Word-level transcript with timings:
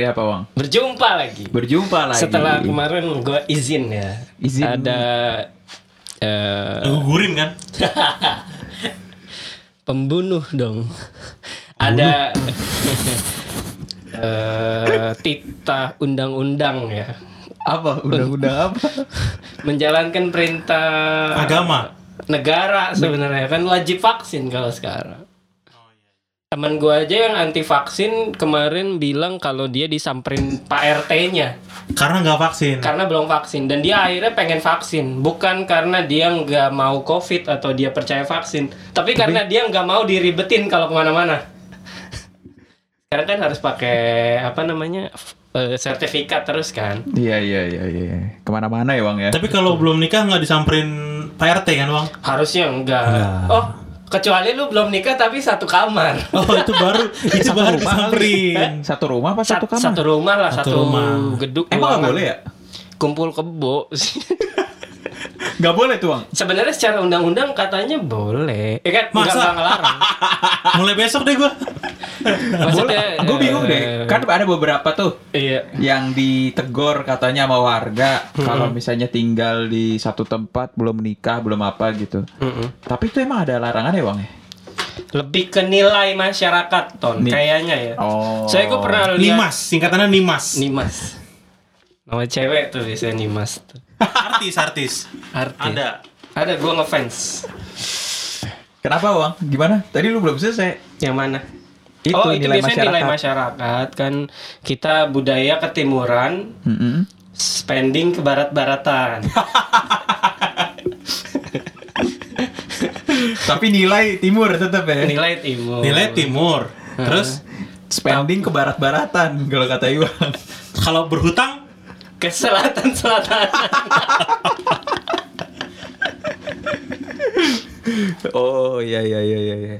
Akhirnya 0.00 0.16
apa, 0.16 0.24
Bang? 0.24 0.42
berjumpa 0.56 1.08
lagi. 1.12 1.44
Berjumpa 1.52 2.00
lagi. 2.08 2.24
Setelah 2.24 2.64
kemarin 2.64 3.04
gue 3.20 3.40
izin 3.52 3.92
ya, 3.92 4.16
Izin. 4.40 4.64
ada 4.64 5.00
eh, 6.24 6.80
Gugurin 6.88 7.36
kan? 7.36 7.52
pembunuh 9.84 10.40
dong. 10.56 10.88
Ada 11.76 12.32
eh, 14.24 15.12
titah 15.20 16.00
undang-undang 16.00 16.88
ya, 16.88 17.12
apa? 17.68 18.00
Undang-undang 18.00 18.72
apa? 18.72 19.04
menjalankan 19.68 20.32
perintah 20.32 20.88
Agama. 21.44 21.92
negara 22.24 22.96
sebenarnya 22.96 23.52
kan 23.52 23.68
wajib 23.68 24.00
vaksin 24.00 24.48
kalau 24.48 24.72
sekarang. 24.72 25.28
Temen 26.50 26.82
gue 26.82 26.90
aja 26.90 27.30
yang 27.30 27.38
anti 27.38 27.62
vaksin 27.62 28.34
kemarin 28.34 28.98
bilang 28.98 29.38
kalau 29.38 29.70
dia 29.70 29.86
disamperin 29.86 30.58
Pak 30.58 31.06
RT-nya 31.06 31.54
Karena 31.94 32.26
nggak 32.26 32.40
vaksin. 32.42 32.76
karena 32.82 33.06
belum 33.06 33.30
vaksin 33.30 33.70
dan 33.70 33.78
dia 33.78 34.02
akhirnya 34.02 34.34
pengen 34.34 34.58
vaksin 34.58 35.22
bukan 35.22 35.62
karena 35.62 36.02
dia 36.02 36.26
nggak 36.26 36.74
mau 36.74 37.06
covid 37.06 37.46
atau 37.46 37.70
dia 37.70 37.94
percaya 37.94 38.26
vaksin 38.26 38.66
tapi 38.90 39.14
karena 39.14 39.46
dia 39.46 39.62
nggak 39.62 39.86
mau 39.86 40.02
diribetin 40.02 40.66
kalau 40.66 40.90
ke 40.90 40.94
mana-mana. 40.98 41.38
Sekarang 43.06 43.26
kan 43.30 43.38
harus 43.46 43.62
pakai 43.62 43.98
apa 44.42 44.66
namanya 44.66 45.14
eh, 45.54 45.78
sertifikat 45.78 46.50
terus 46.50 46.74
kan. 46.74 47.06
Iya, 47.14 47.38
iya, 47.38 47.62
iya, 47.70 47.84
iya. 47.86 48.42
Ke 48.42 48.50
mana-mana 48.50 48.98
ya, 48.98 49.06
Bang 49.06 49.22
ya? 49.22 49.30
Tapi 49.30 49.46
kalau 49.46 49.78
belum 49.78 50.02
nikah 50.02 50.26
nggak 50.26 50.42
disamperin 50.42 50.90
Pak 51.38 51.62
RT 51.62 51.78
kan 51.78 51.88
bang? 51.94 52.06
Harusnya 52.26 52.66
enggak. 52.66 53.06
Enggak. 53.06 53.46
Oh 53.54 53.64
kecuali 54.10 54.52
lu 54.52 54.66
belum 54.66 54.90
nikah 54.90 55.14
tapi 55.14 55.38
satu 55.38 55.64
kamar. 55.64 56.18
Oh 56.34 56.50
itu 56.50 56.72
baru 56.72 57.06
itu 57.30 57.40
Satu 57.40 57.54
baru 57.54 57.66
rumah 57.72 57.78
disamperin. 57.78 58.70
Satu 58.82 59.04
rumah 59.06 59.30
apa 59.32 59.42
satu 59.42 59.64
Sat- 59.64 59.70
kamar? 59.70 59.84
Satu 59.86 60.02
rumah 60.04 60.34
lah, 60.36 60.50
Satu 60.50 60.66
satu, 60.66 60.76
rumah. 60.76 61.06
gedung. 61.38 61.66
Emang 61.68 61.90
ruangan. 61.94 62.08
boleh 62.10 62.24
ya? 62.24 62.36
Kumpul 62.96 63.28
kebo. 63.30 63.76
Nggak 65.60 65.74
boleh 65.74 65.94
tuh, 65.96 66.08
Bang. 66.10 66.22
Sebenarnya 66.30 66.72
secara 66.72 66.96
undang-undang 66.98 67.52
katanya 67.52 68.00
boleh. 68.00 68.80
Ya 68.80 68.90
kan 68.90 69.04
nggak 69.10 69.24
Masa? 69.26 69.36
nggak 69.38 69.54
ngelarang. 69.54 69.98
Mulai 70.80 70.94
besok 70.96 71.22
deh 71.22 71.36
gua. 71.36 71.50
Maksudnya, 72.52 73.20
Gue 73.20 73.36
bingung 73.38 73.64
eh, 73.64 73.70
deh. 73.70 73.82
Kan 74.04 74.24
ada 74.24 74.44
beberapa 74.44 74.88
tuh 74.90 75.16
Iya. 75.30 75.70
yang 75.76 76.12
ditegor 76.12 77.02
katanya 77.02 77.44
sama 77.44 77.58
warga 77.58 78.28
Hmm. 78.32 78.44
kalau 78.44 78.66
misalnya 78.68 79.06
tinggal 79.06 79.66
di 79.66 79.96
satu 79.96 80.22
tempat 80.22 80.72
belum 80.74 80.98
menikah 80.98 81.38
belum 81.38 81.60
apa 81.60 81.92
gitu. 81.94 82.24
Tapi 82.80 83.04
itu 83.06 83.20
emang 83.20 83.44
ada 83.44 83.56
larangan 83.56 83.92
ya 83.92 84.04
bang 84.04 84.18
ya? 84.20 84.30
Lebih 85.10 85.44
ke 85.48 85.62
nilai 85.62 86.12
masyarakat 86.12 86.84
ton 86.98 87.22
Ni- 87.22 87.32
kayaknya 87.32 87.76
ya. 87.76 87.94
Oh. 87.96 88.44
Saya 88.46 88.68
gue 88.68 88.78
pernah 88.78 89.14
lihat 89.14 89.36
Nimas, 89.38 89.56
singkatannya 89.66 90.08
Nimas. 90.08 90.44
Nimas. 90.56 90.96
Nama 92.04 92.26
cewek 92.26 92.64
tuh 92.70 92.82
biasanya 92.82 93.14
Nimas 93.16 93.62
tuh. 93.62 93.78
Artis, 94.00 94.54
artis. 94.56 94.92
Arti. 95.30 95.60
Ada. 95.60 96.02
Ada 96.32 96.52
gue 96.56 96.72
ngefans. 96.72 97.46
Kenapa 98.80 99.12
bang? 99.12 99.32
Gimana? 99.44 99.76
Tadi 99.84 100.08
lu 100.08 100.18
belum 100.18 100.40
selesai. 100.40 100.80
Yang 100.98 101.14
mana? 101.14 101.38
Itu 102.00 102.16
oh 102.16 102.32
itu 102.32 102.48
nilai 102.48 102.64
biasanya 102.64 102.84
nilai 102.88 103.02
masyarakat. 103.04 103.12
masyarakat 103.60 103.88
kan 103.92 104.14
kita 104.64 104.94
budaya 105.08 105.60
ketimuran 105.60 106.56
Mm-mm. 106.64 107.04
spending 107.30 108.12
ke 108.12 108.20
barat-baratan. 108.20 109.20
Tapi 113.46 113.66
nilai 113.68 114.16
timur 114.16 114.48
tetap 114.54 114.86
ya. 114.86 115.04
nilai 115.04 115.40
timur. 115.40 115.80
Nilai 115.82 116.06
timur. 116.12 116.60
Terus 116.96 117.44
Spending 117.90 118.38
ke 118.38 118.54
barat-baratan 118.54 119.50
kalau 119.50 119.66
kata 119.66 119.90
Iwan. 119.90 120.30
kalau 120.78 121.10
berhutang 121.10 121.66
ke 122.16 122.30
selatan-selatan. 122.30 123.50
Oh 128.30 128.78
iya 128.78 129.00
iya 129.02 129.18
iya 129.18 129.38
iya. 129.56 129.78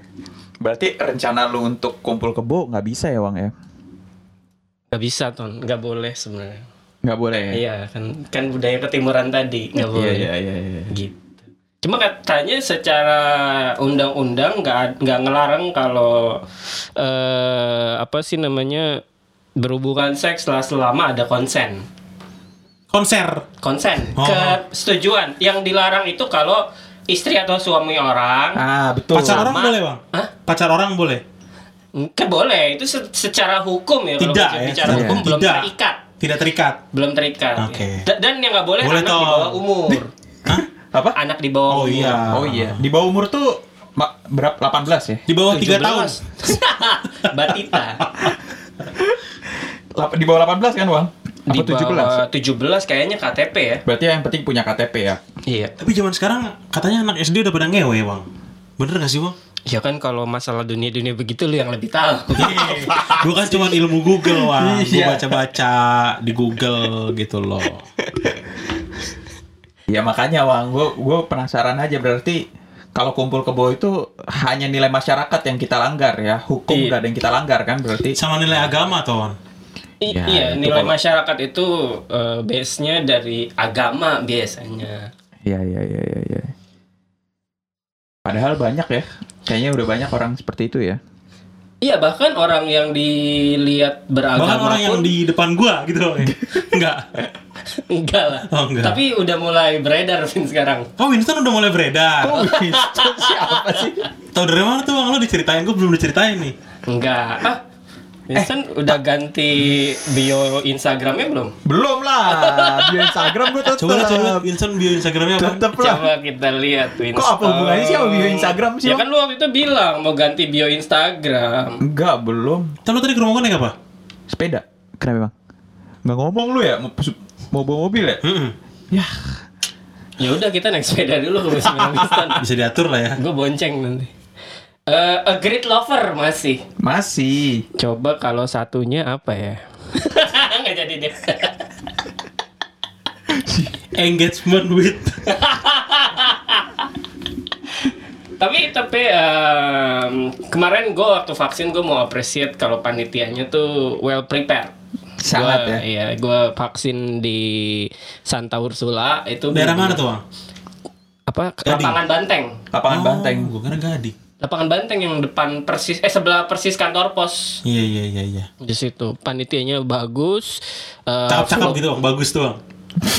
Berarti 0.60 0.92
rencana 0.94 1.48
lu 1.48 1.64
untuk 1.64 1.98
kumpul 1.98 2.30
kebo 2.30 2.68
nggak 2.68 2.84
bisa 2.84 3.08
ya 3.08 3.18
bang 3.18 3.36
ya? 3.38 3.50
Gak 4.90 5.00
bisa 5.00 5.30
ton, 5.30 5.58
nggak 5.58 5.80
boleh 5.80 6.12
sebenarnya. 6.12 6.60
Nggak 7.00 7.18
boleh 7.18 7.40
ya? 7.40 7.52
Iya 7.54 7.74
kan 7.88 8.04
kan 8.28 8.44
budaya 8.50 8.76
ketimuran 8.78 9.30
tadi 9.30 9.72
nggak 9.72 9.82
Iya 9.82 9.94
boleh. 9.94 10.12
iya 10.14 10.32
iya. 10.36 10.54
iya. 10.60 10.82
Gitu. 10.90 11.16
Cuma 11.80 11.96
katanya 11.96 12.60
secara 12.60 13.20
undang-undang 13.78 14.60
nggak 14.60 15.00
nggak 15.00 15.18
ngelarang 15.24 15.64
kalau 15.72 16.44
eh, 16.92 17.92
apa 17.96 18.20
sih 18.20 18.36
namanya 18.36 19.00
berhubungan 19.52 20.12
seks 20.12 20.44
setelah 20.44 20.60
selama 20.60 21.02
ada 21.10 21.24
konsen. 21.24 21.80
konser. 22.86 23.46
Konsen, 23.62 24.12
Oh. 24.12 24.26
kesetujuan. 24.26 25.38
Yang 25.38 25.62
dilarang 25.62 26.04
itu 26.04 26.26
kalau 26.26 26.68
istri 27.10 27.34
atau 27.34 27.56
suami 27.56 27.94
orang 27.94 28.50
Ah 28.52 28.88
betul. 28.92 29.18
Pacar 29.18 29.36
orang 29.38 29.52
Sama. 29.52 29.64
boleh 29.64 29.80
bang? 29.80 29.98
Hah? 30.10 30.26
Pacar 30.42 30.68
orang 30.68 30.90
boleh? 30.94 31.20
Kan 32.12 32.26
boleh, 32.26 32.74
itu 32.74 32.86
se- 32.86 33.10
secara 33.10 33.58
hukum 33.60 34.06
ya 34.06 34.14
kalau 34.14 34.30
Tidak, 34.30 34.46
bicara- 34.46 34.54
ya. 34.56 34.68
bicara 34.70 34.90
Iya. 34.90 34.98
hukum 35.00 35.16
belum 35.20 35.38
Tidak. 35.38 35.54
terikat, 35.56 35.94
Tidak 36.16 36.36
terikat. 36.38 36.74
belum 36.90 37.10
terikat. 37.12 37.54
Oke. 37.66 37.88
Da- 38.04 38.16
Dan 38.16 38.38
yang 38.38 38.54
nggak 38.54 38.62
boleh, 38.64 38.82
Boleh 38.84 39.02
anak 39.02 39.10
di 39.10 39.12
toh. 39.12 39.26
bawah 39.26 39.50
umur. 39.52 40.00
Hah? 40.44 40.60
Apa? 40.92 41.10
Anak 41.16 41.38
di 41.38 41.50
bawah 41.50 41.72
Oh 41.72 41.84
umur. 41.84 41.90
iya. 41.92 42.14
Oh 42.32 42.44
iya. 42.44 42.68
Di 42.74 42.88
bawah 42.88 43.06
umur 43.06 43.26
tuh 43.26 43.58
ma- 43.92 44.14
berapa? 44.24 44.54
18 44.60 45.02
ya? 45.04 45.16
Di 45.20 45.34
bawah 45.34 45.54
3 45.54 45.76
tahun. 45.76 46.06
17. 46.06 46.22
Batita. 47.38 47.84
Di 50.12 50.24
bawah 50.24 50.40
18 50.46 50.72
kan 50.72 50.86
bang? 50.88 51.06
Di 51.40 51.60
Apa 51.60 51.72
17? 51.72 51.88
bawah 51.88 52.26
17 52.28 52.84
kayaknya 52.84 53.16
KTP 53.16 53.54
ya. 53.56 53.76
Berarti 53.82 54.04
yang 54.04 54.20
penting 54.20 54.42
punya 54.44 54.60
KTP 54.60 54.94
ya? 55.00 55.16
Iya. 55.42 55.72
Tapi 55.72 55.90
zaman 55.90 56.12
sekarang 56.12 56.40
katanya 56.68 57.00
anak 57.02 57.16
SD 57.18 57.40
udah 57.40 57.52
pada 57.52 57.66
ngewe 57.66 57.98
bang. 58.00 58.22
Bener 58.76 58.94
gak 58.98 59.08
sih 59.08 59.18
bang? 59.18 59.32
Ya 59.60 59.80
kan 59.80 59.96
kalau 59.96 60.24
masalah 60.24 60.64
dunia-dunia 60.64 61.12
begitu 61.12 61.44
lu 61.44 61.52
yang 61.54 61.68
lebih 61.68 61.88
tahu. 61.88 62.32
Gue 63.22 63.34
kan 63.34 63.44
cuma 63.46 63.68
ilmu 63.68 64.00
Google 64.00 64.46
bang. 64.46 64.80
Gue 64.80 65.00
Iya. 65.00 65.16
baca-baca 65.16 65.72
di 66.20 66.32
Google 66.32 67.12
gitu 67.12 67.40
loh. 67.40 67.60
Ya 69.84 70.00
makanya 70.00 70.46
bang, 70.46 70.70
gue 70.70 70.86
gue 70.94 71.18
penasaran 71.26 71.74
aja 71.76 71.98
berarti 71.98 72.46
kalau 72.90 73.10
kumpul 73.10 73.42
kebo 73.42 73.70
itu 73.70 73.90
hanya 74.46 74.64
nilai 74.64 74.86
masyarakat 74.86 75.40
yang 75.42 75.58
kita 75.58 75.76
langgar 75.76 76.14
ya, 76.16 76.38
hukum 76.40 76.74
Iya. 76.74 76.86
nggak 76.86 76.98
ada 76.98 77.06
yang 77.06 77.16
kita 77.18 77.30
langgar 77.30 77.60
kan 77.64 77.76
berarti? 77.82 78.10
Sama 78.14 78.38
nilai 78.38 78.56
agama 78.56 79.02
ton. 79.02 79.34
I- 80.00 80.10
Ya, 80.10 80.24
iya, 80.26 80.46
itu 80.50 80.64
nilai 80.64 80.80
kalau- 80.80 80.90
masyarakat 80.90 81.36
itu 81.42 81.66
eh, 82.08 82.38
base-nya 82.40 82.94
dari 83.02 83.52
agama 83.52 84.20
biasanya. 84.20 85.12
Iya 85.40 85.60
iya 85.60 85.80
iya 85.82 86.00
iya. 86.02 86.20
Ya. 86.30 86.44
Padahal 88.20 88.56
banyak 88.56 88.84
ya, 88.86 89.02
kayaknya 89.44 89.70
udah 89.72 89.86
banyak 89.86 90.10
orang 90.10 90.32
seperti 90.34 90.68
itu 90.68 90.78
ya. 90.82 90.96
Iya, 91.80 91.96
bahkan 91.96 92.36
orang 92.36 92.68
yang 92.68 92.92
dilihat 92.92 94.04
beragama 94.04 94.44
Bahkan 94.44 94.60
orang 94.60 94.80
yang 94.82 94.92
pun 94.92 95.00
di 95.00 95.24
depan 95.24 95.48
gua 95.56 95.84
gitu 95.84 95.96
loh. 95.98 96.12
Enggak. 96.76 96.96
enggak 97.88 98.24
lah. 98.26 98.42
Oh, 98.52 98.68
enggak. 98.68 98.84
Tapi 98.84 99.04
udah 99.14 99.36
mulai 99.36 99.80
beredar 99.80 100.24
Vin 100.24 100.44
sekarang. 100.44 100.84
Oh 100.96 101.08
Winston 101.08 101.40
udah 101.40 101.48
mulai 101.50 101.68
beredar. 101.68 102.24
Oh, 102.26 102.40
Winston 102.40 103.12
siapa 103.16 103.68
sih? 103.74 103.96
Tahu 104.30 104.44
dari 104.44 104.60
mana 104.60 104.80
tuh 104.80 104.92
bang? 104.92 105.08
Lo 105.08 105.18
diceritain 105.18 105.60
gue 105.62 105.72
belum 105.72 105.92
diceritain 105.92 106.36
nih. 106.36 106.54
Enggak. 106.84 107.32
Ah, 107.38 107.56
Winston 108.30 108.60
Eh, 108.62 108.78
udah 108.78 108.96
ganti 109.02 109.50
bio 110.14 110.62
Instagramnya 110.62 111.26
belum? 111.34 111.48
Belum 111.66 111.98
lah, 112.06 112.30
di 112.94 113.02
Instagram 113.02 113.46
gue 113.50 113.62
tetep. 113.66 113.82
Coba 113.82 114.06
coba 114.06 114.30
Winston 114.38 114.70
bio 114.78 114.90
Instagramnya 114.94 115.36
apa? 115.42 115.50
Tetep 115.58 115.72
lah. 115.74 115.94
Coba 115.98 116.12
kita 116.22 116.48
lihat 116.54 116.90
Winston. 116.94 117.18
Kok 117.18 117.26
apa 117.26 117.44
hubungannya 117.50 117.84
sih 117.84 117.94
sama 117.98 118.06
bio 118.06 118.26
Instagram 118.30 118.72
sih? 118.78 118.86
Ya 118.86 118.94
kan 118.94 119.06
lu 119.10 119.16
waktu 119.18 119.34
itu 119.34 119.46
bilang 119.50 119.94
mau 120.06 120.14
ganti 120.14 120.46
bio 120.46 120.70
Instagram. 120.70 121.82
Enggak, 121.82 122.22
belum. 122.22 122.60
Tapi 122.86 122.94
lo 122.94 123.00
tadi 123.02 123.12
ke 123.18 123.20
rumah 123.20 123.32
gue 123.34 123.42
naik 123.50 123.56
apa? 123.58 123.70
Sepeda. 124.30 124.60
Kenapa 125.02 125.18
bang? 125.26 125.32
Nggak 126.06 126.16
ngomong 126.22 126.46
lu 126.54 126.60
ya, 126.62 126.78
mau, 126.78 126.90
mau 127.50 127.62
bawa 127.66 127.78
mobil 127.90 128.04
ya? 128.06 128.18
Hmm. 128.22 128.48
Ya, 128.94 129.06
Ya 130.20 130.36
udah 130.36 130.52
kita 130.52 130.68
naik 130.68 130.84
sepeda 130.84 131.18
dulu 131.18 131.48
ke 131.48 131.48
Winston. 131.58 132.28
Bisa 132.46 132.54
diatur 132.54 132.86
lah 132.92 133.00
ya. 133.02 133.12
Gue 133.18 133.32
bonceng 133.34 133.74
nanti. 133.80 134.19
Eh, 134.90 135.18
a 135.22 135.38
great 135.38 135.62
lover 135.70 136.18
masih. 136.18 136.66
masih. 136.82 137.62
Coba 137.78 138.18
kalau 138.18 138.42
satunya 138.50 139.06
apa 139.06 139.38
ya? 139.38 139.54
Nggak 140.66 140.74
jadi 140.82 140.94
deh. 140.98 141.14
Engagement 144.10 144.66
with. 144.74 144.98
tapi 148.42 148.74
tapi 148.74 149.02
em, 149.06 150.34
kemarin 150.50 150.90
gue 150.90 151.06
waktu 151.06 151.38
vaksin 151.38 151.70
gue 151.70 151.86
mau 151.86 152.02
appreciate 152.02 152.58
kalau 152.58 152.82
panitianya 152.82 153.46
tuh 153.46 153.94
well 154.02 154.26
prepared. 154.26 154.74
Sangat 155.22 155.70
Gua- 155.70 155.70
ya. 155.70 155.78
Iya, 155.86 156.04
gue 156.18 156.40
vaksin 156.58 157.22
di 157.22 157.38
Santa 158.26 158.58
Ursula 158.58 159.22
itu 159.30 159.54
Daerah 159.54 159.78
mana 159.78 159.94
tuh 159.94 160.10
bang? 160.10 160.20
Apa? 161.30 161.54
Gading. 161.54 161.78
Lapangan 161.78 162.06
Banteng. 162.10 162.44
Lapangan 162.74 162.98
oh, 162.98 163.04
banteng. 163.06 163.36
Gue 163.46 163.60
kira 163.62 163.78
gading. 163.78 164.16
Lapangan 164.40 164.66
banteng 164.66 164.98
yang 164.98 165.20
depan 165.20 165.62
persis 165.62 165.96
eh 165.98 166.08
sebelah 166.08 166.44
persis 166.44 166.72
kantor 166.72 167.12
pos 167.12 167.60
Iya 167.62 167.82
iya 167.82 168.04
iya 168.06 168.22
iya. 168.24 168.44
di 168.56 168.72
situ 168.72 169.12
panitianya 169.16 169.80
bagus 169.80 170.64
eh, 171.02 171.28
Cakep-cakep 171.28 171.60
flow- 171.62 171.74
gitu 171.74 171.88
bang, 171.90 172.00
bagus 172.02 172.28
tuh 172.30 172.42
bang. 172.42 172.56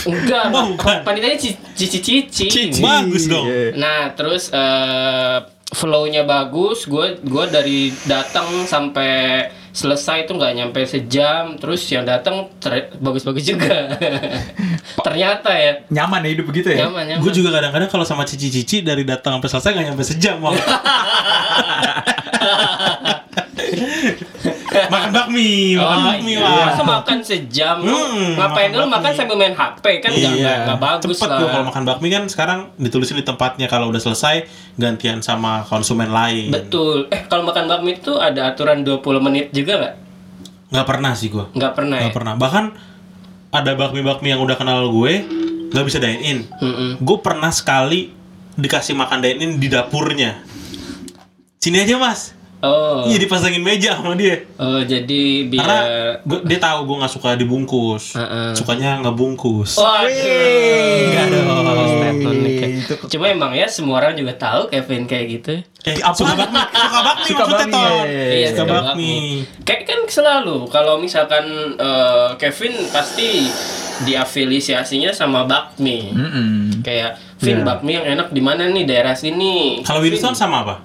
enggak 0.04 0.46
Oh, 0.50 0.66
bukan. 0.74 0.98
panitianya 1.02 1.38
cici 1.72 2.02
cici 2.28 2.46
Bagus 2.78 3.24
dong. 3.26 3.46
Iya. 3.46 3.72
nah 3.74 4.12
terus 4.12 4.50
eh 4.50 5.38
flow-nya 5.72 6.26
bagus 6.26 6.84
gue 6.84 7.22
gua 7.24 7.48
dari 7.48 7.94
datang 8.04 8.66
sampai 8.66 9.48
selesai 9.72 10.28
itu 10.28 10.36
nggak 10.36 10.52
nyampe 10.56 10.80
sejam 10.84 11.56
terus 11.56 11.84
yang 11.88 12.04
datang 12.04 12.52
bagus-bagus 13.00 13.44
juga 13.48 13.96
ternyata 15.08 15.50
ya 15.56 15.74
Nyaman 15.88 16.28
ya 16.28 16.30
hidup 16.36 16.46
begitu 16.52 16.68
ya? 16.76 16.88
nyaman 16.88 17.04
nyaman 17.08 17.24
Gue 17.24 17.32
juga 17.32 17.50
kadang-kadang 17.56 17.90
kalau 17.90 18.06
sama 18.08 18.24
cici-cici 18.28 18.84
dari 18.84 19.08
datang 19.08 19.40
sampai 19.40 19.50
selesai 19.50 19.70
nggak 19.72 19.88
nyampe 19.92 20.04
sejam 20.04 20.36
bang. 20.44 20.56
makan 24.88 25.12
bakmi, 25.12 25.52
makan 25.74 25.86
Oh, 25.94 26.04
bakmi 26.08 26.32
iya. 26.32 26.42
bang. 26.42 26.66
Masa 26.66 26.84
makan 26.84 27.18
sejam? 27.20 27.76
Lu 27.80 27.92
Hmm, 27.92 28.34
ngapain 28.34 28.70
makan 28.70 28.80
bakmi. 28.80 28.94
makan 28.94 29.12
sambil 29.14 29.36
main 29.36 29.54
HP 29.54 29.86
kan 30.00 30.10
Iya, 30.10 30.54
nggak 30.66 30.80
bagus 30.80 31.16
Cepet 31.16 31.28
lah. 31.28 31.38
tuh 31.38 31.48
kalau 31.50 31.66
makan 31.66 31.84
bakmi 31.84 32.08
kan 32.10 32.24
sekarang 32.26 32.60
ditulisin 32.76 33.16
di 33.16 33.24
tempatnya 33.24 33.66
kalau 33.66 33.88
udah 33.88 34.00
selesai 34.00 34.48
gantian 34.76 35.20
sama 35.20 35.62
konsumen 35.64 36.10
lain. 36.10 36.50
Betul. 36.50 37.06
Eh 37.10 37.26
kalau 37.26 37.44
makan 37.44 37.68
bakmi 37.68 37.96
itu 37.96 38.16
ada 38.16 38.48
aturan 38.48 38.82
20 38.82 39.02
menit 39.20 39.52
juga 39.52 39.74
nggak? 39.78 39.94
Nggak 40.70 40.88
pernah 40.88 41.12
sih 41.12 41.28
gue. 41.28 41.46
Nggak 41.52 41.74
pernah 41.74 41.96
ya? 41.96 42.02
Nggak 42.02 42.16
pernah. 42.16 42.34
Bahkan 42.36 42.66
ada 43.52 43.72
bakmi-bakmi 43.74 44.28
yang 44.28 44.40
udah 44.40 44.56
kenal 44.56 44.88
gue 44.88 45.14
nggak 45.68 45.84
bisa 45.84 46.00
dine 46.00 46.22
in. 46.22 46.40
Mm-mm. 46.58 46.90
Gue 46.98 47.18
pernah 47.20 47.50
sekali 47.50 48.12
dikasih 48.54 48.94
makan 48.94 49.20
dine 49.20 49.40
in 49.42 49.52
di 49.56 49.68
dapurnya. 49.68 50.40
Sini 51.58 51.78
aja 51.78 51.96
mas. 51.96 52.34
Oh. 52.62 53.04
Iya 53.04 53.18
dipasangin 53.18 53.60
meja 53.60 53.98
sama 53.98 54.14
dia. 54.14 54.46
Oh 54.56 54.80
jadi 54.80 55.22
biar 55.46 55.60
Karena 55.60 55.80
gua- 56.22 56.44
dia 56.46 56.60
tahu 56.60 56.80
gue 56.86 56.96
nggak 57.02 57.10
suka 57.12 57.30
dibungkus. 57.34 58.14
Heeh. 58.14 58.54
Sukanya 58.54 59.02
ngebungkus. 59.02 59.76
Waduh. 59.76 61.06
Enggak 61.06 61.26
dong. 61.32 61.50
Cuma 63.08 63.26
emang 63.28 63.52
ya 63.52 63.66
semua 63.66 64.00
orang 64.00 64.14
juga 64.14 64.34
tahu 64.36 64.68
Kevin 64.68 65.06
kayak 65.06 65.26
gitu. 65.32 65.54
Eh, 65.82 65.98
suka 66.14 66.34
bakmi, 66.36 66.62
suka 66.78 67.00
bakmi 67.02 67.26
Suka 67.26 67.44
maksudnya 67.44 67.74
bakmi, 67.74 68.06
iya, 68.06 68.26
Iya, 68.32 68.48
suka 68.52 68.64
bakmi. 68.68 69.14
Kayak 69.66 69.82
kan 69.84 70.00
selalu 70.06 70.58
kalau 70.68 70.96
misalkan 70.98 71.46
eh, 71.76 72.30
Kevin 72.38 72.74
pasti 72.90 73.50
diafiliasiasinya 74.02 75.10
sama 75.12 75.46
bakmi. 75.46 76.10
Mm-mm. 76.12 76.82
Kayak 76.82 77.18
Vin 77.38 77.62
Iya. 77.62 77.66
bakmi 77.66 77.92
yang 77.92 78.06
enak 78.08 78.30
di 78.30 78.38
mana 78.38 78.70
nih 78.70 78.86
daerah 78.86 79.14
sini. 79.14 79.82
Kalau 79.82 79.98
Winston 80.00 80.34
sama 80.34 80.62
apa? 80.62 80.76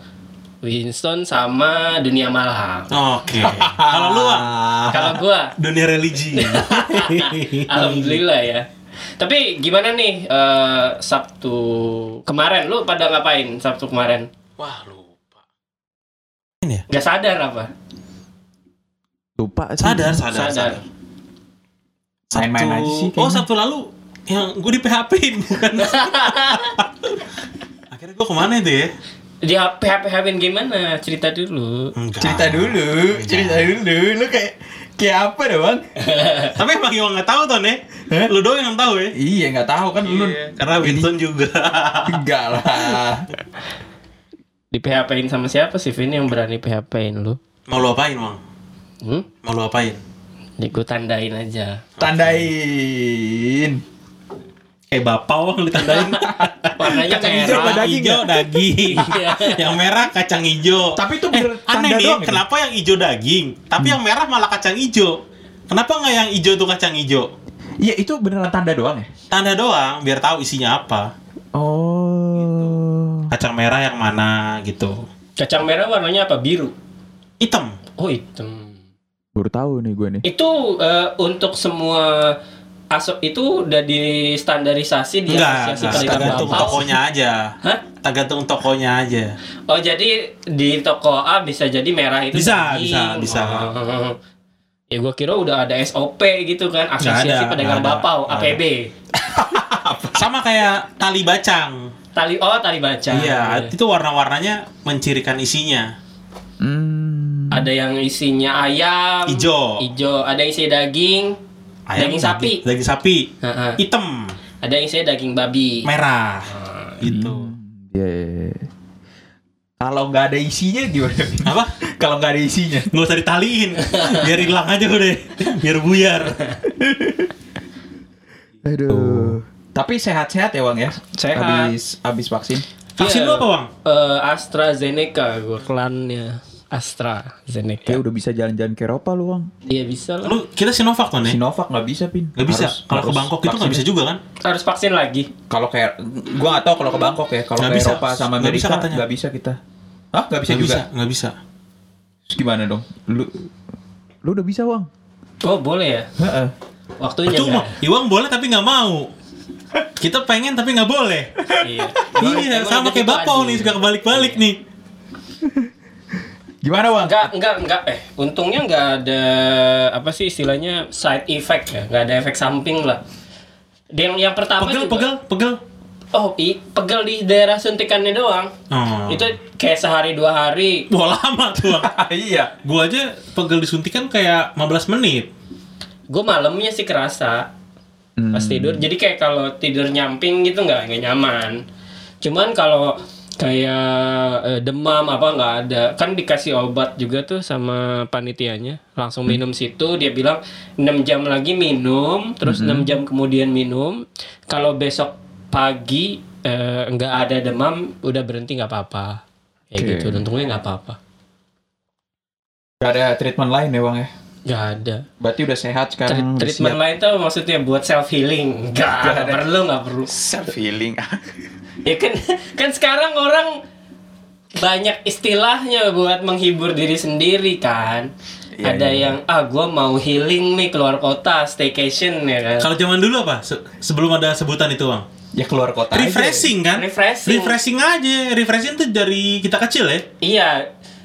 Winston 0.65 1.21
sama 1.23 2.01
dunia 2.01 2.33
malam. 2.33 2.89
Oke. 2.89 3.45
Kalau 3.95 4.09
lu 4.17 4.25
Kalau 4.91 5.13
gua 5.21 5.53
dunia 5.61 5.85
religi. 5.85 6.41
alhamdulillah 7.73 8.41
ya. 8.41 8.61
Tapi 9.21 9.61
gimana 9.61 9.93
nih 9.93 10.25
eh, 10.25 10.87
Sabtu 10.99 11.57
kemarin 12.25 12.73
lu 12.73 12.89
pada 12.89 13.13
ngapain 13.13 13.61
Sabtu 13.61 13.93
kemarin? 13.93 14.33
Wah 14.57 14.81
lupa. 14.89 15.45
Gak 16.65 17.05
sadar 17.05 17.37
apa? 17.37 17.65
Lupa 19.37 19.77
sih. 19.77 19.85
Sadar, 19.85 20.17
sadar, 20.17 20.49
Sadar. 20.49 20.73
sadar. 20.73 20.75
Main-main 22.37 22.81
aja 22.81 22.91
sih 22.91 23.07
Oh 23.13 23.15
kayaknya. 23.29 23.33
Sabtu 23.37 23.53
lalu 23.53 23.79
yang 24.27 24.57
gue 24.59 24.73
di 24.75 24.81
PHP-in 24.83 25.35
bukan? 25.45 25.73
Akhirnya 27.95 28.15
gue 28.17 28.27
ke 28.27 28.35
mana 28.35 28.59
itu 28.59 28.73
ya? 28.73 28.89
Dia 29.45 29.77
PHP 29.77 30.05
HPin 30.09 30.37
gimana? 30.41 30.97
Cerita 30.97 31.29
dulu. 31.29 31.93
Enggak. 31.93 32.25
Cerita 32.25 32.47
dulu, 32.49 33.21
cerita 33.29 33.57
dulu. 33.61 33.99
Lu 34.17 34.27
kayak 34.33 34.53
kayak 34.97 35.17
apa 35.33 35.43
dong, 35.53 35.61
Bang? 35.61 35.79
Tapi 36.59 36.71
emang 36.73 36.93
Iwan 36.97 37.13
nggak 37.21 37.29
tahu 37.29 37.43
tuh 37.45 37.61
nih. 37.61 37.77
Lu 38.33 38.41
doang 38.41 38.65
yang 38.65 38.77
tahu 38.81 38.97
ya. 38.97 39.13
Iya, 39.13 39.47
nggak 39.53 39.69
tahu 39.69 39.89
kan 39.93 40.05
lu. 40.09 40.25
Karena 40.57 40.77
Winston 40.81 41.21
juga. 41.21 41.53
Enggak 42.13 42.45
lah. 42.57 42.65
Di 44.73 44.79
PHP-in 44.81 45.29
sama 45.29 45.53
siapa 45.53 45.77
sih 45.77 45.93
Vin 45.93 46.17
yang 46.17 46.27
berani 46.33 46.57
PHP-in 46.57 47.21
lu? 47.21 47.37
Mau 47.69 47.77
lu 47.77 47.93
apain, 47.93 48.17
Bang? 48.17 48.41
Hmm? 49.05 49.23
Mau 49.45 49.53
lu 49.53 49.69
apain? 49.69 49.93
Nih 50.57 50.73
gue 50.73 50.85
tandain 50.89 51.33
aja. 51.37 51.85
Tandain. 52.01 53.96
Eh 54.87 55.03
bapau 55.03 55.59
ditandain. 55.59 56.15
Warnanya 56.79 57.19
Kacang 57.19 57.33
hijau 57.35 57.59
merah. 57.59 57.67
apa 57.67 57.71
daging 57.75 57.95
hijau 57.99 58.21
daging. 58.23 58.95
Iya. 59.17 59.31
yang 59.59 59.75
merah 59.75 60.07
kacang 60.09 60.43
hijau. 60.47 60.95
Tapi 60.95 61.13
itu 61.19 61.27
eh, 61.27 61.33
bener 61.35 61.51
aneh 61.59 61.67
tanda 61.67 61.89
nih, 61.91 62.05
doang 62.07 62.21
ya? 62.21 62.27
kenapa 62.29 62.55
yang 62.63 62.73
hijau 62.73 62.97
daging, 62.97 63.47
tapi 63.67 63.87
yang 63.91 64.03
merah 64.05 64.25
malah 64.29 64.47
kacang 64.47 64.77
hijau? 64.79 65.27
Kenapa 65.67 65.91
nggak 65.99 66.15
yang 66.15 66.29
hijau 66.31 66.53
tuh 66.55 66.69
kacang 66.71 66.95
hijau? 66.95 67.25
Iya, 67.77 67.95
itu 67.99 68.13
beneran 68.23 68.49
tanda 68.49 68.71
doang 68.73 69.03
ya? 69.03 69.07
Tanda 69.27 69.53
doang, 69.53 70.01
biar 70.01 70.23
tahu 70.23 70.41
isinya 70.41 70.79
apa. 70.79 71.19
Oh. 71.51 73.27
Kacang 73.27 73.59
merah 73.59 73.83
yang 73.83 73.99
mana 73.99 74.63
gitu. 74.63 75.03
Kacang 75.35 75.67
merah 75.67 75.91
warnanya 75.91 76.31
apa? 76.31 76.39
Biru. 76.39 76.71
Hitam. 77.37 77.75
Oh 77.99 78.07
hitam. 78.07 78.79
Baru 79.35 79.51
tahu 79.51 79.73
nih 79.83 79.93
gue 79.93 80.09
nih. 80.17 80.23
Itu 80.25 80.79
eh, 80.79 81.09
untuk 81.19 81.53
semua 81.59 82.37
asap 82.87 83.35
itu 83.35 83.67
udah 83.67 83.83
distandarisasi 83.83 85.27
di 85.27 85.35
Enggak, 85.35 85.75
asosiasi 85.75 86.07
tergantung 86.07 86.51
tokonya 86.51 86.97
aja. 87.11 87.33
Hah? 87.59 87.79
Tergantung 87.99 88.41
tokonya 88.47 88.91
aja. 89.03 89.25
Oh 89.67 89.79
jadi 89.83 90.31
di 90.47 90.81
toko 90.87 91.19
A 91.19 91.43
bisa 91.43 91.67
jadi 91.67 91.91
merah 91.91 92.23
itu 92.23 92.39
Bisa, 92.39 92.79
daging. 92.79 93.19
bisa, 93.23 93.43
bisa. 93.43 93.43
Oh. 93.75 94.15
Ya 94.87 95.03
gue 95.03 95.15
kira 95.19 95.35
udah 95.35 95.67
ada 95.67 95.75
SOP 95.83 96.23
gitu 96.47 96.71
kan 96.71 96.87
Asosiasi 96.87 97.43
ada, 97.43 97.51
Pedagang. 97.51 97.83
Bapau 97.83 98.31
APB. 98.31 98.95
Sama 100.23 100.47
kayak 100.47 100.95
tali 100.95 101.27
bacang. 101.27 101.91
Tali 102.15 102.39
oh 102.39 102.59
tali 102.63 102.79
baca. 102.79 103.13
Iya, 103.13 103.67
itu 103.69 103.85
warna-warnanya 103.85 104.71
mencirikan 104.87 105.37
isinya. 105.37 105.99
Hmm. 106.63 107.51
Ada 107.51 107.69
yang 107.69 107.93
isinya 107.99 108.65
ayam. 108.65 109.27
Ijo. 109.29 109.83
Ijo. 109.83 110.23
Ada 110.23 110.41
yang 110.47 110.51
isinya 110.55 110.71
daging. 111.87 112.03
daging 112.11 112.23
sapi. 112.23 112.53
Daging 112.67 112.87
sapi. 112.87 113.17
Heeh. 113.39 113.71
Hitam. 113.79 114.27
Ada 114.59 114.73
yang 114.75 114.85
isinya 114.85 115.05
daging 115.15 115.33
babi. 115.33 115.71
Merah. 115.87 116.43
Gitu. 116.99 117.35
Iya. 117.95 118.07
iya, 118.09 118.27
iya. 118.51 118.67
Kalau 119.77 120.09
nggak 120.09 120.33
ada 120.33 120.39
isinya 120.41 120.83
gimana? 120.89 121.25
Apa? 121.45 121.65
Kalau 122.03 122.17
nggak 122.17 122.33
ada 122.33 122.41
isinya. 122.41 122.81
Nggak 122.81 123.05
usah 123.07 123.19
ditaliin. 123.21 123.71
Biar 124.25 124.41
hilang 124.41 124.67
aja 124.67 124.85
udah. 124.89 125.15
Biar 125.61 125.77
buyar. 125.85 126.23
Aduh. 128.65 129.45
Tapi 129.71 130.01
sehat-sehat 130.01 130.57
ya, 130.57 130.63
Bang 130.65 130.81
ya? 130.81 130.91
Sehat. 131.15 131.37
Habis 131.37 132.01
habis 132.01 132.27
vaksin. 132.33 132.59
Vaksin 132.97 133.23
Iya. 133.23 133.29
lu 133.29 133.33
apa, 133.37 133.47
Bang? 133.47 133.65
Eh, 133.85 134.19
AstraZeneca 134.33 135.37
gue 135.45 135.61
klannya 135.61 136.41
AstraZeneca. 136.67 137.95
Ya 137.95 137.99
udah 138.03 138.11
bisa 138.11 138.35
jalan-jalan 138.35 138.75
ke 138.75 138.83
Eropa 138.83 139.15
lu, 139.15 139.31
Bang. 139.31 139.43
Iya 139.63 139.87
bisa 139.87 140.19
lah. 140.19 140.27
Lu 140.27 140.51
kita 140.51 140.75
Sinovac 140.75 141.15
tuh 141.15 141.23
nih. 141.23 141.39
Sinovac 141.39 141.71
nggak 141.71 141.87
bisa, 141.87 142.05
Pin. 142.11 142.27
Nggak 142.35 142.49
bisa. 142.51 142.67
Kalau 142.91 143.03
ke 143.07 143.13
Bangkok 143.15 143.41
itu 143.47 143.55
nggak 143.55 143.73
bisa 143.73 143.85
juga 143.87 144.03
kan? 144.11 144.17
Harus 144.43 144.63
vaksin 144.67 144.91
lagi. 144.91 145.31
Kalau 145.47 145.71
kayak 145.71 146.03
gua 146.43 146.59
nggak 146.59 146.65
tahu 146.67 146.75
kalau 146.83 146.91
ke 146.91 147.01
Bangkok 147.01 147.29
ya. 147.31 147.43
Kalau 147.47 147.59
Nggak 147.63 147.71
ke 147.71 147.79
bisa. 147.79 147.91
Eropa 147.95 148.09
sama 148.13 148.37
bisa 148.37 148.43
Amerika 148.43 148.67
katanya. 148.75 148.97
nggak 148.99 149.11
bisa 149.15 149.27
kita. 149.31 149.53
Hah? 150.11 150.25
Nggak 150.27 150.41
bisa 150.43 150.51
Nggak 150.53 150.63
juga. 150.67 150.75
bisa. 150.75 150.81
Nggak 150.91 151.09
bisa. 151.09 151.29
Terus 152.27 152.37
gimana 152.37 152.63
dong? 152.67 152.83
Lu 153.07 153.25
lu 154.27 154.29
udah 154.35 154.47
bisa, 154.47 154.67
Bang? 154.67 154.91
Oh 155.47 155.59
boleh 155.63 155.87
ya. 155.87 156.03
Heeh. 156.19 156.47
Waktunya 156.99 157.39
Cuma? 157.39 157.63
Iwang 157.79 158.11
boleh 158.11 158.27
tapi 158.27 158.51
nggak 158.51 158.67
mau. 158.67 159.11
Kita 159.95 160.27
pengen 160.27 160.59
tapi 160.59 160.75
nggak 160.75 160.91
boleh. 160.91 161.31
Iya. 161.67 161.87
iya, 162.43 162.59
sama 162.67 162.91
kayak 162.91 163.07
aja. 163.07 163.43
nih, 163.47 163.55
suka 163.59 163.73
kebalik-balik 163.79 164.35
nih. 164.35 164.55
Gimana, 166.67 166.91
Bang? 166.91 167.07
Enggak, 167.07 167.27
enggak, 167.31 167.55
enggak. 167.63 167.83
Eh, 167.87 167.99
untungnya 168.19 168.67
enggak 168.67 168.87
ada 169.03 169.23
apa 169.95 170.11
sih 170.11 170.27
istilahnya 170.27 170.91
side 170.91 171.31
effect 171.31 171.71
ya, 171.71 171.83
enggak 171.87 172.03
ada 172.11 172.15
efek 172.19 172.35
samping 172.35 172.83
lah. 172.83 173.07
Dan 173.87 174.19
yang 174.19 174.35
pertama 174.35 174.67
Pegel, 174.67 174.91
juga, 174.91 174.91
pegel, 174.91 175.15
pegel. 175.31 175.53
Oh, 176.11 176.35
i, 176.39 176.59
pegel 176.59 177.07
di 177.07 177.15
daerah 177.23 177.55
suntikannya 177.55 178.11
doang. 178.11 178.51
Oh. 178.67 179.07
Itu 179.07 179.23
kayak 179.55 179.79
sehari 179.79 180.19
dua 180.19 180.35
hari. 180.35 180.91
Wah 180.91 181.15
lama 181.15 181.55
tuh 181.55 181.71
iya. 182.11 182.59
Gua 182.67 182.91
aja 182.91 183.15
pegel 183.35 183.63
disuntikan 183.63 184.11
kayak 184.11 184.59
15 184.59 184.91
menit. 184.99 185.31
Gue 186.07 186.23
malamnya 186.23 186.75
sih 186.75 186.83
kerasa 186.83 187.55
Hmm. 188.17 188.33
pas 188.33 188.41
tidur. 188.41 188.73
Jadi 188.81 188.97
kayak 188.97 189.21
kalau 189.21 189.45
tidur 189.61 189.93
nyamping 189.93 190.41
gitu 190.41 190.65
nggak 190.65 190.89
nggak 190.89 191.03
nyaman. 191.05 191.69
Cuman 192.17 192.57
kalau 192.57 192.97
kayak 193.37 193.85
eh, 194.43 194.61
demam 194.65 195.05
apa 195.07 195.27
nggak 195.37 195.55
ada 195.65 195.83
kan 195.93 196.17
dikasih 196.17 196.57
obat 196.57 196.97
juga 196.97 197.21
tuh 197.23 197.45
sama 197.45 198.09
panitianya 198.09 198.81
langsung 198.97 199.29
minum 199.29 199.53
situ 199.53 200.01
dia 200.01 200.09
bilang 200.11 200.41
6 200.75 200.85
jam 201.05 201.21
lagi 201.23 201.53
minum 201.53 202.33
terus 202.33 202.65
6 202.65 202.89
jam 202.89 203.05
kemudian 203.05 203.53
minum 203.53 204.09
kalau 204.45 204.73
besok 204.73 205.21
pagi 205.49 206.19
eh, 206.41 206.89
nggak 206.89 207.13
ada 207.29 207.37
demam 207.45 207.93
udah 208.01 208.23
berhenti 208.25 208.57
nggak 208.57 208.73
apa-apa 208.73 209.27
Kayak 209.67 209.83
Oke. 209.83 209.93
gitu. 209.99 210.05
Untungnya 210.15 210.45
nggak 210.55 210.63
apa-apa. 210.63 210.95
Gak 212.79 212.91
ada 212.95 213.19
treatment 213.19 213.51
lain 213.51 213.75
ya 213.75 213.81
bang 213.83 213.97
ya? 213.99 214.09
Nggak 214.47 214.63
ada. 214.71 214.97
Berarti 215.19 215.41
udah 215.43 215.59
sehat 215.59 215.87
sekarang. 215.91 216.39
treatment 216.39 216.77
siap. 216.77 216.83
lain 216.87 216.95
tuh 217.03 217.13
maksudnya 217.19 217.57
buat 217.59 217.83
self 217.83 218.07
healing. 218.15 218.71
Nggak, 218.71 218.87
Nggak 218.87 219.03
nggak 219.11 219.27
ada. 219.27 219.33
perlu, 219.35 219.59
nggak 219.67 219.83
perlu. 219.83 220.05
self 220.07 220.55
healing. 220.55 220.95
Ya 221.83 221.97
kan, 221.97 222.13
kan 222.55 222.71
sekarang 222.71 223.13
orang 223.13 223.49
banyak 224.57 225.05
istilahnya 225.05 225.93
buat 225.93 226.23
menghibur 226.23 226.73
diri 226.73 226.97
sendiri 226.97 227.59
kan. 227.59 228.15
Iya, 228.57 228.73
ada 228.73 228.89
iya. 228.89 229.01
yang 229.03 229.17
ah 229.27 229.45
gue 229.45 229.67
mau 229.67 229.93
healing 229.97 230.57
nih 230.57 230.69
keluar 230.71 230.97
kota 230.97 231.45
staycation 231.45 232.25
ya 232.25 232.41
kan. 232.43 232.59
Kalau 232.63 232.73
zaman 232.75 232.97
dulu 232.97 233.21
apa? 233.21 233.45
Se- 233.45 233.61
sebelum 233.79 234.09
ada 234.13 234.33
sebutan 234.33 234.73
itu, 234.73 234.89
Bang. 234.89 235.05
ya 235.33 235.45
keluar 235.45 235.71
kota. 235.71 235.93
aja. 235.93 236.01
Refreshing 236.01 236.65
kan? 236.65 236.81
Refreshing. 236.81 237.37
Refreshing 237.37 237.77
aja. 237.77 238.17
Refreshing 238.33 238.75
tuh 238.75 238.89
dari 238.89 239.45
kita 239.45 239.61
kecil 239.61 239.85
ya. 239.87 240.01
Iya. 240.19 240.51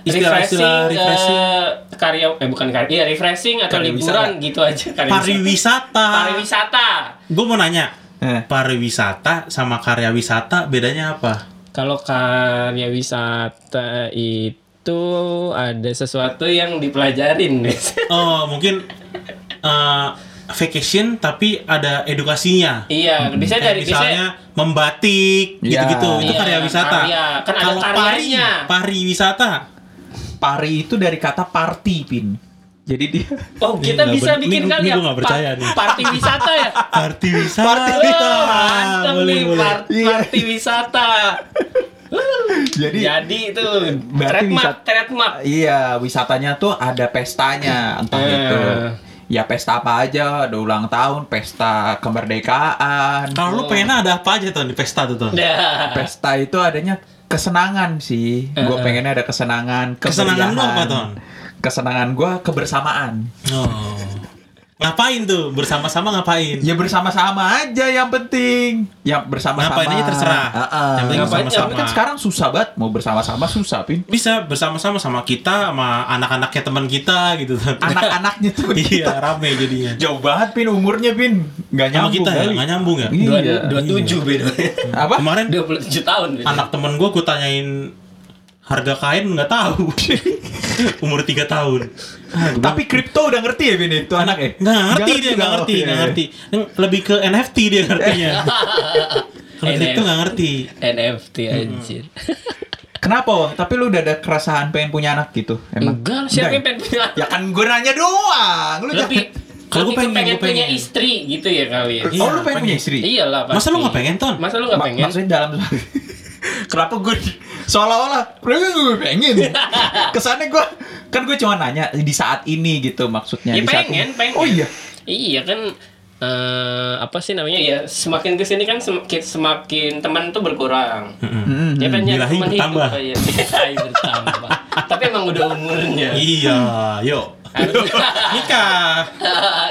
Istilah-istilah 0.01 0.87
refreshing, 0.87 0.97
refreshing. 0.97 1.37
eh, 1.37 1.67
karya 1.93 2.27
eh 2.33 2.47
bukan 2.49 2.73
karya 2.73 2.89
iya 2.89 3.03
refreshing 3.05 3.61
atau 3.61 3.77
Karya 3.77 3.93
liburan 3.93 4.29
gitu 4.41 4.57
aja 4.57 4.89
karya 4.97 5.13
Pariwisata. 5.13 6.07
pariwisata 6.25 6.89
Gue 7.29 7.45
mau 7.45 7.53
nanya, 7.53 7.93
Eh, 8.21 8.45
pariwisata 8.45 9.49
sama 9.49 9.81
karya 9.81 10.09
wisata 10.09 10.65
bedanya 10.65 11.17
apa? 11.17 11.49
kalau 11.71 11.97
karya 11.97 12.85
wisata 12.87 14.11
itu 14.11 15.01
ada 15.49 15.89
sesuatu 15.89 16.43
yang 16.43 16.77
dipelajarin 16.77 17.65
Oh, 18.13 18.45
mungkin 18.45 18.85
eh, 19.57 20.07
vacation 20.51 21.15
tapi 21.15 21.63
ada 21.63 22.03
edukasinya. 22.03 22.85
iya 22.85 23.31
bisa 23.31 23.55
Kayak 23.55 23.65
dari 23.65 23.81
bisa 23.81 23.95
misalnya 23.95 24.25
membatik 24.53 25.45
Iya. 25.57 25.87
gitu-gitu 25.87 26.09
itu 26.19 26.29
Iya, 26.29 26.37
karya 26.37 26.59
wisata. 26.59 26.99
karya. 27.01 27.25
Kan 27.41 27.53
ada 27.55 27.63
Kalau 27.63 27.81
pari, 27.81 28.27
pariwisata. 28.67 29.51
pari 30.37 30.73
itu 30.83 30.93
dari 30.93 31.17
kata 31.17 31.47
party 31.47 31.97
pin. 32.03 32.27
Jadi 32.91 33.05
dia 33.09 33.25
oh 33.57 33.73
kita 33.77 34.03
bisa 34.07 34.35
bikin 34.35 34.61
ini- 34.61 34.69
kali 34.69 34.83
ini 34.83 34.91
ya 34.91 34.95
nggak 34.97 35.17
percaya 35.17 35.49
nih. 35.53 35.69
party 35.71 36.03
wisata 36.09 36.51
ya 36.53 36.69
Party 36.97 37.29
wisata. 37.31 37.67
Oh, 38.11 38.43
mantep 38.45 39.13
Boleh, 39.13 39.25
nih 39.25 39.41
boleh. 39.45 39.57
par- 39.57 39.85
Iya. 39.87 40.05
party 40.11 40.39
wisata 40.45 41.07
jadi 42.73 42.97
jadi 42.99 43.37
itu 43.49 43.65
trademark 44.13 44.83
trademark 44.83 45.33
iya 45.41 45.95
wisatanya 45.95 46.55
tuh 46.55 46.73
ada 46.73 47.07
pestanya 47.07 47.95
entah 47.97 48.19
Eh. 48.19 48.27
itu 48.29 48.59
ya 49.29 49.47
pesta 49.47 49.79
apa 49.79 50.03
aja 50.03 50.43
ada 50.43 50.57
ulang 50.57 50.85
tahun 50.87 51.23
pesta 51.25 51.95
kemerdekaan 51.97 53.31
Kalau 53.31 53.51
lu 53.55 53.63
pengen 53.65 53.87
ada 53.93 54.19
apa 54.19 54.35
aja 54.35 54.51
tuh 54.51 54.65
di 54.65 54.75
pesta 54.75 55.07
tuh 55.07 55.15
tuh? 55.17 55.31
Dah. 55.31 55.95
pesta 55.95 56.35
itu 56.35 56.59
adanya 56.59 56.99
kesenangan 57.25 57.95
sih 57.97 58.51
gue 58.51 58.59
Eh. 58.69 58.81
pengennya 58.81 59.11
ada 59.13 59.23
kesenangan 59.23 59.95
Kesenangan 59.95 60.51
lu 60.51 60.59
apa, 60.59 60.83
Ton? 60.83 61.09
Kesenangan 61.61 62.11
gue 62.11 62.31
kebersamaan 62.41 63.29
Oh. 63.47 63.69
Ngapain 64.81 65.21
tuh? 65.23 65.53
Bersama-sama 65.53 66.09
ngapain? 66.11 66.57
ya 66.57 66.73
bersama-sama 66.73 67.53
aja 67.53 67.85
yang 67.85 68.09
penting 68.09 68.89
yang 69.05 69.21
bersama-sama 69.23 69.77
Ngapain 69.77 69.93
aja 69.93 70.03
terserah. 70.03 70.47
Heeh. 70.49 70.57
Yang 70.57 71.05
penting 71.05 71.19
Ngapain- 71.21 71.45
bersama-sama. 71.45 71.61
Tapi 71.61 71.77
kan 71.77 71.87
sekarang 71.87 72.15
susah 72.17 72.47
banget 72.49 72.69
mau 72.75 72.89
bersama-sama 72.89 73.45
susah 73.45 73.85
pin 73.85 74.01
Bisa 74.03 74.41
bersama-sama 74.41 74.97
sama 74.97 75.21
kita 75.21 75.69
sama 75.69 76.09
anak-anaknya 76.09 76.61
teman 76.65 76.85
kita 76.87 77.19
gitu. 77.37 77.61
anak-anaknya 77.61 78.49
tuh 78.57 78.73
iya, 78.73 79.21
rame 79.21 79.53
jadinya. 79.53 79.91
jauh 79.95 80.17
banget 80.17 80.49
pin 80.51 80.65
umurnya 80.67 81.13
pin 81.13 81.45
nggak 81.69 81.87
Sama 81.87 81.95
nyambung 82.01 82.13
kita 82.17 82.29
ya, 82.31 82.41
kali. 82.41 82.53
nggak 82.57 82.67
nyambung 82.67 82.97
ya. 82.97 83.09
Iya. 83.11 83.29
dua 83.29 83.39
dua 83.69 83.81
tujuh 83.85 84.19
beda 84.19 84.45
apa 84.97 85.13
Kemarin 85.15 85.45
dua 85.47 85.63
puluh 85.63 85.77
tujuh 85.79 86.01
tahun 86.01 86.29
beda. 86.35 86.45
anak 86.47 86.67
temen 86.67 86.91
gue 86.97 87.09
gue 87.11 87.21
tanyain 87.23 87.67
harga 88.71 88.93
kain 88.95 89.27
nggak 89.27 89.51
tahu. 89.51 89.91
Umur 91.05 91.27
3 91.27 91.43
tahun. 91.45 91.91
tapi 92.63 92.87
kripto 92.87 93.27
udah 93.27 93.43
ngerti 93.43 93.63
ya 93.67 93.75
Vin 93.75 93.91
itu 93.91 94.15
anak 94.15 94.37
ya 94.39 94.49
Nggak 94.55 94.79
ngerti 94.87 95.11
dia, 95.19 95.31
nggak 95.35 95.49
oh, 95.51 95.53
ngerti, 95.59 95.73
iya, 95.75 95.83
nggak 95.83 95.91
iya. 95.91 96.03
ngerti. 96.07 96.23
Yang 96.31 96.63
Lebih 96.79 97.01
ke 97.03 97.15
NFT 97.19 97.57
dia 97.67 97.81
ngertinya. 97.85 98.31
Kalau 99.59 99.71
NFT. 99.75 99.83
itu 99.91 99.99
nggak 99.99 100.17
ngerti. 100.23 100.51
NFT 100.79 101.37
anjir 101.51 102.03
kenapa 103.01 103.31
Wang? 103.33 103.51
tapi 103.57 103.73
lu 103.81 103.89
udah 103.89 104.01
ada 104.05 104.15
keresahan 104.21 104.69
pengen 104.69 104.93
punya 104.93 105.17
anak 105.17 105.33
gitu 105.33 105.57
emang 105.73 105.99
enggak 105.99 106.29
siapa 106.29 106.53
yang 106.53 106.63
pengen 106.63 106.79
punya 106.85 107.01
ya 107.17 107.25
kan 107.25 107.41
gue 107.49 107.65
nanya 107.65 107.93
doang 107.97 108.77
lu 108.85 108.93
lebih 108.93 109.33
jangan 109.33 109.49
Kalau 109.71 109.87
gua 109.95 110.03
pengen, 110.03 110.13
pengen, 110.13 110.37
punya 110.37 110.65
istri 110.67 111.25
gitu 111.31 111.47
ya 111.47 111.65
kali 111.71 112.03
ya 112.03 112.11
oh 112.21 112.29
lu 112.29 112.39
pengen 112.45 112.61
punya 112.69 112.75
istri 112.77 112.99
iyalah 113.01 113.49
pasti 113.49 113.57
Masa 113.57 113.67
lu 113.73 113.77
nggak 113.81 113.95
pengen, 113.97 114.15
Ton? 114.21 114.35
masa 114.37 114.55
lu 114.61 114.65
nggak 114.69 114.79
Ma- 114.79 114.85
pengen 114.85 115.03
maksudnya 115.09 115.29
dalam 115.33 115.49
kenapa 116.65 116.97
gue 116.97 117.15
di- 117.15 117.37
seolah-olah 117.63 118.39
gue 118.39 118.57
pengen 118.97 119.53
kesannya 120.15 120.47
gue 120.47 120.63
kan 121.07 121.23
gue 121.23 121.35
cuma 121.35 121.55
nanya 121.55 121.91
di 121.91 122.11
saat 122.11 122.43
ini 122.45 122.81
gitu 122.81 123.05
maksudnya 123.05 123.53
Ya, 123.53 123.59
di 123.59 123.65
saat 123.65 123.85
pengen, 123.85 124.07
ini. 124.07 124.15
pengen. 124.15 124.35
oh 124.35 124.45
iya 124.45 124.67
Iya 125.01 125.41
kan 125.41 125.59
eh, 126.19 126.93
apa 126.95 127.17
sih 127.17 127.33
namanya 127.33 127.57
ya 127.57 127.77
semakin 127.83 128.37
ke 128.37 128.43
sini 128.43 128.63
kan 128.63 128.77
semakin 128.77 129.17
semakin 129.19 129.97
teman 129.97 130.29
tuh 130.29 130.39
berkurang. 130.39 131.17
Hmm, 131.17 131.73
Ya 131.75 131.89
kan 131.89 132.05
teman 132.05 132.29
bertambah. 132.45 132.89
hidup 132.93 133.01
ya. 133.03 133.15
Birahi 133.17 133.75
bertambah. 133.81 134.49
Tapi 134.85 135.03
emang 135.03 135.25
udah 135.27 135.45
umurnya. 135.49 136.13
Iya, 136.13 136.57
yuk. 137.01 137.40
Nikah. 138.33 139.07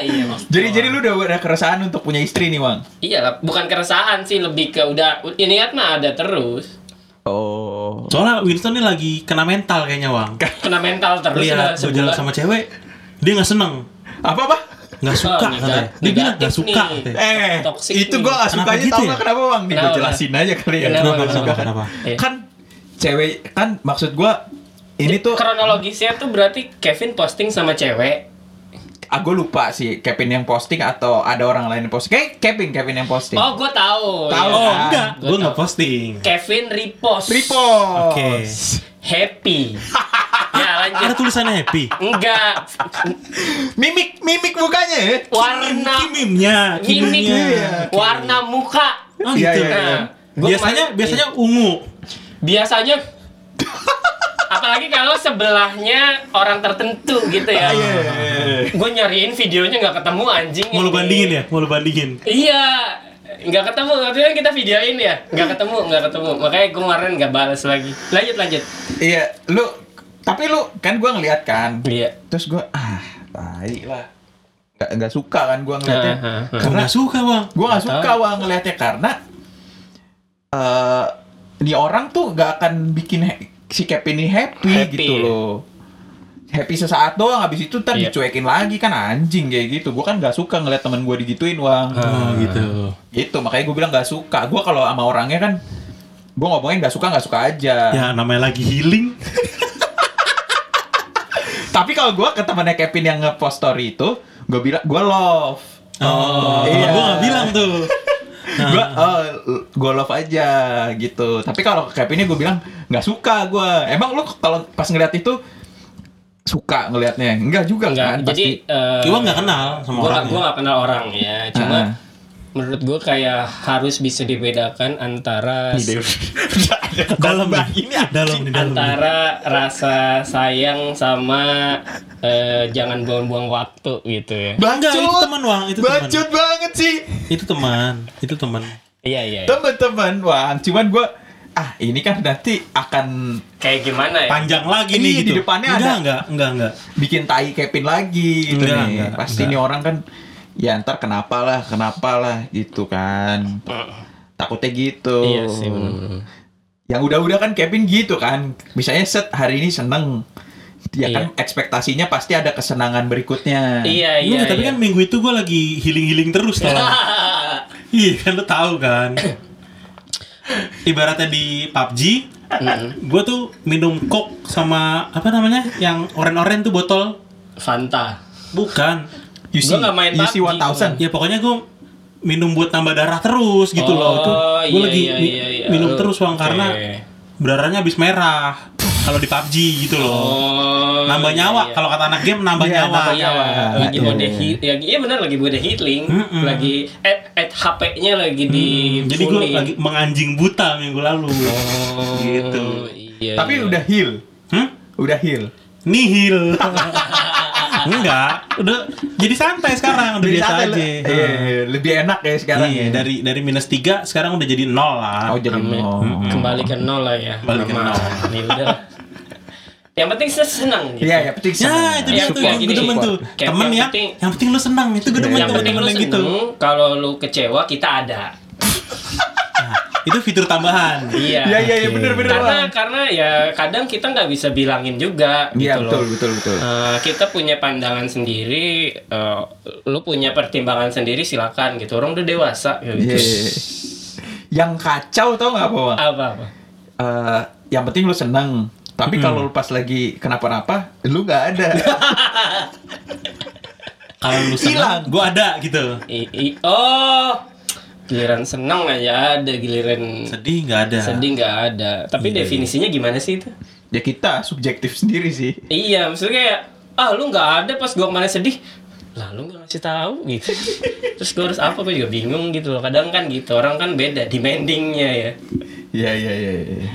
iya 0.01 0.25
Mas. 0.25 0.45
jadi 0.47 0.69
jadi 0.71 0.87
lu 0.89 0.99
udah 0.99 1.15
ada 1.27 1.39
keresahan 1.39 1.81
untuk 1.81 2.01
punya 2.01 2.19
istri 2.19 2.47
nih 2.47 2.59
Wang 2.59 2.85
Iya 2.99 3.41
bukan 3.41 3.65
keresahan 3.67 4.23
sih 4.23 4.39
lebih 4.39 4.71
ke 4.71 4.83
udah 4.83 5.21
ini 5.35 5.55
niat 5.55 5.73
mah 5.73 5.97
ada 5.97 6.13
terus. 6.13 6.77
oh 7.23 8.05
Soalnya 8.07 8.41
Winston 8.41 8.73
nih 8.73 8.83
lagi 8.83 9.13
kena 9.23 9.43
mental 9.43 9.85
kayaknya, 9.85 10.09
Wang. 10.09 10.37
Kena 10.37 10.79
mental 10.79 11.21
terus 11.21 11.43
jalan 11.43 11.73
sebulan. 11.73 12.13
sama 12.13 12.31
cewek, 12.31 12.69
dia 13.19 13.33
nggak 13.33 13.47
seneng. 13.47 13.85
apa 14.21 14.41
apa 14.43 14.59
Nggak 15.01 15.17
suka 15.17 15.33
Oh, 15.41 15.53
katanya. 15.55 15.85
Dia 15.97 16.11
bilang 16.11 16.35
nggak 16.35 16.45
negatif 16.45 16.59
suka 16.59 16.83
nih. 16.83 17.01
katanya. 17.01 17.17
Eh, 17.17 17.57
Toxic 17.63 17.95
itu 17.95 18.13
nih. 18.13 18.21
gue 18.21 18.33
gak 18.35 18.41
Kenapa 18.43 18.53
sukanya 18.61 18.83
gitu 18.83 18.93
tau 18.93 19.01
ya? 19.01 19.09
gak 19.09 19.19
kenapa 19.19 19.41
bang? 19.41 19.63
Nih 19.63 19.69
gue 19.71 19.81
Kenapa? 19.81 19.97
jelasin 19.97 20.31
aja 20.31 20.55
kali 20.55 20.77
ya. 20.77 20.81
Kenapa, 20.83 21.01
Kenapa 21.01 21.09
gak 21.11 21.17
kenapa, 21.25 21.39
suka 21.39 21.53
kenapa? 21.57 21.83
Kan 22.17 22.33
cewek 22.99 23.33
kan 23.51 23.69
maksud 23.81 24.11
gue 24.13 24.33
ini 25.01 25.17
tuh 25.19 25.35
kronologisnya 25.35 26.15
tuh 26.15 26.29
berarti 26.29 26.69
Kevin 26.77 27.13
posting 27.13 27.49
sama 27.49 27.73
cewek. 27.73 28.29
ah 29.07 29.19
gue 29.19 29.35
lupa 29.35 29.69
sih 29.71 29.99
Kevin 29.99 30.31
yang 30.33 30.45
posting 30.45 30.79
atau 30.79 31.19
ada 31.21 31.43
orang 31.43 31.67
lain 31.67 31.83
yang 31.83 31.91
posting. 31.91 32.13
Kayak 32.13 32.29
Kevin 32.39 32.71
Kevin 32.71 32.95
yang 32.97 33.09
posting. 33.09 33.35
Oh, 33.35 33.59
gue 33.59 33.67
tahu. 33.69 34.31
Tahu, 34.31 34.49
Oh, 34.49 34.63
kan? 34.63 34.79
enggak. 34.87 35.09
Gua 35.19 35.27
Gue 35.27 35.39
nggak 35.41 35.57
posting. 35.57 36.09
Kevin 36.21 36.65
repost. 36.71 37.27
Repost. 37.27 38.15
Oke. 38.15 38.31
Happy. 39.01 39.75
ya 40.53 40.71
Ada 40.87 40.95
lanjut. 41.03 41.17
tulisannya 41.19 41.55
happy. 41.59 41.91
Enggak. 41.91 42.55
Mimik 43.75 44.21
mimik 44.21 44.55
mukanya 44.55 44.99
ya. 45.01 45.17
Warna 45.29 45.95
Kimimnya, 45.99 46.59
mimik. 46.79 46.87
kimimnya. 46.87 47.47
Warna 47.91 48.37
muka. 48.45 48.89
Oh, 49.19 49.35
Iya, 49.35 49.51
gitu. 49.53 49.61
iya, 49.61 49.75
iya. 49.75 49.75
Nah, 49.91 50.01
gua 50.37 50.49
Biasanya 50.49 50.85
biasanya 50.95 51.27
ungu. 51.35 51.83
biasanya 52.39 52.97
apalagi 54.51 54.91
kalau 54.91 55.15
sebelahnya 55.15 56.27
orang 56.35 56.59
tertentu 56.59 57.23
gitu 57.31 57.51
ya. 57.55 57.71
Iya, 57.71 57.91
iya, 57.95 57.95
iya. 58.03 58.59
Gue 58.75 58.89
nyariin 58.91 59.33
videonya 59.39 59.79
nggak 59.79 60.03
ketemu 60.03 60.25
anjing. 60.27 60.69
Mau 60.75 60.83
lu 60.83 60.91
bandingin 60.91 61.31
ya? 61.31 61.43
Mau 61.55 61.63
lu 61.63 61.69
bandingin. 61.71 62.19
Iya. 62.27 62.65
Nggak 63.41 63.73
ketemu, 63.73 63.93
itu 64.11 64.19
kita 64.43 64.51
videoin 64.51 64.97
ya. 64.99 65.15
Nggak 65.31 65.49
ketemu, 65.55 65.77
nggak 65.87 66.03
ketemu. 66.11 66.31
Makanya 66.43 66.67
gue 66.67 66.83
kemarin 66.83 67.11
nggak 67.15 67.33
balas 67.33 67.63
lagi. 67.63 67.91
Lanjut, 68.11 68.37
lanjut. 68.37 68.63
Iya, 68.99 69.23
lu 69.55 69.65
tapi 70.27 70.43
lu 70.51 70.61
kan 70.83 70.99
gue 70.99 71.11
ngeliat 71.15 71.41
kan. 71.47 71.71
Iya. 71.87 72.19
Terus 72.27 72.51
gue 72.51 72.63
ah, 72.75 73.01
tai 73.31 73.87
lah. 73.87 74.05
Gak, 74.81 74.97
nggak 74.97 75.13
suka 75.15 75.41
kan 75.47 75.63
gue 75.63 75.77
ngeliatnya. 75.79 76.15
Ah, 76.19 76.27
ah, 76.27 76.27
ah. 76.27 76.43
Gue 76.51 76.59
Karena 76.59 76.79
nggak 76.83 76.93
suka 76.93 77.19
bang. 77.23 77.45
gue 77.55 77.67
nggak 77.71 77.83
Nggak 77.87 77.97
suka 78.03 78.11
wah 78.19 78.33
ngeliatnya 78.35 78.75
karena 78.75 79.11
eh 80.51 81.07
ini 81.61 81.73
orang 81.77 82.09
tuh 82.11 82.33
gak 82.33 82.59
akan 82.59 82.97
bikin 82.97 83.29
si 83.71 83.87
Kevin 83.87 84.19
ini 84.19 84.27
happy, 84.27 84.69
Happy. 84.69 84.97
gitu 84.99 85.15
loh 85.17 85.51
happy 86.51 86.75
sesaat 86.75 87.15
doang 87.15 87.39
habis 87.39 87.63
itu 87.63 87.79
ntar 87.79 87.95
Iya. 87.95 88.11
dicuekin 88.11 88.43
lagi 88.43 88.75
kan 88.75 88.91
anjing 88.91 89.47
kayak 89.47 89.67
gitu 89.73 89.89
gue 89.91 90.03
kan 90.03 90.19
gak 90.19 90.35
suka 90.35 90.59
ngeliat 90.59 90.83
temen 90.83 91.01
gue 91.01 91.17
digituin 91.19 91.55
wang 91.57 91.95
Oh 91.95 92.35
gitu. 92.37 92.91
gitu 93.09 93.37
makanya 93.39 93.65
gue 93.65 93.75
bilang 93.75 93.91
gak 93.91 94.05
suka 94.05 94.45
gue 94.45 94.61
kalau 94.61 94.83
sama 94.83 95.03
orangnya 95.05 95.39
kan 95.39 95.53
gue 96.31 96.49
ngomongin 96.49 96.81
gak 96.81 96.91
suka 96.91 97.07
gak 97.09 97.23
suka 97.23 97.39
aja 97.47 97.77
Ya 97.91 98.11
namanya 98.11 98.51
lagi 98.51 98.61
healing. 98.61 99.15
tapi 101.71 101.95
kalau 101.95 102.13
gue 102.13 102.29
ke 102.35 102.43
temennya 102.43 102.75
Kevin 102.77 103.05
yang 103.07 103.19
ngepost 103.21 103.63
story 103.63 103.95
itu 103.95 104.19
gue 104.45 104.61
bilang 104.61 104.83
gue 104.83 105.01
love 105.01 105.63
Oh, 106.01 106.65
Iya. 106.65 106.89
gue 106.89 107.03
nggak 107.05 107.21
bilang 107.21 107.47
tuh. 107.53 107.85
Gue 108.59 108.85
oh, 108.99 109.21
gue 109.71 109.91
love 109.95 110.13
aja 110.13 110.49
gitu 110.95 111.41
tapi 111.41 111.61
kalau 111.63 111.87
ke 111.87 111.95
Kevinnya 111.95 112.27
gue 112.27 112.39
bilang 112.39 112.59
nggak 112.89 113.05
suka 113.05 113.47
gue 113.47 113.71
emang 113.91 114.17
lu 114.17 114.23
kalau 114.39 114.67
pas 114.75 114.89
ngeliat 114.89 115.15
itu 115.15 115.39
suka 116.41 116.91
ngelihatnya 116.91 117.39
enggak 117.39 117.65
juga 117.69 117.93
Enggak, 117.95 118.07
kan 118.11 118.19
jadi 118.27 118.27
pasti 118.27 118.49
eh, 118.67 119.01
Iwan 119.07 119.21
nggak 119.23 119.39
kenal 119.39 119.67
sama 119.87 119.97
gua 119.97 120.03
nggak 120.03 120.11
orangnya. 120.11 120.31
gua 120.33 120.41
nggak 120.41 120.57
kenal 120.59 120.77
orang 120.83 121.05
ya. 121.15 121.37
Cuma 121.55 121.79
Ah. 121.79 121.89
Menurut 122.51 122.81
gue 122.81 122.99
kayak 123.01 123.47
harus 123.47 123.99
bisa 123.99 124.23
dibedakan 124.23 124.99
antara 124.99 125.75
Dalam 127.23 127.49
ini. 127.71 127.95
Dalam 128.11 128.39
antara 128.51 129.39
rasa 129.41 129.97
sayang 130.23 130.93
sama 130.93 131.79
eh, 132.21 132.67
jangan 132.71 133.07
buang-buang 133.07 133.47
waktu 133.47 134.03
gitu 134.05 134.35
ya. 134.35 134.53
Enggak, 134.57 134.93
itu 134.93 135.17
teman, 135.21 135.43
Wang. 135.43 135.63
Itu 135.71 135.81
teman. 135.81 136.01
Bacot 136.03 136.29
banget 136.29 136.73
sih. 136.75 136.95
Itu 137.31 137.45
teman. 137.47 137.95
Itu 138.19 138.35
teman. 138.35 138.63
Iya 139.01 139.23
iya. 139.23 139.41
iya. 139.43 139.49
Teman-teman, 139.49 140.15
Wang. 140.21 140.55
Cuman 140.61 140.87
gua 140.91 141.07
ah 141.51 141.75
ini 141.79 141.99
kan 141.99 142.23
nanti 142.23 142.63
akan 142.71 143.37
Kayak 143.59 143.81
gimana 143.85 144.23
ya? 144.23 144.31
Panjang 144.31 144.65
lagi 144.65 144.95
Iya, 144.95 145.03
nih 145.03 145.13
di 145.13 145.23
gitu. 145.25 145.39
depannya 145.43 145.69
enggak, 145.69 145.83
ada. 145.83 145.93
Enggak, 145.99 146.21
enggak, 146.31 146.51
enggak. 146.51 146.73
bikin 146.97 147.23
tai 147.27 147.49
Kevin 147.51 147.85
lagi 147.85 148.33
gitu 148.47 148.63
Enggak, 148.63 148.79
nih. 148.79 148.87
enggak, 148.89 149.11
Pasti 149.15 149.43
enggak. 149.43 149.51
ini 149.51 149.57
orang 149.59 149.81
kan 149.83 149.97
ya 150.61 150.77
ntar 150.85 151.01
kenapa 151.01 151.41
lah, 151.41 151.61
kenapa 151.65 152.21
lah 152.21 152.39
gitu 152.53 152.85
kan. 152.85 153.65
Takutnya 154.37 154.71
gitu. 154.71 155.25
Iya 155.25 155.45
sih 155.49 155.69
bener. 155.73 156.21
Yang 156.85 157.01
udah-udah 157.09 157.39
kan 157.41 157.51
Kevin 157.57 157.89
gitu 157.89 158.21
kan. 158.21 158.53
Misalnya 158.77 159.09
set 159.09 159.33
hari 159.33 159.65
ini 159.65 159.73
seneng. 159.73 160.23
Dia 160.91 161.07
Iya. 161.09 161.17
kan 161.17 161.25
ekspektasinya 161.39 162.13
pasti 162.13 162.37
ada 162.37 162.53
kesenangan 162.53 163.09
berikutnya. 163.09 163.85
Iya 163.89 164.21
iya. 164.21 164.45
Iya, 164.45 164.49
tapi 164.49 164.65
iya. 164.65 164.69
kan 164.73 164.77
minggu 164.77 165.01
itu 165.01 165.17
gue 165.23 165.33
lagi 165.33 165.81
healing-healing 165.81 166.29
terus 166.35 166.61
tau. 166.61 166.77
iya 167.97 168.13
kan 168.21 168.37
lu 168.37 168.45
tahu 168.45 168.77
kan. 168.77 169.17
Ibaratnya 170.83 171.31
di 171.31 171.71
PUBG, 171.71 172.01
gue 173.07 173.23
tuh 173.23 173.55
minum 173.63 174.03
coke 174.11 174.43
sama 174.51 175.07
apa 175.15 175.31
namanya 175.31 175.63
yang 175.79 176.11
oren-oren 176.19 176.67
tuh 176.67 176.75
botol 176.75 177.23
Fanta. 177.55 178.19
bukan 178.51 179.07
You 179.51 179.61
Gua 179.61 179.77
nggak 179.81 179.95
main 179.95 180.13
UC 180.15 180.35
PUBG, 180.37 180.39
1000. 180.39 180.95
ya 180.97 181.09
pokoknya 181.09 181.39
gue 181.39 181.55
minum 182.21 182.53
buat 182.53 182.69
tambah 182.69 182.93
darah 182.93 183.19
terus 183.19 183.71
gitu 183.71 183.91
loh 183.91 184.13
Oh, 184.13 184.23
tuh 184.23 184.35
gue 184.63 184.71
iya, 184.71 184.85
lagi 184.85 185.03
iya, 185.03 185.17
iya, 185.17 185.47
iya. 185.49 185.67
minum 185.69 185.95
terus 185.95 186.17
uang 186.19 186.35
oke. 186.35 186.41
karena 186.41 186.67
darahnya 187.37 187.81
habis 187.81 187.97
merah 187.97 188.69
kalau 189.01 189.17
di 189.17 189.25
PUBG 189.25 189.55
gitu 189.83 189.97
loh 189.97 190.13
Oh. 190.13 191.03
nambah 191.03 191.33
iya, 191.33 191.39
nyawa 191.43 191.63
iya. 191.65 191.73
kalau 191.73 191.89
kata 191.89 192.05
anak 192.07 192.23
game 192.23 192.41
nambah 192.41 192.63
Iya, 192.63 192.75
nyawa 192.77 192.93
nambah 192.93 193.11
Iya, 193.11 193.23
nyawa. 193.25 193.45
lagi 193.75 193.97
Iya. 193.97 194.05
mode 194.05 194.27
ya, 194.61 194.75
iya 194.77 194.97
benar 194.99 195.19
lagi 195.19 195.37
mode 195.37 195.57
healing, 195.57 196.05
Mm-mm. 196.07 196.43
lagi 196.45 196.75
at, 197.01 197.19
at 197.35 197.51
HP-nya 197.51 198.13
lagi 198.15 198.45
di 198.47 198.67
Hmm, 199.01 199.09
jadi 199.09 199.23
gue 199.25 199.41
lagi 199.51 199.73
menganjing 199.75 200.31
buta 200.37 200.77
minggu 200.77 201.01
lalu 201.01 201.27
Oh, 201.33 202.21
gitu. 202.21 202.65
Iya, 203.19 203.35
Tapi 203.35 203.53
iya. 203.55 203.67
udah 203.67 203.83
heal. 203.83 204.11
hmm? 204.49 204.69
Udah 204.95 205.19
heal. 205.19 205.49
nihil 205.81 206.53
enggak 207.83 208.31
udah 208.57 208.79
jadi 209.17 209.35
santai 209.35 209.73
sekarang 209.75 210.17
udah 210.17 210.25
Jadi 210.25 210.35
biasa 210.35 210.51
santai, 210.51 210.67
aja 210.67 210.85
iya, 211.07 211.29
iya, 211.39 211.61
lebih 211.67 211.93
enak 211.99 212.19
ya 212.21 212.35
sekarang. 212.37 212.69
Iya, 212.69 212.83
ya. 212.83 212.91
dari 212.91 213.15
dari 213.21 213.41
minus 213.41 213.67
3 213.67 214.03
sekarang 214.03 214.35
udah 214.35 214.47
jadi 214.47 214.65
nol 214.65 214.95
lah 214.97 215.31
Oh 215.31 215.39
jadi 215.39 215.57
nol. 215.57 216.01
kembali 216.27 216.63
ke 216.63 216.77
nol 216.77 217.03
lah 217.03 217.17
ya. 217.17 217.35
Kembali 217.39 217.63
ke 217.63 217.73
nol. 217.73 217.97
Nih 218.29 218.41
udah. 218.43 218.69
Yang 219.91 220.09
penting 220.11 220.29
saya 220.31 220.49
senang 220.49 220.85
gitu. 220.95 221.05
Iya, 221.05 221.19
ya 221.21 221.31
penting 221.33 221.53
Ya 221.53 221.61
senang. 221.61 221.93
itu 221.95 222.09
dia 222.09 222.17
Yang 222.17 222.29
tuh 222.29 222.41
gue 222.41 222.75
demen 222.75 222.97
tuh 222.97 223.17
Temen 223.37 223.67
yang 223.67 223.75
ya 223.75 223.85
penting- 223.87 224.13
Yang 224.17 224.31
penting 224.33 224.49
lu 224.49 224.59
senang 224.59 224.89
Itu 224.95 225.09
gue 225.11 225.21
demen 225.21 225.37
yang 225.37 225.51
penting 225.51 225.75
lu 225.75 225.85
temen-temen 225.85 225.93
seneng, 225.93 226.05
gitu 226.07 226.57
kalau 226.57 226.89
lu 226.95 227.11
kecewa 227.17 227.61
kita 227.67 227.89
ada. 228.01 228.23
Itu 230.03 230.19
fitur 230.19 230.45
tambahan 230.45 231.09
Iya. 231.11 231.45
Iya 231.45 231.59
iya 231.61 231.75
iya 231.77 231.89
Oke. 231.89 231.97
bener 231.97 232.13
bener. 232.15 232.33
Karena 232.33 232.57
Bang. 232.59 232.71
karena 232.71 233.03
ya 233.07 233.31
kadang 233.53 233.85
kita 233.85 234.07
nggak 234.09 234.29
bisa 234.29 234.49
bilangin 234.49 234.97
juga 234.97 235.53
Iya 235.53 235.77
gitu 235.77 235.81
betul 235.85 235.99
loh. 235.99 236.09
betul 236.11 236.31
betul. 236.35 236.57
Eh, 236.57 236.97
kita 237.03 237.25
punya 237.29 237.57
pandangan 237.57 238.07
sendiri, 238.07 238.69
eh, 238.95 239.41
lu 239.85 240.01
punya 240.01 240.31
pertimbangan 240.31 240.89
sendiri 240.89 241.21
silakan 241.21 241.77
gitu. 241.77 241.95
Orang 241.95 242.13
udah 242.13 242.25
dewasa 242.25 242.81
gitu. 242.81 242.97
Iya. 242.99 243.17
iya. 243.17 243.51
Yang 244.53 244.73
kacau 244.79 245.29
tau 245.35 245.49
nggak 245.51 245.67
apa? 245.69 245.83
Apa 245.97 246.25
apa? 246.33 246.47
Eh, 246.97 247.41
yang 247.71 247.85
penting 247.85 248.05
lu 248.05 248.13
seneng. 248.13 248.67
Tapi 248.93 249.17
kalau 249.17 249.43
lu 249.43 249.51
pas 249.51 249.65
lagi 249.67 250.15
kenapa-napa, 250.15 250.93
lu 251.05 251.23
nggak 251.23 251.43
ada. 251.51 251.69
Kalau 254.21 254.37
lu 254.45 254.53
senang 254.55 254.77
Hilang. 254.77 255.03
Gue 255.09 255.23
ada 255.25 255.49
gitu 255.59 255.85
I, 256.05 256.21
i- 256.31 256.57
oh, 256.61 257.33
giliran 258.11 258.43
seneng 258.43 258.91
aja 258.91 259.39
ada, 259.39 259.53
giliran 259.55 260.27
Sedih 260.27 260.67
nggak 260.67 260.81
ada 260.91 260.99
sedih 260.99 261.31
nggak 261.39 261.55
ada. 261.71 261.93
Tapi 262.11 262.35
Iya, 262.35 262.43
definisinya 262.43 262.91
gimana 262.91 263.23
sih 263.23 263.39
itu? 263.39 263.47
ya 263.91 264.03
kita 264.03 264.43
subjektif 264.43 264.99
sendiri 264.99 265.31
sih. 265.31 265.55
Iya, 265.71 266.11
maksudnya 266.11 266.35
kayak 266.35 266.59
ah 266.99 267.11
lu 267.15 267.31
nggak 267.31 267.49
ada 267.65 267.73
pas 267.79 267.95
gua 267.95 268.11
kemarin 268.11 268.27
sedih. 268.27 268.59
Lah 269.15 269.31
lu 269.31 269.47
nggak 269.47 269.67
ngasih 269.67 269.83
tahu 269.83 270.27
gitu. 270.27 270.51
Terus 271.23 271.31
gua 271.35 271.45
harus 271.51 271.61
apa? 271.63 271.79
Gua 271.83 271.95
juga 271.95 272.11
bingung 272.11 272.51
gitu 272.51 272.75
loh. 272.75 272.83
Kadang 272.83 273.15
kan 273.15 273.31
gitu 273.31 273.55
orang 273.55 273.79
kan 273.79 273.95
beda 273.95 274.27
demandingnya 274.27 275.11
ya. 275.11 275.31
Iya 275.91 276.11
iya 276.15 276.33
iya. 276.35 276.53
iya. 276.67 276.91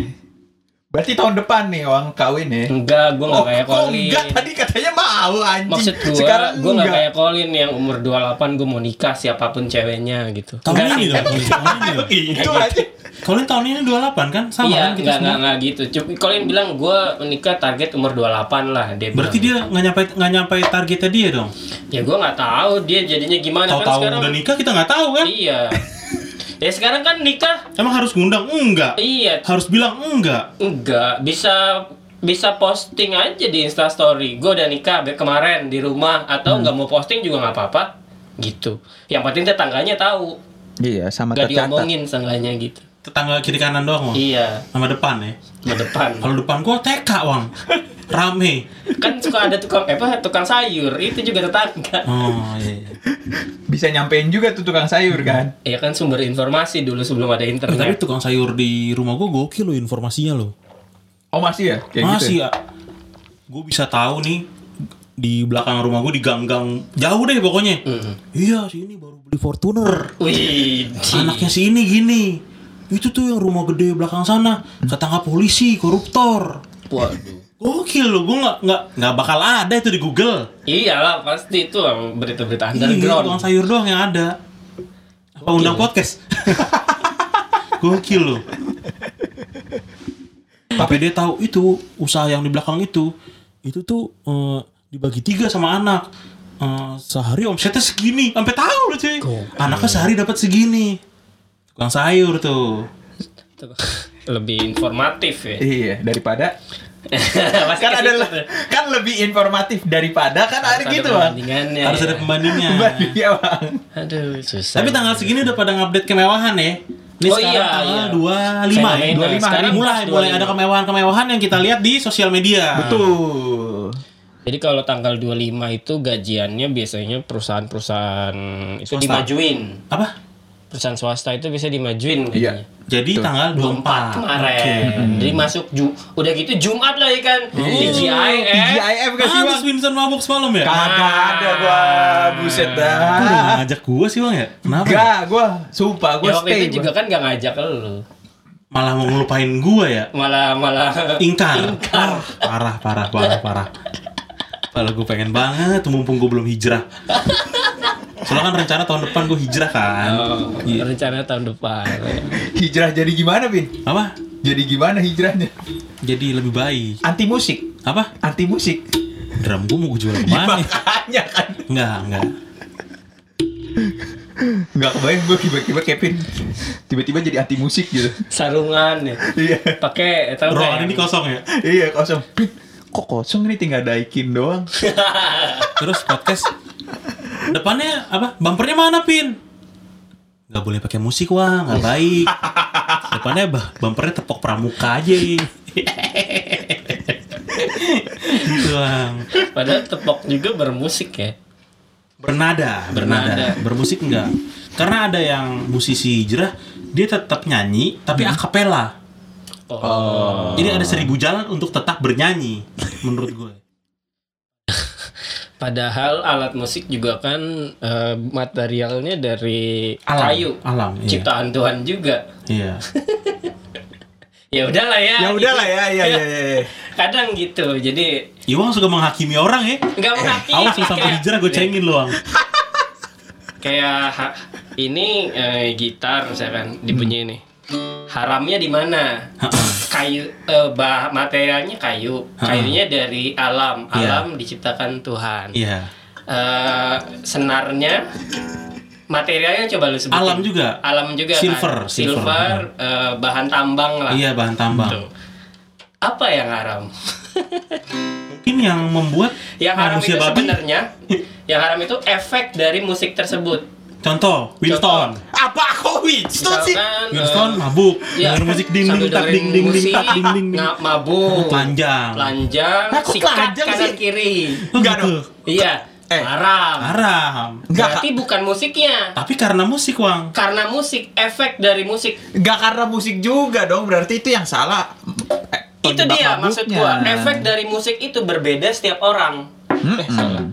Berarti 0.96 1.12
tahun 1.14 1.34
depan 1.36 1.64
nih 1.68 1.84
orang 1.84 2.08
kawin 2.14 2.48
ya? 2.48 2.66
Enggak, 2.66 3.08
gua 3.16 3.28
nggak 3.30 3.46
kayak 3.46 3.64
kok 3.64 3.76
Colin. 3.76 4.00
enggak 4.02 4.26
tadi 4.32 4.52
katanya 4.56 4.92
mau 4.94 5.36
anjing. 5.38 5.68
Maksud 5.70 5.96
gua, 5.98 6.16
Sekarang 6.16 6.52
gua 6.56 6.72
nggak 6.72 6.80
enggak. 6.82 6.96
kayak 6.98 7.12
Colin 7.12 7.50
yang 7.52 7.72
umur 7.72 7.96
28 8.00 8.56
gua 8.56 8.68
mau 8.70 8.80
nikah 8.80 9.14
siapa 9.14 9.46
pun 9.50 9.64
ceweknya 9.66 10.32
gitu. 10.32 10.56
Tahun 10.58 10.72
Enggak 10.74 10.88
ini 10.96 11.06
dong. 11.10 11.26
Tahun 11.26 11.68
ini 11.76 11.92
dong. 11.92 12.08
Itu 12.40 12.52
aja. 12.54 12.84
Colin 13.18 13.44
tahun 13.44 13.64
ini 13.66 13.80
28 13.82 14.28
kan 14.30 14.46
Sama 14.50 14.68
iya, 14.68 14.82
kan 14.82 14.92
kita 14.92 15.02
enggak, 15.02 15.16
semua 15.16 15.28
enggak, 15.30 15.36
enggak 15.38 15.56
gitu. 15.62 15.82
Cuma 15.94 16.08
Colin 16.16 16.44
bilang 16.46 16.68
gua 16.76 16.98
menikah 17.18 17.56
target 17.56 17.90
umur 17.92 18.12
28 18.12 18.32
lah 18.72 18.88
dia 18.94 19.10
Berarti 19.10 19.38
bilang. 19.38 19.66
dia 19.66 19.72
nggak 19.72 19.84
nyampe 19.84 20.02
nggak 20.14 20.32
nyampe 20.32 20.56
targetnya 20.66 21.10
dia 21.10 21.28
dong. 21.30 21.50
Ya 21.90 22.02
gua 22.02 22.16
nggak 22.22 22.38
tahu 22.38 22.72
dia 22.84 23.00
jadinya 23.04 23.38
gimana 23.38 23.68
kan 23.68 23.76
Tahu-tahu 23.78 24.00
sekarang. 24.02 24.20
udah 24.20 24.32
nikah 24.32 24.56
kita 24.56 24.70
nggak 24.72 24.90
tahu 24.90 25.08
kan? 25.12 25.26
Iya. 25.26 25.60
Ya 26.58 26.70
sekarang 26.70 27.02
kan 27.02 27.20
nikah 27.20 27.68
Emang 27.74 27.94
harus 27.94 28.12
ngundang? 28.12 28.48
Enggak. 28.48 28.96
iya 28.98 29.40
Harus 29.42 29.68
bilang 29.68 30.00
enggak. 30.00 30.56
enggak 30.58 31.22
bisa 31.22 31.86
bisa 32.18 32.56
posting 32.56 33.14
aja 33.14 33.46
di 33.46 33.60
Instastory. 33.62 34.36
Gue 34.36 34.54
udah 34.54 34.66
nikah 34.66 35.02
be- 35.02 35.14
kemarin 35.14 35.68
di 35.68 35.78
rumah 35.78 36.26
atau 36.26 36.58
nggak 36.58 36.74
mau 36.74 36.86
posting 36.86 37.22
juga 37.22 37.38
nggak 37.40 37.54
apa-apa 37.54 37.84
gitu. 38.36 38.82
Yang 39.06 39.22
penting 39.24 39.44
tetangganya 39.46 39.96
tahu, 39.96 40.36
Iya, 40.76 41.08
sama 41.08 41.32
nggak 41.32 41.48
diomongin 41.48 42.04
seenggaknya 42.04 42.52
gitu. 42.58 42.82
Tetangga 43.00 43.38
kiri 43.40 43.56
kanan 43.56 43.86
doang, 43.86 44.10
Wang. 44.10 44.16
Iya, 44.18 44.60
Sama 44.68 44.90
depan 44.90 45.22
ya. 45.22 45.34
ke 45.64 45.76
depan. 45.78 46.18
Kalau 46.18 46.36
depan 46.36 46.60
gua 46.60 46.82
TK, 46.82 47.10
Wang. 47.22 47.44
Rame. 48.06 48.70
kan 48.98 49.18
suka 49.18 49.46
ada 49.46 49.58
tukang 49.58 49.84
eh, 49.86 49.94
apa 49.94 50.20
tukang 50.20 50.44
sayur 50.44 50.94
itu 50.96 51.20
juga 51.22 51.42
tetangga. 51.44 52.06
Oh, 52.06 52.56
iya. 52.58 52.82
iya. 52.82 52.90
Bisa 53.66 53.90
nyampein 53.90 54.30
juga 54.30 54.52
tuh 54.52 54.62
tukang 54.62 54.86
sayur 54.86 55.18
kan? 55.22 55.58
Iya 55.62 55.78
kan 55.78 55.92
sumber 55.92 56.22
informasi 56.22 56.82
dulu 56.82 57.02
sebelum 57.02 57.30
ada 57.30 57.42
Eh, 57.42 57.54
tapi 57.54 57.74
internet. 57.74 57.98
tukang 57.98 58.20
sayur 58.20 58.54
di 58.54 58.92
rumah 58.92 59.14
gua 59.14 59.28
gokil 59.28 59.66
loh 59.66 59.76
informasinya 59.76 60.34
loh. 60.36 60.54
Oh 61.30 61.40
masih 61.40 61.66
ya? 61.68 61.78
Kayak 61.84 62.06
Masih 62.12 62.30
gitu. 62.32 62.42
ya. 62.42 62.50
Gue 63.46 63.62
bisa 63.64 63.86
tahu 63.86 64.22
nih 64.22 64.40
di 65.14 65.44
belakang 65.44 65.80
rumah 65.80 66.02
gue 66.02 66.16
di 66.16 66.22
gang-gang 66.22 66.82
jauh 66.92 67.24
deh 67.24 67.38
pokoknya. 67.38 67.84
Mm. 67.84 68.14
Iya, 68.32 68.60
sini 68.68 68.96
baru 68.96 69.20
beli 69.20 69.38
Fortuner. 69.38 70.16
Wih, 70.18 70.92
Anaknya 71.14 71.48
si 71.48 71.68
ini 71.68 71.82
gini. 71.84 72.24
Itu 72.88 73.10
tuh 73.10 73.28
yang 73.28 73.40
rumah 73.40 73.64
gede 73.66 73.94
belakang 73.94 74.22
sana. 74.22 74.60
Ketangkap 74.80 75.24
polisi, 75.24 75.76
koruptor. 75.76 76.62
waduh. 76.88 77.45
Gokil 77.56 78.04
loh, 78.06 78.28
gue 78.28 78.36
nggak 78.36 78.58
nggak 78.62 78.82
nggak 79.00 79.14
bakal 79.16 79.40
ada 79.40 79.72
itu 79.72 79.88
di 79.88 79.96
Google. 79.96 80.44
Iyalah 80.68 81.24
pasti 81.24 81.72
itu 81.72 81.80
lah 81.80 81.96
berita-berita 82.12 82.76
Iya, 82.76 82.84
tukang 82.92 82.92
underground. 83.32 83.40
sayur 83.40 83.64
doang 83.64 83.88
yang 83.88 84.12
ada. 84.12 84.44
Apa 85.34 85.50
undang 85.50 85.80
podcast? 85.80 86.20
Gokil 87.82 88.22
loh. 88.22 88.42
Tapi 90.68 90.94
dia 91.00 91.12
tahu 91.16 91.40
itu 91.40 91.80
usaha 91.96 92.28
yang 92.28 92.44
di 92.44 92.52
belakang 92.52 92.84
itu, 92.84 93.16
itu 93.64 93.80
tuh 93.82 94.12
eh, 94.28 94.60
dibagi 94.92 95.24
tiga 95.24 95.48
sama 95.48 95.80
anak. 95.80 96.12
Eh, 96.56 96.94
sehari 97.00 97.48
omsetnya 97.48 97.80
segini, 97.80 98.36
sampai 98.36 98.52
tahu 98.52 98.82
loh 98.92 99.00
cuy. 99.00 99.18
Gokil. 99.24 99.44
Anaknya 99.56 99.88
sehari 99.88 100.14
dapat 100.14 100.36
segini. 100.36 101.00
Tukang 101.72 101.88
sayur 101.88 102.36
tuh. 102.38 102.84
Lebih 104.28 104.76
informatif 104.76 105.48
ya. 105.48 105.58
Iya, 105.58 105.94
daripada 106.04 106.60
kan 107.82 107.92
ke 107.92 108.00
ada 108.02 108.12
kan 108.68 108.84
lebih 108.90 109.16
informatif 109.22 109.84
daripada 109.84 110.46
kan 110.46 110.60
ada 110.60 110.82
Harus 110.82 110.94
gitu 110.94 111.06
ada 111.06 111.14
bang. 111.14 111.22
perbandingannya, 111.32 111.84
Harus 111.86 112.02
ya. 112.02 112.06
ada 112.06 112.16
pembandingnya. 112.18 112.70
Iya 113.14 113.30
bang. 113.36 113.64
Aduh, 113.94 114.42
susah. 114.42 114.78
Tapi 114.80 114.90
tanggal 114.90 115.14
segini 115.14 115.42
udah 115.42 115.54
pada 115.54 115.72
ngupdate 115.72 116.06
kemewahan 116.06 116.56
ya. 116.56 116.74
Ini 117.16 117.30
Oh 117.30 117.38
sekarang 117.40 117.56
iya, 117.56 117.64
tanggal 117.72 118.06
iya. 118.12 118.68
25 118.68 118.76
ya. 118.76 118.76
Fenomena. 118.76 119.16
25 119.16 119.40
Sekarang 119.40 119.72
mulai 119.72 120.02
mulai 120.04 120.30
25. 120.30 120.36
ada 120.36 120.46
kemewahan-kemewahan 120.46 121.26
yang 121.32 121.40
kita 121.40 121.58
lihat 121.60 121.80
di 121.80 121.94
sosial 121.98 122.28
media. 122.28 122.76
Betul. 122.76 123.96
Jadi 124.44 124.58
kalau 124.60 124.84
tanggal 124.84 125.16
25 125.16 125.32
itu 125.72 125.94
gajiannya 125.98 126.68
biasanya 126.70 127.18
perusahaan-perusahaan 127.24 128.38
itu 128.78 128.92
Swasta. 128.92 129.02
dimajuin. 129.02 129.60
Apa? 129.88 130.08
Perusahaan 130.76 131.00
swasta 131.00 131.32
itu 131.32 131.48
bisa 131.48 131.72
dimajuin 131.72 132.28
Iya. 132.30 132.68
Jadi 132.86 133.18
tanggal 133.18 133.58
24 133.58 133.82
24 133.82 134.16
kemarin. 134.20 134.60
Oke. 134.62 134.76
Jadi 135.18 135.32
masuk 135.34 135.66
Ju 135.74 135.90
udah 136.14 136.32
gitu 136.36 136.52
Jumat 136.60 137.00
lah 137.00 137.10
ya 137.10 137.22
kan. 137.24 137.42
TGIF. 137.50 138.46
TGIF 138.46 139.12
gak 139.18 139.26
sih 139.26 139.40
bang? 139.42 139.62
Vincent 139.66 139.96
mabuk 139.96 140.22
semalam 140.22 140.52
ya? 140.54 140.66
Kagak 140.68 141.16
ada 141.34 141.50
gua, 141.58 141.82
buset 142.38 142.70
lu 142.70 142.78
dah. 142.78 142.98
nggak 143.18 143.56
ngajak 143.64 143.80
gua 143.82 144.06
sih 144.06 144.20
bang 144.22 144.34
ya? 144.38 144.48
Kenapa? 144.62 144.86
ya? 144.86 144.92
Enggak, 144.94 145.20
gua 145.32 145.46
sumpah 145.74 146.14
gua 146.22 146.28
Ya 146.30 146.34
waktu 146.38 146.50
stay. 146.52 146.60
itu 146.62 146.76
juga 146.78 146.90
kan 146.94 147.04
gak 147.10 147.22
ngajak 147.26 147.54
lu. 147.58 148.04
Malah 148.70 148.94
mau 148.94 149.06
ngelupain 149.10 149.52
gua 149.64 149.86
ya? 149.90 150.04
Malah 150.14 150.54
malah 150.54 150.92
Ingkar. 151.18 151.58
Ingkar. 151.66 152.10
Ah, 152.12 152.22
parah, 152.38 152.76
parah, 152.84 153.06
parah, 153.10 153.40
parah. 153.42 153.68
Padahal 154.76 154.92
gue 154.92 155.08
pengen 155.08 155.32
banget, 155.32 155.88
mumpung 155.88 156.20
gue 156.20 156.28
belum 156.28 156.44
hijrah. 156.44 156.84
Soalnya 158.26 158.50
kan 158.50 158.56
rencana 158.66 158.84
tahun 158.90 159.02
depan 159.10 159.22
gue 159.30 159.40
hijrah 159.46 159.70
kan. 159.70 160.10
Oh, 160.18 160.38
rencana 160.66 161.22
tahun 161.30 161.44
depan. 161.54 161.86
Hijrah 162.58 162.90
jadi 162.90 163.12
gimana, 163.14 163.46
Bin? 163.54 163.86
Apa? 163.86 164.18
Jadi 164.42 164.62
gimana 164.66 164.98
hijrahnya? 164.98 165.50
Jadi 166.02 166.34
lebih 166.34 166.50
baik. 166.50 167.06
Anti 167.06 167.26
musik. 167.30 167.82
Apa? 167.86 168.18
Anti 168.22 168.50
musik. 168.50 168.82
Drum 169.46 169.70
gue 169.70 169.78
mau 169.78 169.94
gue 169.94 170.00
jual 170.10 170.16
ke 170.18 170.26
mana? 170.26 170.58
ya? 170.58 170.66
Makanya 170.66 171.24
kan. 171.30 171.48
Enggak, 171.70 171.98
enggak. 172.02 172.24
Enggak 174.76 174.92
kebayang 175.00 175.24
gue 175.32 175.38
tiba-tiba 175.48 175.80
Kevin 175.80 176.14
tiba-tiba 176.92 177.18
jadi 177.24 177.38
anti 177.46 177.56
musik 177.62 177.88
gitu. 177.94 178.10
Sarungan 178.28 179.06
ya. 179.06 179.16
Iya. 179.38 179.60
Pakai 179.78 180.34
tahu 180.36 180.58
Ruangan 180.58 180.86
ini 180.90 180.96
kosong 180.98 181.26
ya. 181.30 181.40
Iya, 181.62 181.86
kosong. 181.94 182.22
Bin, 182.34 182.50
kok 182.90 183.06
kosong 183.06 183.46
ini 183.48 183.56
tinggal 183.56 183.86
daikin 183.86 184.34
doang. 184.34 184.66
Terus 185.80 186.02
podcast 186.04 186.65
depannya 187.52 188.08
apa? 188.10 188.28
Bumpernya 188.40 188.76
mana, 188.78 189.04
Pin? 189.04 189.36
Gak 190.46 190.62
boleh 190.62 190.78
pakai 190.78 191.02
musik 191.02 191.34
wah, 191.34 191.66
nggak 191.66 191.82
baik. 191.82 192.26
Depannya 193.18 193.46
bah, 193.50 193.66
bumpernya 193.82 194.22
tepok 194.22 194.40
pramuka 194.40 195.02
aja. 195.02 195.16
gitu 198.46 198.70
bang. 198.78 199.14
Padahal 199.58 199.82
tepok 199.90 200.20
juga 200.30 200.50
bermusik 200.54 201.10
ya. 201.18 201.34
Bernada, 202.16 202.90
bernada, 202.94 203.34
Bernada. 203.34 203.48
bermusik 203.62 204.00
enggak. 204.06 204.30
Karena 204.78 205.10
ada 205.10 205.20
yang 205.20 205.66
musisi 205.68 206.24
hijrah, 206.24 206.54
dia 206.94 207.06
tetap 207.10 207.44
nyanyi 207.50 208.00
tapi 208.06 208.24
akapela. 208.24 209.02
Oh. 209.66 210.54
Jadi 210.54 210.70
ada 210.78 210.86
seribu 210.86 211.18
jalan 211.18 211.50
untuk 211.50 211.74
tetap 211.74 211.98
bernyanyi, 211.98 212.62
menurut 213.06 213.32
gue. 213.34 213.52
Padahal 215.56 216.20
alat 216.20 216.52
musik 216.52 216.84
juga 216.92 217.24
kan 217.24 217.40
eh, 217.80 218.16
materialnya 218.20 219.16
dari 219.16 219.96
Alam. 220.04 220.22
kayu. 220.28 220.52
Alam, 220.68 220.92
iya. 221.00 221.10
Ciptaan 221.16 221.56
Tuhan 221.56 221.88
juga. 221.88 222.28
Iya. 222.52 222.76
Ya 224.56 224.64
udahlah 224.72 225.02
ya. 225.04 225.18
Ya 225.20 225.30
udahlah 225.36 225.68
ya, 225.68 225.84
ya, 225.92 226.06
ya, 226.08 226.22
ya. 226.24 226.64
Kadang 226.96 227.36
gitu. 227.36 227.76
Jadi 227.76 228.32
Iwang 228.48 228.72
suka 228.72 228.88
menghakimi 228.88 229.36
orang 229.36 229.68
ya. 229.68 229.76
nggak 229.84 230.14
menghakimi. 230.16 230.56
Awas 230.56 230.76
lu 230.80 230.86
sampai 230.88 231.10
hijrah 231.20 231.38
gue 231.44 231.52
cengin 231.52 231.84
lu, 231.84 231.92
Wang. 231.92 232.08
Kayak 233.60 234.16
ini 234.80 235.28
eh, 235.36 235.76
gitar 235.76 236.32
misalkan 236.32 236.80
dibunyi 236.88 237.28
ini. 237.28 237.38
Haramnya 238.08 238.56
di 238.56 238.70
mana? 238.72 239.28
Kayu 239.96 240.24
eh, 240.28 240.68
bah 240.76 241.08
materialnya 241.16 241.80
kayu. 241.80 242.28
Kayunya 242.36 242.92
dari 242.92 243.32
alam. 243.40 243.88
Iya. 243.96 244.28
Alam 244.28 244.36
diciptakan 244.36 245.00
Tuhan. 245.00 245.56
Iya. 245.56 245.88
Eh, 246.28 246.96
senarnya 247.24 248.04
materialnya 249.08 249.72
coba 249.78 249.94
lu 249.94 250.00
sebutin. 250.02 250.20
Alam 250.20 250.38
juga. 250.44 250.68
Alam 250.84 251.08
juga 251.16 251.34
Silver, 251.40 251.76
kan? 251.86 251.92
silver. 251.92 252.20
silver, 252.20 252.58
eh, 252.76 253.12
bahan 253.22 253.48
tambang 253.48 253.94
lah. 254.04 254.12
Iya, 254.12 254.36
bahan 254.36 254.56
tambang. 254.60 254.92
Tuh. 254.92 255.08
Apa 256.04 256.26
yang 256.28 256.50
haram? 256.52 256.84
Mungkin 258.46 258.58
yang 258.62 258.82
membuat 258.92 259.32
Yang 259.58 259.76
haram 259.80 260.00
itu 260.04 260.18
sebenarnya 260.20 260.80
yang 261.46 261.62
haram 261.62 261.80
itu 261.82 261.96
efek 262.06 262.58
dari 262.58 262.82
musik 262.82 263.14
tersebut. 263.14 263.66
Contoh, 264.02 264.54
Winston. 264.62 265.18
Apa 265.34 265.66
kok 265.82 265.85
Winston 266.06 266.58
sih? 266.62 266.76
Winston 267.10 267.50
eh, 267.50 267.58
mabuk, 267.58 267.96
ya, 268.16 268.30
musik 268.40 268.68
ding 268.70 268.86
ding 268.88 269.10
tak 269.10 269.26
ding 269.28 269.46
ding 269.50 269.66
ding 269.68 269.86
tak 269.90 270.06
ding 270.12 270.26
ding 270.28 270.48
ding. 270.48 270.48
nga- 270.54 270.78
mabuk, 270.78 271.50
Telanjang. 271.50 272.14
telanjang, 272.14 272.86
Nah, 272.88 273.02
sikat 273.02 273.36
kanan 273.52 273.76
sih? 273.76 273.92
kiri. 273.94 274.36
Oh, 274.70 274.78
Enggak 274.78 274.96
gitu. 274.96 275.06
dong. 275.12 275.16
Iya, 275.46 275.74
Eh. 276.06 276.22
haram. 276.22 276.78
Haram. 276.80 277.50
Enggak, 277.66 277.90
Berarti 277.98 278.10
bukan 278.14 278.42
musiknya, 278.44 278.96
Tapi 279.12 279.34
karena 279.34 279.64
musik, 279.64 279.98
Wang. 279.98 280.30
karena 280.32 280.64
musik, 280.68 281.10
efek 281.12 281.58
dari 281.58 281.82
musik. 281.82 282.14
Enggak 282.32 282.58
karena 282.62 282.86
musik 282.86 283.16
juga 283.20 283.66
dong, 283.66 283.86
berarti 283.86 284.20
itu 284.20 284.30
yang 284.30 284.46
salah. 284.46 284.94
Eh, 285.52 285.62
Itu 285.86 286.06
dia 286.06 286.38
maksud 286.38 286.66
mabuknya. 286.66 286.78
gua. 286.78 286.92
Efek 287.04 287.36
dari 287.42 287.66
musik 287.66 287.98
itu 287.98 288.22
berbeda 288.22 288.70
setiap 288.70 289.02
orang. 289.02 289.50
Eh, 289.70 290.08
salah. 290.08 290.46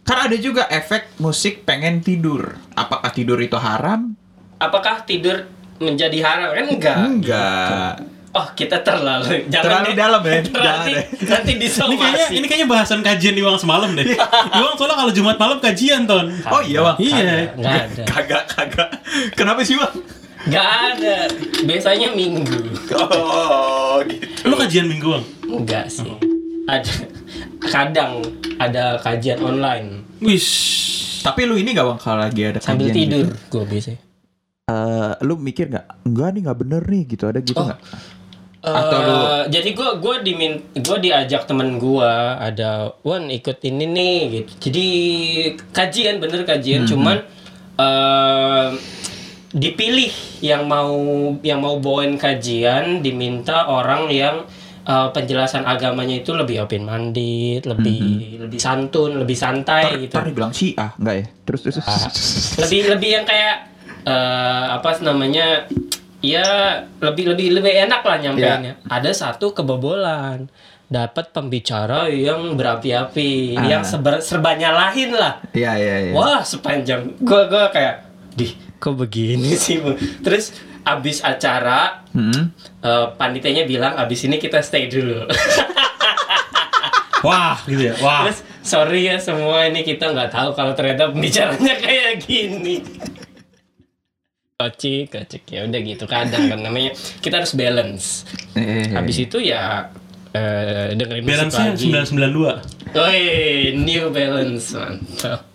Kan 0.00 0.26
ada 0.26 0.36
juga 0.36 0.66
efek 0.66 1.14
musik 1.16 1.62
pengen 1.62 1.98
tidur. 2.00 2.58
Apakah 2.72 3.10
tidur 3.10 3.38
itu 3.38 3.54
haram? 3.54 4.18
Apakah 4.60 5.02
tidur 5.02 5.48
menjadi 5.80 6.18
haram? 6.20 6.52
Kan 6.52 6.66
enggak. 6.68 6.96
Enggak. 7.00 7.92
Oh, 8.30 8.46
kita 8.54 8.78
terlalu 8.80 9.50
jangan 9.50 9.64
Terlalu 9.66 9.90
deh. 9.90 9.96
dalam 9.98 10.20
ya? 10.22 10.38
Nanti, 10.70 10.90
deh. 10.92 11.04
nanti 11.26 11.50
Ini 11.50 11.62
disomasi. 11.66 11.98
kayaknya 11.98 12.26
ini 12.30 12.44
kayaknya 12.46 12.68
bahasan 12.70 13.00
kajian 13.02 13.34
Iwang 13.34 13.58
semalam 13.58 13.90
deh. 13.90 14.06
Iwang 14.60 14.74
soalnya 14.78 14.94
kalau 14.94 15.10
Jumat 15.10 15.34
malam 15.34 15.58
kajian, 15.58 16.06
Ton. 16.06 16.30
Oh 16.46 16.62
iya, 16.62 16.78
Bang. 16.84 16.96
Iya. 17.00 17.50
Enggak 17.50 17.74
ada. 17.90 18.02
Kagak, 18.06 18.42
kagak. 18.46 18.88
Kenapa 19.34 19.66
sih, 19.66 19.74
Bang? 19.74 19.90
Enggak 20.46 20.68
ada. 20.94 21.16
Biasanya 21.66 22.08
minggu. 22.14 22.58
Oh, 22.94 23.98
gitu. 24.06 24.46
Lu 24.46 24.54
kajian 24.54 24.86
minggu, 24.86 25.10
Wang? 25.10 25.24
Enggak 25.42 25.90
sih. 25.90 26.06
Ada 26.70 26.92
kadang 27.60 28.22
ada 28.56 28.94
kajian 29.00 29.40
online 29.40 30.06
Wish. 30.20 30.52
Tapi 31.20 31.44
lu 31.44 31.52
ini 31.54 31.74
gak 31.74 31.84
bang 31.84 31.98
kalau 31.98 32.22
lagi 32.22 32.42
ada 32.46 32.60
sambil 32.62 32.88
kajian 32.88 32.96
tidur 32.96 33.26
gitu, 33.26 33.34
gue 33.50 33.64
biasanya. 33.66 34.00
Eh, 34.70 35.12
lu 35.20 35.34
mikir 35.36 35.66
nggak? 35.68 35.86
Enggak 36.04 36.28
nih 36.30 36.40
nggak 36.40 36.58
bener 36.58 36.82
nih 36.84 37.02
gitu 37.08 37.24
ada 37.24 37.40
gitu 37.40 37.58
Oh. 37.58 37.66
nggak? 37.66 37.80
Atau 38.60 38.92
Eh, 38.94 39.06
lu- 39.08 39.24
jadi 39.48 39.68
gue 39.70 39.88
gua 39.96 40.14
dimin 40.20 40.52
gua 40.78 40.96
diajak 40.96 41.44
temen 41.44 41.76
gue 41.76 42.12
ada 42.38 42.92
Wan 43.00 43.26
ikut 43.28 43.56
ini 43.62 43.88
nih 43.88 44.18
gitu 44.30 44.52
jadi 44.62 44.86
kajian 45.70 46.16
bener 46.18 46.44
kajian 46.44 46.84
Hmm, 46.84 46.90
cuman 46.90 47.18
eh 47.74 48.68
dipilih 49.50 50.12
yang 50.38 50.62
mau 50.64 50.92
yang 51.40 51.58
mau 51.58 51.74
bawain 51.76 52.14
kajian 52.14 53.00
diminta 53.00 53.64
orang 53.64 54.06
yang 54.06 54.44
eh, 54.82 55.08
penjelasan 55.10 55.64
agamanya 55.64 56.20
itu 56.20 56.30
lebih 56.30 56.60
open 56.60 56.84
minded 56.84 57.64
lebih 57.64 58.02
lebih 58.40 58.58
santun 58.58 59.16
lebih 59.16 59.34
santai 59.34 59.88
Ntar, 59.88 60.00
gitu 60.00 60.14
ntar 60.14 60.24
dibilang 60.26 60.52
sih 60.52 60.76
ah 60.76 60.92
enggak 60.94 61.14
ya? 61.16 61.24
Terus 61.42 61.60
terus. 61.64 61.76
lebih 62.58 62.80
lebih 62.90 63.10
yang 63.10 63.24
kayak 63.24 63.69
eh 64.02 64.64
apa 64.70 64.96
namanya 65.00 65.64
ya 66.20 66.44
lebih 66.98 67.28
lebih 67.28 67.48
lebih 67.54 67.72
enak 67.82 68.00
lah 68.00 68.16
nyampeinnya 68.18 68.76
ada 68.84 69.10
satu 69.10 69.50
kebobolan 69.50 70.48
dapat 70.86 71.30
pembicara 71.30 72.06
yang 72.06 72.54
berapi-api 72.54 73.54
Ah. 73.54 73.64
yang 73.64 73.82
seber, 73.82 74.18
serba 74.18 74.52
nyalahin 74.52 75.10
lah 75.10 75.38
Iya 75.50 75.72
iya 75.76 75.96
iya. 76.02 76.12
wah 76.12 76.42
sepanjang 76.42 77.20
gua 77.20 77.46
gua 77.46 77.70
kayak 77.70 78.04
di 78.32 78.50
kok 78.76 78.94
begini 78.94 79.54
sih 79.54 79.78
Bu?" 79.78 79.94
terus 80.20 80.50
abis 80.82 81.20
acara 81.20 82.02
Hmm. 82.10 82.50
eh, 82.82 83.06
panitianya 83.14 83.62
bilang 83.64 83.94
abis 83.94 84.26
ini 84.26 84.36
kita 84.36 84.58
stay 84.60 84.86
dulu 84.86 85.24
Wah, 87.20 87.60
gitu 87.64 87.84
ya. 87.84 87.94
Wah. 88.00 88.24
Terus 88.24 88.40
sorry 88.62 89.04
ya 89.04 89.20
semua 89.20 89.68
ini 89.68 89.84
kita 89.84 90.08
nggak 90.08 90.32
tahu 90.32 90.56
kalau 90.56 90.72
ternyata 90.72 91.12
pembicaranya 91.12 91.76
kayak 91.76 92.16
gini. 92.18 92.80
Kocik, 94.60 95.08
kocik 95.08 95.48
ya 95.48 95.64
udah 95.64 95.80
gitu 95.80 96.04
kadang 96.04 96.52
kan 96.52 96.60
namanya 96.60 96.92
kita 97.24 97.40
harus 97.40 97.56
balance. 97.56 98.28
Eh, 98.52 98.92
Habis 98.92 99.16
itu 99.22 99.40
ya 99.40 99.88
eh, 100.30 100.92
dengerin 100.92 101.24
musik 101.24 101.32
Balance-nya 101.48 101.72
lagi. 101.72 101.88
992. 102.92 102.92
Woi, 102.92 103.20
new 103.74 104.04
balance 104.10 104.76
mantap. 104.76 105.48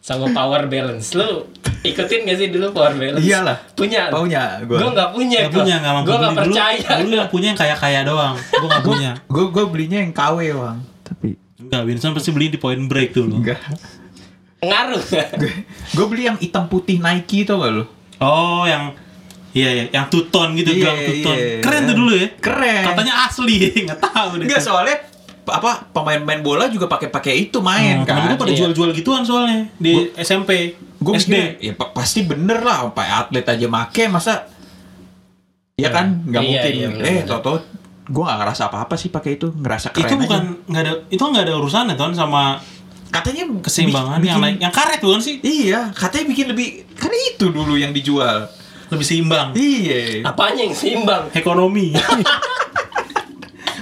Sama 0.00 0.32
power 0.32 0.66
balance. 0.66 1.14
Lu 1.14 1.46
ikutin 1.78 2.26
gak 2.26 2.36
sih 2.36 2.48
dulu 2.48 2.74
power 2.74 2.98
balance? 2.98 3.22
Iyalah. 3.22 3.54
Punya. 3.72 4.10
Punya, 4.10 4.66
gua. 4.66 4.78
Gua 4.80 4.90
nggak 4.90 5.10
punya. 5.12 5.38
Gak 5.46 5.54
punya, 5.54 5.74
gak 5.78 5.92
mampu 5.94 6.08
Gua 6.08 6.16
nggak 6.16 6.32
beli. 6.32 6.42
Dulu- 6.42 6.56
percaya. 6.58 6.90
Dulu 6.98 7.14
yang 7.14 7.30
punya 7.30 7.46
yang 7.46 7.58
kaya-kaya 7.60 8.00
doang. 8.02 8.34
Gue 8.34 8.66
gak 8.66 8.82
punya. 8.82 9.10
Gue 9.26 9.44
gue 9.46 9.64
belinya 9.68 9.98
yang 10.00 10.10
KW 10.10 10.38
bang. 10.50 10.78
Tapi 11.04 11.28
Enggak, 11.58 11.82
Winston 11.84 12.12
pasti 12.12 12.30
beli 12.32 12.48
di 12.48 12.58
point 12.58 12.82
break 12.82 13.12
dulu. 13.12 13.38
enggak. 13.38 13.60
Ngaruh. 14.58 15.02
Gue 15.94 16.06
beli 16.08 16.26
yang 16.26 16.34
hitam 16.34 16.66
putih 16.66 16.98
Nike 16.98 17.46
tau 17.46 17.62
gak 17.62 17.70
lu? 17.70 17.84
Oh, 18.18 18.64
yang 18.64 18.94
Iya, 19.48 19.70
iya, 19.72 19.84
yang 19.90 20.06
tuton 20.06 20.52
gitu, 20.54 20.70
Iya, 20.70 20.78
gelang 20.78 21.00
tuton. 21.02 21.34
iya. 21.34 21.58
Keren 21.58 21.82
tuh 21.82 21.96
dulu 21.96 22.12
ya. 22.12 22.28
Keren. 22.36 22.84
Katanya 22.84 23.14
asli, 23.24 23.56
nggak 23.86 23.98
tahu 23.98 24.30
deh. 24.36 24.44
Enggak 24.44 24.60
soalnya 24.60 24.96
apa 25.48 25.88
pemain-pemain 25.88 26.38
bola 26.38 26.68
juga 26.68 26.84
pakai 26.84 27.08
pakai 27.08 27.34
itu 27.42 27.58
main 27.58 28.04
temen 28.04 28.06
kan. 28.06 28.28
gue 28.28 28.36
pada 28.36 28.52
Iya. 28.52 28.58
jual-jual 28.60 28.92
gituan 28.92 29.24
soalnya 29.24 29.66
di 29.74 30.12
SMP. 30.14 30.76
gue 30.94 31.14
SD. 31.16 31.30
mikirnya, 31.30 31.46
ya 31.60 31.72
pa- 31.72 31.90
pasti 31.90 32.20
bener 32.22 32.58
lah 32.60 32.84
sampai 32.84 33.06
atlet 33.08 33.46
aja 33.46 33.66
make 33.66 34.02
masa 34.08 34.50
ya 35.74 35.88
kan 35.88 36.10
nggak 36.20 36.42
Iya, 36.42 36.50
mungkin 36.52 36.72
iya, 36.74 36.88
eh 37.00 37.22
tau 37.24 37.54
gue 38.04 38.22
nggak 38.24 38.38
ngerasa 38.40 38.62
apa 38.66 38.82
apa 38.82 38.94
sih 38.94 39.08
pakai 39.08 39.36
itu 39.36 39.48
ngerasa 39.48 39.88
keren 39.90 40.04
itu 40.04 40.14
bukan 40.18 40.42
nggak 40.66 40.82
ada 40.82 40.92
itu 41.06 41.22
nggak 41.22 41.44
ada 41.44 41.54
urusannya 41.54 41.94
ton 41.94 42.10
sama 42.10 42.58
katanya 43.08 43.44
keseimbangan 43.58 44.18
bi- 44.18 44.26
yang 44.26 44.38
bikin- 44.38 44.44
naik 44.46 44.56
yang 44.60 44.72
karet 44.72 45.00
bukan 45.00 45.20
sih? 45.20 45.36
Iya 45.38 45.90
katanya 45.90 46.26
bikin 46.28 46.46
lebih 46.48 46.68
kan 46.92 47.08
itu 47.10 47.48
dulu 47.48 47.74
yang 47.74 47.90
dijual. 47.90 48.48
Lebih 48.88 49.04
seimbang. 49.04 49.52
Iya. 49.52 50.24
Apanya 50.24 50.62
yang 50.62 50.72
seimbang? 50.72 51.28
ekonomi. 51.32 51.92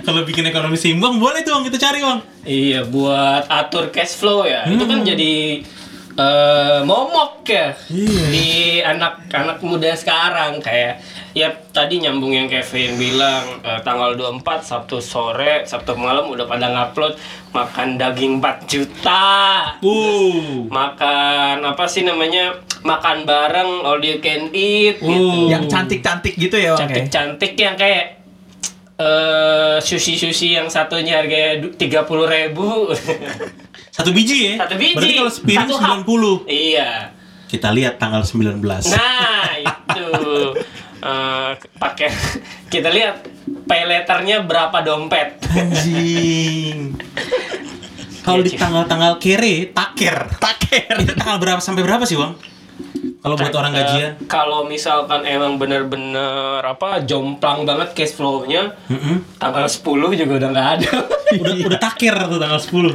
Kalau 0.03 0.23
bikin 0.23 0.43
ekonomi 0.45 0.75
seimbang 0.75 1.19
boleh 1.19 1.43
tuh 1.43 1.51
Bang, 1.53 1.63
kita 1.63 1.79
cari 1.81 1.99
bang 1.99 2.23
Iya, 2.43 2.87
buat 2.87 3.43
atur 3.45 3.91
cash 3.91 4.15
flow 4.15 4.43
ya. 4.43 4.63
Itu 4.65 4.83
kan 4.83 5.03
Hmm. 5.03 5.09
jadi 5.09 5.67
eh, 6.17 6.81
momok 6.83 7.45
ya 7.45 7.77
Iya. 7.87 8.23
di 8.27 8.49
anak-anak 8.81 9.61
muda 9.61 9.93
sekarang 9.93 10.59
kayak 10.59 10.99
ya 11.31 11.47
tadi 11.71 12.01
nyambung 12.01 12.33
yang 12.33 12.49
Kevin 12.49 12.97
bilang 12.97 13.61
eh, 13.61 13.81
tanggal 13.81 14.17
24 14.17 14.41
Sabtu 14.63 14.99
sore, 14.99 15.63
Sabtu 15.63 15.93
malam 15.93 16.27
udah 16.27 16.45
pada 16.45 16.67
ngupload 16.67 17.15
makan 17.51 17.97
daging 17.97 18.39
4 18.39 18.65
juta. 18.65 19.29
uh 19.77 20.67
Makan 20.67 21.63
apa 21.63 21.85
sih 21.85 22.03
namanya? 22.03 22.57
Makan 22.79 23.23
bareng 23.23 23.83
all 23.83 23.99
you 23.99 24.19
can 24.19 24.49
eat 24.51 24.97
Oh. 24.99 25.07
gitu. 25.07 25.51
yang 25.51 25.65
cantik 25.67 26.01
cantik 26.01 26.35
gitu 26.35 26.55
ya 26.55 26.73
cantik-cantik 26.75 27.53
yang 27.55 27.75
kayak 27.75 28.17
eh 28.97 29.77
sushi-sushi 29.79 30.55
yang 30.55 30.67
satunya 30.67 31.21
harganya 31.21 31.69
tiga 31.75 32.01
puluh 32.03 32.25
ribu 32.25 32.89
satu 33.91 34.11
biji 34.13 34.53
ya? 34.53 34.55
Satu 34.65 34.75
biji. 34.77 34.95
berarti 34.95 35.15
kalau 35.17 35.33
sepiring 35.33 35.69
Satu 35.69 35.77
hap. 35.81 36.05
90 36.05 36.51
iya. 36.51 36.91
Kita 37.47 37.69
lihat 37.71 38.03
tanggal 38.03 38.23
19 38.27 38.59
nah 38.63 39.51
itu. 39.63 40.09
Eh, 40.97 41.53
pakai 41.79 42.09
kita 42.67 42.91
lihat 42.91 43.23
pay 43.69 43.87
letternya 43.87 44.43
berapa 44.43 44.81
dompet. 44.83 45.39
Anjing. 45.53 46.97
Kalau 48.27 48.43
Iya, 48.43 48.51
di 48.51 48.59
tanggal-tanggal 48.59 49.23
kere 49.23 49.71
taker. 49.71 50.35
Taker. 50.43 50.95
Itu 50.99 51.15
tanggal 51.15 51.39
berapa 51.39 51.63
sampai 51.63 51.87
berapa 51.87 52.03
sih 52.03 52.19
bang 52.19 52.35
kalau 53.27 53.35
buat 53.37 53.55
orang 53.57 53.73
gajian 53.73 54.11
kalau 54.25 54.61
misalkan 54.65 55.21
emang 55.23 55.59
bener-bener 55.59 56.23
apa 56.63 57.03
jomplang 57.03 57.63
banget 57.63 57.91
cash 57.93 58.15
flow-nya 58.15 58.79
Mm-mm. 58.87 59.27
tanggal 59.37 59.67
10 59.67 59.83
juga 60.17 60.33
udah 60.37 60.49
nggak 60.49 60.69
ada 60.73 60.93
udah 61.43 61.55
udah 61.67 61.81
taker 61.83 62.15
tuh 62.25 62.39
tanggal 62.39 62.61
10 62.61 62.95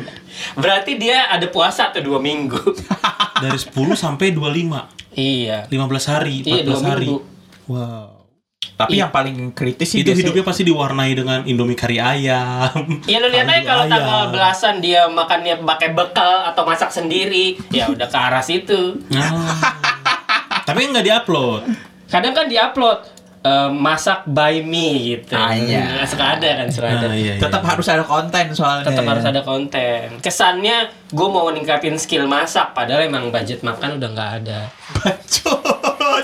berarti 0.56 0.92
dia 0.96 1.28
ada 1.28 1.44
puasa 1.46 1.92
tuh 1.92 2.00
dua 2.02 2.18
minggu 2.18 2.58
dari 3.44 3.60
10 3.60 3.68
sampai 3.94 4.32
25 4.32 5.12
iya 5.14 5.68
15 5.68 5.76
hari 6.08 6.36
14 6.42 6.48
Iya, 6.48 6.76
hari 6.82 7.06
minggu. 7.06 7.20
wow 7.68 8.08
tapi 8.72 8.94
Iya. 8.94 9.06
yang 9.06 9.12
paling 9.12 9.38
kritis 9.52 9.86
sih 9.88 10.00
itu 10.00 10.10
biasanya- 10.10 10.22
hidupnya 10.24 10.44
pasti 10.44 10.64
diwarnai 10.64 11.14
dengan 11.14 11.40
indomie 11.44 11.76
kari 11.76 11.98
ayam 11.98 12.82
Iya 13.04 13.18
lo 13.20 13.28
lihat 13.28 13.46
aja 13.46 13.62
kalau 13.64 13.84
ayam. 13.84 13.94
tanggal 13.94 14.22
belasan 14.32 14.76
dia 14.80 15.06
makannya 15.08 15.56
pakai 15.60 15.90
bekal 15.92 16.48
atau 16.48 16.64
masak 16.64 16.90
sendiri, 16.90 17.58
ya 17.70 17.86
udah 17.88 18.06
ke 18.06 18.18
arah 18.20 18.42
situ. 18.42 18.98
Ah. 19.12 19.54
tapi 20.64 20.86
nggak 20.86 21.04
diupload 21.04 21.64
Kadang 22.06 22.36
kan 22.36 22.46
diupload 22.46 23.08
eh, 23.42 23.72
masak 23.72 24.28
by 24.28 24.60
me 24.62 25.16
gitu. 25.16 25.32
Ah, 25.32 25.56
iya. 25.56 26.04
Suka 26.04 26.36
ada 26.36 26.60
kan, 26.60 26.68
suka 26.68 26.92
ada. 26.92 27.08
Ah, 27.08 27.16
iya, 27.16 27.34
iya. 27.34 27.40
tetap 27.40 27.64
harus 27.64 27.88
ada 27.88 28.04
konten 28.04 28.52
soalnya 28.52 28.84
Tetap 28.84 29.08
harus 29.08 29.24
ada 29.24 29.42
konten. 29.42 30.20
Kesannya 30.20 30.78
gue 31.08 31.28
mau 31.28 31.48
ningkatin 31.50 31.96
skill 31.96 32.28
masak, 32.28 32.76
padahal 32.76 33.08
emang 33.08 33.32
budget 33.32 33.64
makan 33.64 33.96
udah 33.96 34.10
nggak 34.12 34.32
ada. 34.44 34.60
bacot 34.92 35.64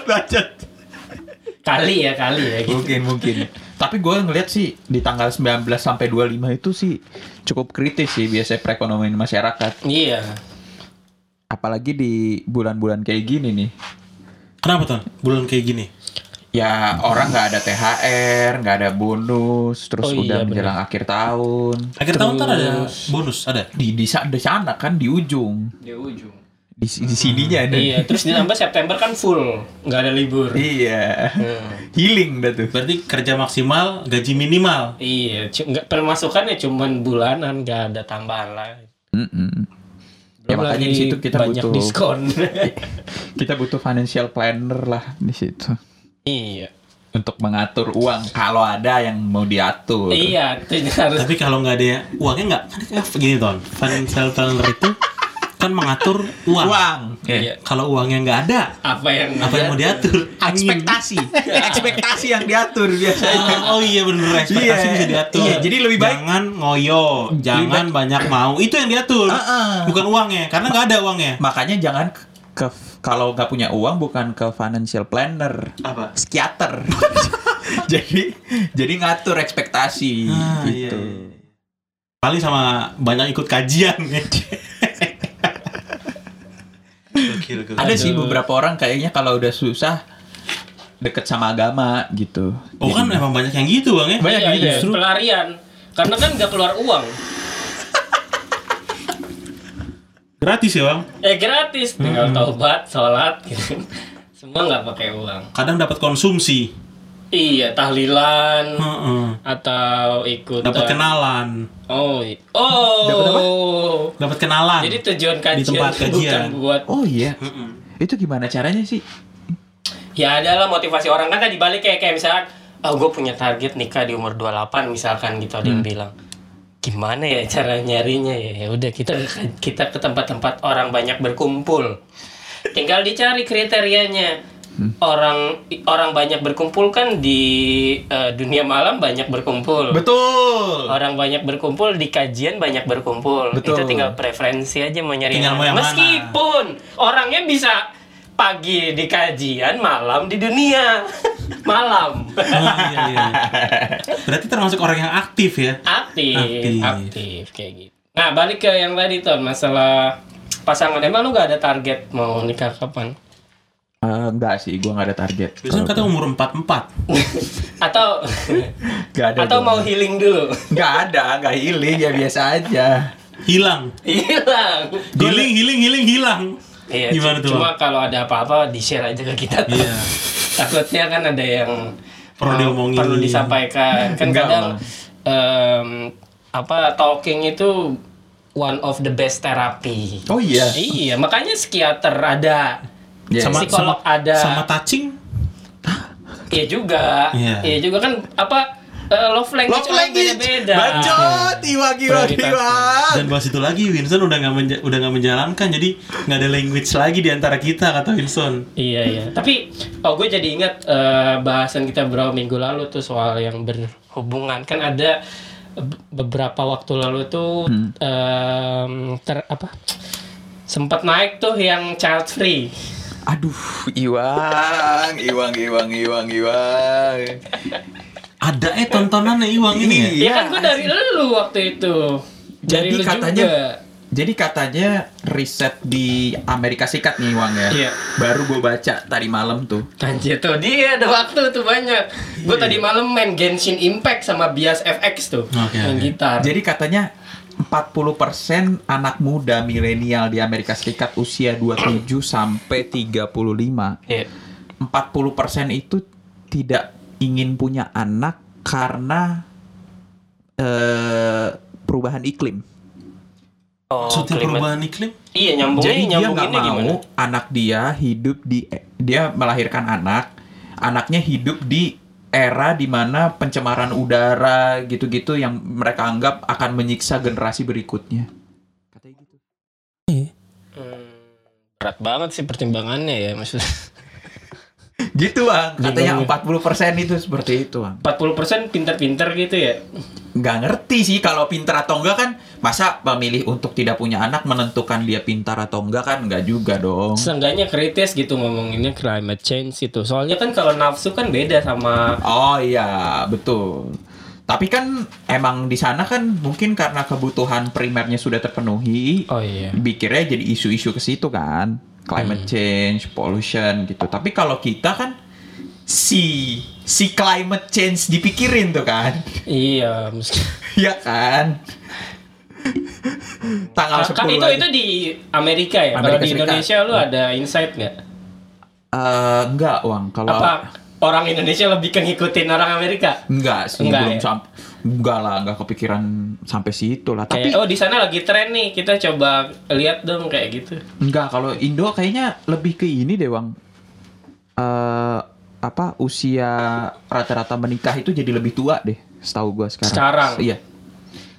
bacot 0.04 0.48
Kali 1.64 2.04
ya, 2.04 2.16
kali 2.16 2.44
ya 2.44 2.60
gitu. 2.64 2.80
mungkin 2.80 3.00
mungkin 3.04 3.36
tapi 3.76 4.00
gue 4.00 4.16
ngeliat 4.24 4.48
sih 4.48 4.80
di 4.80 5.00
tanggal 5.00 5.28
19 5.28 5.68
sampai 5.78 6.08
25 6.08 6.32
itu 6.54 6.70
sih 6.72 6.94
cukup 7.44 7.70
kritis 7.72 8.08
sih 8.10 8.26
biasanya 8.26 8.64
perekonomian 8.64 9.14
masyarakat 9.14 9.84
Iya. 9.84 10.24
apalagi 11.46 11.92
di 11.92 12.14
bulan-bulan 12.44 13.04
kayak 13.04 13.24
gini 13.24 13.50
nih 13.52 13.70
kenapa 14.68 14.84
tuh 14.86 15.00
bulan 15.22 15.44
kayak 15.46 15.64
gini 15.66 15.86
ya 16.50 17.00
orang 17.00 17.30
nggak 17.30 17.46
ada 17.48 17.60
THR 17.60 18.52
nggak 18.58 18.76
ada 18.78 18.90
bonus 18.92 19.88
terus 19.88 20.06
Oh 20.06 20.12
iya, 20.12 20.20
udah 20.20 20.38
bener. 20.40 20.48
menjelang 20.50 20.78
akhir 20.80 21.02
tahun 21.06 21.78
akhir 21.96 22.16
tahun 22.18 22.34
kan 22.36 22.48
ada 22.50 22.68
Terus- 22.84 23.08
bonus 23.08 23.38
ada 23.46 23.62
di 23.70 23.88
di, 23.94 24.04
di 24.04 24.40
sana 24.40 24.74
kan 24.76 24.96
di 24.96 25.08
ujung 25.08 25.70
Di 25.78 25.94
ujung. 25.94 26.36
di, 26.70 26.86
di 26.86 27.16
sininya 27.16 27.60
ada 27.60 27.74
Iya, 27.74 27.98
terus 28.04 28.22
ditambah 28.24 28.54
September 28.54 28.96
kan 28.96 29.12
full, 29.12 29.66
nggak 29.82 30.00
ada 30.00 30.12
libur. 30.12 30.54
iya 30.54 31.26
Hmm. 31.28 31.90
healing 31.92 32.38
dah 32.38 32.54
tuh 32.54 32.68
berarti 32.68 33.02
kerja 33.04 33.34
maksimal 33.34 34.06
gaji 34.06 34.34
minimal 34.34 34.94
Iya, 34.98 35.50
nggak 35.50 35.86
pemasukannya 35.88 36.54
cuman 36.56 37.02
bulanan, 37.02 37.62
nggak 37.62 37.82
ada 37.88 38.02
tambahan 38.04 38.54
lain. 38.54 38.78
Mm-mm. 39.10 39.66
Ya 40.48 40.56
Belum 40.56 40.64
makanya 40.64 40.80
lagi 40.80 40.86
di 40.88 40.96
situ 40.96 41.16
kita 41.20 41.38
banyak 41.44 41.64
butuh 41.64 41.76
diskon. 41.76 42.20
kita 43.40 43.54
butuh 43.60 43.80
financial 43.84 44.32
planner 44.32 44.82
lah 44.88 45.04
di 45.20 45.34
situ 45.36 45.76
iya. 46.24 46.72
untuk 47.12 47.36
mengatur 47.44 47.92
uang 47.92 48.32
kalau 48.32 48.64
ada 48.64 49.04
yang 49.04 49.20
mau 49.20 49.44
diatur 49.44 50.16
Iya, 50.16 50.64
harus 51.04 51.20
tapi 51.28 51.36
kalau 51.36 51.60
nggak 51.60 51.76
ada 51.76 51.86
ya, 51.86 52.00
uangnya 52.16 52.44
nggak 52.48 52.64
kan 52.96 53.20
gini 53.20 53.36
ton 53.36 53.60
financial 53.60 54.32
planner 54.32 54.66
itu 54.72 54.90
kan 55.58 55.74
mengatur 55.74 56.22
uang, 56.46 56.66
uang 56.66 57.00
Iya. 57.26 57.58
kalau 57.62 57.90
uangnya 57.90 58.22
nggak 58.22 58.40
ada 58.46 58.62
apa 58.80 59.10
yang 59.10 59.32
apa 59.38 59.56
yang 59.58 59.68
mau 59.68 59.76
diatur 59.76 60.30
ekspektasi 60.38 61.18
ekspektasi 61.70 62.28
yang 62.30 62.46
diatur 62.46 62.86
biasanya 62.88 63.66
Oh, 63.66 63.78
oh 63.78 63.82
iya 63.82 64.02
bener 64.02 64.38
ekspektasi 64.38 64.64
Iya. 64.86 64.94
bisa 64.94 65.06
diatur. 65.08 65.42
Iya, 65.42 65.56
jadi 65.60 65.76
lebih 65.82 65.98
baik- 65.98 66.14
jangan 66.14 66.44
ngoyo, 66.54 67.06
jangan 67.40 67.86
banyak 67.90 68.22
mau. 68.28 68.56
Itu 68.58 68.76
yang 68.76 68.88
diatur. 68.88 69.28
Uh-uh. 69.28 69.86
Bukan 69.86 70.06
uangnya, 70.06 70.46
karena 70.48 70.70
nggak 70.70 70.86
ada 70.88 70.98
uangnya. 71.02 71.34
makanya 71.38 71.76
jangan 71.76 72.08
ke, 72.54 72.68
kalau 73.00 73.34
nggak 73.34 73.48
punya 73.48 73.68
uang 73.70 73.98
bukan 73.98 74.32
ke 74.32 74.50
financial 74.52 75.06
planner 75.06 75.74
Apa? 75.80 76.14
psikiater 76.14 76.86
jadi 77.92 78.34
jadi 78.72 78.94
ngatur 78.96 79.38
ekspektasi 79.38 80.26
Ah, 80.28 80.62
gitu 80.64 80.70
iya, 80.70 80.92
iya. 80.94 81.36
Paling 82.18 82.42
sama 82.42 82.62
banyak 82.96 83.30
ikut 83.30 83.46
kajian. 83.46 83.94
Gokil, 87.18 87.58
gokil. 87.64 87.76
ada 87.76 87.94
sih 87.94 88.12
beberapa 88.12 88.52
orang 88.52 88.76
kayaknya 88.76 89.10
kalau 89.10 89.36
udah 89.36 89.50
susah 89.50 90.06
deket 90.98 91.24
sama 91.24 91.52
agama 91.52 92.10
gitu 92.12 92.58
Oh 92.78 92.90
kan 92.90 93.06
Jadi- 93.06 93.16
emang 93.16 93.32
banyak 93.32 93.54
yang 93.54 93.68
gitu 93.68 93.96
bang 93.96 94.10
ya? 94.10 94.20
Banyak 94.20 94.42
iya, 94.42 94.52
gitu 94.52 94.66
iya, 94.66 94.76
ya? 94.76 94.90
pelarian. 94.90 95.48
Karena 95.94 96.16
kan 96.16 96.30
nggak 96.34 96.50
keluar 96.50 96.72
uang. 96.76 97.06
Gratis 100.38 100.72
ya 100.72 100.84
bang? 100.86 101.00
Eh 101.20 101.36
gratis, 101.36 101.98
tinggal 101.98 102.30
Hmm. 102.30 102.36
taubat, 102.36 102.86
sholat, 102.86 103.42
gitu. 103.44 103.82
Semua 104.32 104.62
nggak 104.64 104.84
pakai 104.86 105.10
uang. 105.12 105.42
Kadang 105.52 105.76
dapat 105.76 105.98
konsumsi, 105.98 106.70
Iya, 107.28 107.72
tahlilan 107.72 108.66
Heeh. 108.74 109.26
atau 109.44 110.24
ikut 110.24 110.64
dapat 110.64 110.88
kenalan, 110.88 111.68
Oh, 111.86 112.24
oh. 112.52 113.04
Dapat 113.04 113.28
apa? 113.28 113.42
dapat 114.18 114.38
kenalan. 114.40 114.82
Jadi 114.82 114.98
tujuan 115.06 115.38
kajian 115.38 115.68
tempat 115.68 115.92
bukan 115.94 116.10
kajian. 116.10 116.48
buat 116.56 116.82
oh 116.88 117.04
iya 117.04 117.36
Mm-mm. 117.38 117.70
itu 117.98 118.14
gimana 118.16 118.48
caranya 118.48 118.82
sih 118.82 119.04
ya 120.14 120.40
adalah 120.40 120.66
motivasi 120.68 121.08
orang 121.08 121.28
kan 121.28 121.40
tadi 121.40 121.56
balik 121.56 121.80
kayak 121.80 122.00
kayak 122.00 122.16
misalkan 122.16 122.46
oh 122.80 122.94
gue 122.96 123.10
punya 123.12 123.34
target 123.34 123.74
nikah 123.74 124.02
di 124.02 124.14
umur 124.14 124.34
28 124.34 124.90
misalkan 124.90 125.38
gitu 125.38 125.56
ada 125.56 125.66
yang 125.66 125.80
Hmm. 125.80 125.86
bilang 125.86 126.12
gimana 126.80 127.24
ya 127.24 127.42
cara 127.46 127.78
nyarinya 127.80 128.32
ya 128.32 128.52
ya 128.56 128.68
udah 128.70 128.90
kita 128.90 129.14
kita 129.60 129.90
ke 129.90 129.98
tempat-tempat 129.98 130.62
orang 130.62 130.90
banyak 130.90 131.20
berkumpul 131.20 132.00
tinggal 132.72 133.02
dicari 133.02 133.44
kriterianya 133.44 134.42
Hmm. 134.78 134.94
orang 135.00 135.58
orang 135.84 136.14
banyak 136.14 136.38
berkumpul 136.40 136.90
kan 136.90 137.18
di 137.18 137.42
eh, 138.00 138.30
dunia 138.32 138.62
malam 138.62 138.98
banyak 138.98 139.26
berkumpul 139.26 139.90
betul 139.90 140.86
orang 140.86 141.14
banyak 141.14 141.42
berkumpul 141.42 141.94
di 141.94 142.08
kajian 142.08 142.58
banyak 142.58 142.86
berkumpul 142.86 143.52
Betul. 143.52 143.74
itu 143.74 143.82
tinggal 143.90 144.14
preferensi 144.14 144.78
aja 144.80 145.02
mau 145.02 145.12
nyari 145.12 145.34
Tinggal 145.34 145.50
yang 145.50 145.58
mau 145.58 145.66
yang 145.66 145.74
mana. 145.74 145.82
meskipun 145.84 146.66
orangnya 146.96 147.42
bisa 147.44 147.74
pagi 148.32 148.94
di 148.94 149.06
kajian 149.06 149.78
malam 149.78 150.26
di 150.26 150.38
dunia 150.38 151.02
malam 151.66 152.30
Ah, 152.38 152.78
iya, 152.86 153.02
iya. 153.10 153.28
Berarti 154.24 154.46
termasuk 154.46 154.78
orang 154.78 154.98
yang 155.00 155.12
aktif 155.12 155.58
ya? 155.58 155.82
aktif, 155.82 156.38
Aktif. 156.38 156.82
aktif 156.84 157.44
kayak 157.50 157.72
gitu 157.80 157.94
nah 158.14 158.30
balik 158.32 158.58
ke 158.60 158.70
yang 158.70 158.94
tadi 158.94 159.20
tuh 159.20 159.38
masalah 159.38 160.22
pasangan 160.62 160.98
emang 161.00 161.22
lu 161.22 161.30
gak 161.32 161.50
ada 161.50 161.58
target 161.58 162.10
mau 162.10 162.42
nikah 162.42 162.70
kapan 162.72 163.18
Eh, 164.08 164.28
enggak 164.30 164.56
sih 164.58 164.78
gua 164.78 164.92
nggak 164.94 165.08
ada 165.08 165.18
target 165.20 165.52
Biasanya 165.60 165.84
kata 165.86 166.02
umur 166.02 166.24
44 166.30 166.64
atau 167.88 168.08
Nggak 169.14 169.28
ada 169.28 169.40
atau 169.44 169.60
gua. 169.60 169.68
mau 169.68 169.80
healing 169.80 170.16
dulu 170.16 170.48
nggak 170.72 170.92
ada 171.04 171.24
nggak 171.38 171.56
healing 171.58 171.98
ya 171.98 172.10
biasa 172.10 172.40
aja 172.56 172.88
Hilang 173.40 173.92
hilang 174.02 174.82
Healing, 175.14 175.52
healing, 175.54 175.80
healing, 175.80 176.06
hilang 176.08 176.44
Iya, 176.88 177.12
Gimana 177.12 177.38
tuh, 177.38 177.52
cuma 177.52 177.76
kalau 177.76 178.00
ada 178.00 178.24
apa-apa 178.24 178.72
di 178.72 178.80
share 178.80 179.04
aja 179.06 179.20
ke 179.22 179.36
kita. 179.38 179.60
Iya. 179.68 179.92
Takutnya 180.58 181.04
kan 181.06 181.20
ada 181.28 181.44
yang 181.44 181.68
Perlu 182.34 182.48
mau- 182.48 182.56
diomongin. 182.58 182.96
perlu 182.96 183.16
disampaikan. 183.20 184.16
Kan 184.16 184.32
Enggak 184.32 184.48
kadang 184.48 184.66
lah. 184.72 184.78
em, 185.28 186.16
apa 186.50 186.96
talking 186.96 187.44
itu 187.44 187.92
one 188.54 188.80
of 188.80 189.04
the 189.04 189.12
best 189.12 189.44
therapy. 189.44 190.24
Oh 190.26 190.40
iya. 190.40 190.64
Iya, 190.72 191.20
makanya 191.20 191.54
psikiater 191.54 192.16
ada. 192.16 192.80
Iya. 193.28 193.42
Sama 193.44 193.60
psikolog 193.60 193.98
sama, 193.98 194.16
ada. 194.16 194.36
Sama 194.36 194.62
touching. 194.64 195.06
Iya 196.48 196.64
juga. 196.66 197.32
Iya. 197.32 197.60
Iya 197.62 197.78
juga 197.82 198.00
kan 198.00 198.24
apa 198.34 198.60
eh, 199.06 199.30
love 199.30 199.52
language 199.52 199.84
Love 199.84 199.92
language. 199.94 200.36
beda-beda. 200.36 200.76
Bacot, 200.76 201.60
iwang, 201.62 201.96
Prioritasnya. 201.98 202.50
iwang. 202.50 203.12
Dan 203.14 203.26
bahas 203.28 203.46
itu 203.46 203.56
lagi 203.58 203.84
Winston 203.86 204.22
udah 204.22 204.38
nggak 204.38 204.54
menja- 204.54 204.82
udah 204.82 204.98
nggak 204.98 205.14
menjalankan 205.14 205.68
jadi 205.70 205.90
nggak 206.24 206.38
ada 206.38 206.50
language 206.50 206.90
lagi 206.94 207.20
di 207.20 207.30
antara 207.30 207.56
kita 207.58 207.92
kata 207.94 208.10
Winston. 208.14 208.64
Iya 208.74 209.02
iya. 209.04 209.24
Tapi 209.30 209.72
oh 210.02 210.16
gue 210.16 210.28
jadi 210.30 210.48
ingat 210.50 210.74
eh, 210.84 211.36
bahasan 211.38 211.84
kita 211.84 212.04
beberapa 212.06 212.32
minggu 212.32 212.56
lalu 212.56 212.88
tuh 212.88 213.00
soal 213.02 213.36
yang 213.38 213.64
berhubungan 213.64 214.64
kan 214.64 214.80
ada 214.82 215.20
be- 215.74 216.00
beberapa 216.10 216.64
waktu 216.66 216.94
lalu 216.96 217.28
tuh 217.28 217.68
em, 217.98 218.92
ter 219.20 219.44
apa 219.46 219.68
sempat 220.66 221.04
naik 221.04 221.38
tuh 221.38 221.56
yang 221.56 221.96
child 221.96 222.24
free. 222.26 222.68
Aduh, 223.28 223.60
Iwang, 223.92 225.20
Iwang, 225.20 225.52
Iwang, 225.52 225.90
Iwang, 225.92 226.28
Iwang. 226.32 227.20
Ada 228.40 228.70
eh 228.80 228.88
tontonannya 228.88 229.52
Iwang 229.52 229.76
ini 229.76 229.96
ya. 230.00 230.08
Iya, 230.08 230.12
Iya 230.16 230.32
kan 230.32 230.46
gue 230.48 230.62
dari 230.64 230.84
lu 230.88 231.26
waktu 231.36 231.60
itu. 231.76 231.96
Dari 232.64 232.96
Jadi 232.96 233.04
katanya 233.04 233.44
juga. 233.44 233.66
Jadi 234.08 234.34
katanya 234.40 235.12
riset 235.28 235.84
di 235.84 236.32
Amerika 236.48 236.88
Serikat 236.88 237.20
nih 237.20 237.36
Iwang 237.36 237.54
ya. 237.60 237.70
Iya. 237.76 237.92
Baru 238.16 238.48
gue 238.48 238.64
baca 238.64 239.04
tadi 239.04 239.28
malam 239.28 239.68
tuh. 239.68 239.84
Anjir 240.00 240.40
tuh 240.40 240.56
dia 240.64 240.96
ada 240.96 241.12
waktu 241.12 241.52
tuh 241.52 241.68
banyak. 241.68 242.08
Gue 242.48 242.56
tadi 242.56 242.80
malam 242.80 243.12
main 243.12 243.36
Genshin 243.36 243.76
Impact 243.76 244.24
sama 244.24 244.56
Bias 244.56 244.80
FX 244.88 245.16
tuh. 245.28 245.44
Oke, 245.52 245.76
main 245.76 246.00
oke. 246.00 246.08
gitar. 246.08 246.40
Jadi 246.40 246.64
katanya 246.64 247.12
40% 247.58 248.86
anak 248.86 249.18
muda 249.18 249.66
milenial 249.66 250.30
di 250.30 250.38
Amerika 250.38 250.78
Serikat 250.78 251.18
usia 251.18 251.58
27 251.58 252.06
sampai 252.22 252.86
35. 252.86 253.34
Iya. 254.06 254.30
40% 254.78 255.74
itu 255.74 256.06
tidak 256.54 256.94
ingin 257.18 257.58
punya 257.58 257.90
anak 257.98 258.38
karena 258.62 259.42
eh, 260.54 261.50
perubahan 261.90 262.22
iklim. 262.22 262.62
Oh, 263.88 264.12
perubahan 264.12 264.84
iklim? 264.84 265.16
Iya 265.32 265.52
nyambungnya 265.64 265.88
Jadi 265.88 266.02
dia 266.12 266.28
nggak 266.28 266.50
mau 266.52 266.60
gimana? 266.62 266.94
anak 267.16 267.46
dia 267.56 267.82
hidup 267.96 268.38
di 268.44 268.68
dia 269.00 269.32
melahirkan 269.32 269.88
anak, 269.88 270.36
anaknya 270.76 271.24
hidup 271.24 271.64
di 271.64 271.96
era 272.32 272.76
di 272.76 272.86
mana 272.86 273.34
pencemaran 273.36 273.96
udara 273.96 274.84
gitu-gitu 274.84 275.40
yang 275.40 275.58
mereka 275.58 276.06
anggap 276.08 276.44
akan 276.44 276.72
menyiksa 276.76 277.24
generasi 277.24 277.64
berikutnya. 277.64 278.28
Katanya 278.92 279.16
gitu. 279.24 279.36
Hmm, 280.08 281.08
berat 281.80 281.98
banget 282.04 282.30
sih 282.36 282.44
pertimbangannya 282.44 283.16
ya 283.16 283.32
maksudnya. 283.34 283.68
Gitu 285.18 285.50
bang, 285.50 285.74
katanya 285.82 286.14
Bingung. 286.22 286.62
40% 286.62 286.94
itu 287.02 287.16
seperti 287.18 287.66
itu 287.66 287.82
bang. 287.82 287.98
40% 288.06 288.70
pinter-pinter 288.70 289.28
gitu 289.34 289.56
ya. 289.58 289.74
Nggak 290.38 290.58
ngerti 290.62 291.00
sih 291.02 291.18
kalau 291.18 291.50
pintar 291.50 291.82
atau 291.82 291.98
enggak 291.98 292.16
kan, 292.22 292.30
masa 292.62 293.02
memilih 293.02 293.50
untuk 293.50 293.74
tidak 293.74 293.98
punya 293.98 294.22
anak 294.22 294.46
menentukan 294.46 295.02
dia 295.10 295.26
pintar 295.26 295.58
atau 295.58 295.82
enggak 295.82 296.06
kan 296.06 296.22
enggak 296.22 296.46
juga 296.46 296.78
dong. 296.78 297.18
Seenggaknya 297.18 297.66
kritis 297.66 298.14
gitu 298.14 298.38
ngomonginnya 298.38 298.94
climate 298.94 299.42
change 299.42 299.82
itu. 299.82 300.06
Soalnya 300.06 300.38
kan 300.38 300.54
kalau 300.54 300.78
nafsu 300.78 301.18
kan 301.18 301.34
beda 301.34 301.66
sama 301.66 302.22
Oh 302.22 302.62
iya, 302.62 303.26
betul. 303.26 303.98
Tapi 304.48 304.70
kan 304.70 305.04
emang 305.28 305.68
di 305.68 305.76
sana 305.76 306.06
kan 306.08 306.24
mungkin 306.40 306.72
karena 306.72 307.04
kebutuhan 307.04 307.74
primernya 307.74 308.16
sudah 308.16 308.40
terpenuhi, 308.40 309.28
Oh 309.28 309.44
iya. 309.44 309.74
pikirnya 309.76 310.38
jadi 310.38 310.46
isu-isu 310.54 310.96
ke 310.96 311.02
situ 311.04 311.28
kan, 311.28 311.82
climate 312.08 312.48
change, 312.48 313.12
pollution 313.12 313.84
gitu. 313.86 314.08
Tapi 314.08 314.32
kalau 314.32 314.58
kita 314.58 314.96
kan 314.96 315.12
si 315.84 316.58
si 316.82 317.12
climate 317.12 317.68
change 317.68 318.08
dipikirin 318.08 318.72
tuh 318.72 318.88
kan, 318.88 319.20
Iya, 319.44 320.10
meski 320.16 320.40
Iya 320.82 320.94
kan? 320.98 321.60
Tanggal 323.72 324.02
10 324.04 324.18
kan 324.18 324.26
itu 324.28 324.48
itu 324.60 324.68
di 324.72 324.86
Amerika 325.32 325.80
ya. 325.84 326.00
Kalau 326.00 326.16
Amerika 326.16 326.24
di 326.24 326.28
Serikat. 326.32 326.48
Indonesia 326.48 326.78
lu 326.84 326.94
ada 326.96 327.24
insight 327.32 327.72
nggak? 327.76 327.96
Eh, 328.88 329.44
enggak, 329.52 329.80
Wang. 329.84 330.12
Kalau 330.16 330.32
Apa 330.32 330.52
orang 330.98 331.30
Indonesia 331.30 331.70
lebih 331.70 331.90
ke 331.94 332.00
ngikutin 332.02 332.48
orang 332.50 332.82
Amerika? 332.82 333.22
enggak 333.30 333.70
sih, 333.70 333.86
Enggak 333.86 334.02
belum 334.02 334.18
ya? 334.18 334.22
sampai 334.22 334.50
enggak 334.88 335.20
lah, 335.20 335.36
enggak 335.44 335.58
kepikiran 335.62 336.04
sampai 336.48 336.72
situ 336.74 337.12
lah. 337.14 337.26
Tapi 337.28 337.52
Kayak, 337.52 337.60
oh 337.60 337.68
di 337.68 337.78
sana 337.78 337.96
lagi 338.02 338.20
tren 338.24 338.50
nih, 338.50 338.74
kita 338.74 338.98
coba 338.98 339.52
lihat 339.70 340.02
dong 340.08 340.26
kayak 340.32 340.48
gitu. 340.54 340.74
Enggak, 341.04 341.30
kalau 341.30 341.54
Indo 341.58 341.92
kayaknya 341.92 342.40
lebih 342.48 342.74
ke 342.80 342.88
ini 342.88 343.14
deh, 343.14 343.30
Bang. 343.30 343.54
Eh 344.58 345.20
apa 345.58 345.98
usia 345.98 346.50
rata-rata 347.10 347.58
menikah 347.58 347.98
itu 347.98 348.14
jadi 348.14 348.30
lebih 348.30 348.54
tua 348.54 348.78
deh, 348.86 348.98
setahu 349.20 349.50
gua 349.54 349.68
sekarang. 349.68 349.94
Sekarang? 349.94 350.32
Iya. 350.38 350.58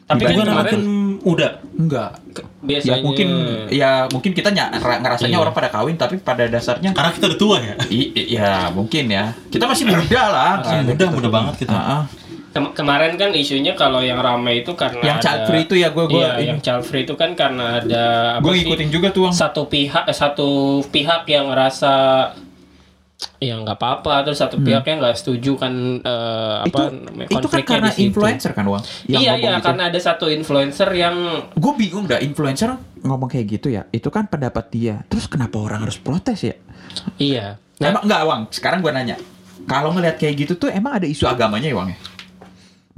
Tapi 0.09 0.23
kan 0.25 0.35
kemarin 0.41 0.83
muda. 1.21 1.49
Enggak. 1.73 2.11
Ya 2.29 2.43
biasanya 2.59 3.01
mungkin 3.01 3.29
ya 3.71 3.91
mungkin 4.09 4.31
kita 4.33 4.51
ny- 4.51 4.73
ngerasanya 4.77 5.35
Iya. 5.35 5.43
orang 5.43 5.55
pada 5.55 5.69
kawin 5.71 5.95
tapi 5.95 6.19
pada 6.19 6.45
dasarnya 6.45 6.91
Karena 6.93 7.11
kita 7.11 7.25
udah 7.31 7.39
tua 7.39 7.57
ya. 7.59 7.75
i- 7.89 8.11
i- 8.13 8.29
ya 8.35 8.69
mungkin 8.71 9.05
ya. 9.09 9.33
Kita 9.49 9.65
masih 9.65 9.87
muda 9.87 10.23
lah. 10.29 10.53
Masih 10.61 10.71
kan, 10.71 10.83
muda, 10.85 10.95
gitu. 10.95 11.15
muda 11.15 11.29
banget 11.31 11.55
kita. 11.63 11.73
Ah, 11.73 11.83
ah. 11.83 12.03
Kem- 12.49 12.73
kemarin 12.73 13.13
kan 13.15 13.31
isunya 13.31 13.73
kalau 13.73 14.01
yang 14.01 14.17
ramai 14.19 14.65
itu 14.65 14.73
karena 14.73 15.05
Yang 15.05 15.19
ada, 15.21 15.23
child 15.23 15.41
free 15.47 15.63
itu 15.63 15.75
ya, 15.77 15.89
gua- 15.93 16.09
gua 16.09 16.19
iya, 16.19 16.31
ini. 16.41 16.47
yang 16.49 16.59
child 16.59 16.81
free 16.83 17.05
itu 17.05 17.13
kan 17.13 17.37
karena 17.37 17.79
ada 17.79 18.05
apa 18.37 18.43
Gue 18.43 18.57
sih, 18.57 18.65
ngikutin 18.65 18.89
juga 18.89 19.09
tuh, 19.13 19.29
satu 19.31 19.69
pihak 19.69 20.09
eh, 20.09 20.17
satu 20.17 20.49
pihak 20.83 21.29
yang 21.29 21.53
ngerasa 21.53 21.93
ya 23.39 23.59
nggak 23.59 23.79
apa-apa 23.79 24.23
terus 24.27 24.39
satu 24.39 24.63
pihaknya 24.63 24.95
nggak 25.03 25.17
setuju 25.19 25.59
kan 25.59 25.75
Hmm. 26.03 26.67
itu 26.67 26.79
apa 26.79 26.83
namanya, 26.91 27.29
itu 27.35 27.49
kan 27.51 27.63
karena 27.67 27.91
influencer 27.99 28.51
kan, 28.55 28.65
Bang. 28.67 28.85
iya 29.11 29.35
iya 29.35 29.59
karena 29.59 29.91
ada 29.91 29.99
satu 29.99 30.31
influencer 30.31 30.87
yang 30.95 31.47
gue 31.55 31.73
bingung 31.75 32.07
dah 32.07 32.23
influencer 32.23 32.79
ngomong 33.03 33.31
kayak 33.31 33.47
gitu 33.59 33.69
ya. 33.71 33.87
Itu 33.95 34.11
kan 34.11 34.27
pendapat 34.27 34.71
dia. 34.75 35.07
Terus 35.07 35.31
kenapa 35.31 35.59
orang 35.59 35.87
harus 35.87 35.99
protes 35.99 36.43
ya? 36.43 36.55
iya 37.21 37.61
nah, 37.79 37.95
emang 37.95 38.03
enggak, 38.07 38.21
Wang. 38.27 38.43
Sekarang 38.51 38.83
gue 38.83 38.91
nanya. 38.91 39.17
Kalau 39.69 39.93
ngelihat 39.93 40.17
kayak 40.19 40.35
gitu 40.49 40.53
tuh 40.57 40.69
emang 40.73 40.99
ada 40.99 41.07
isu 41.07 41.29
agamanya 41.29 41.69
ya, 41.71 41.77
Wang 41.77 41.89
ya? 41.93 41.99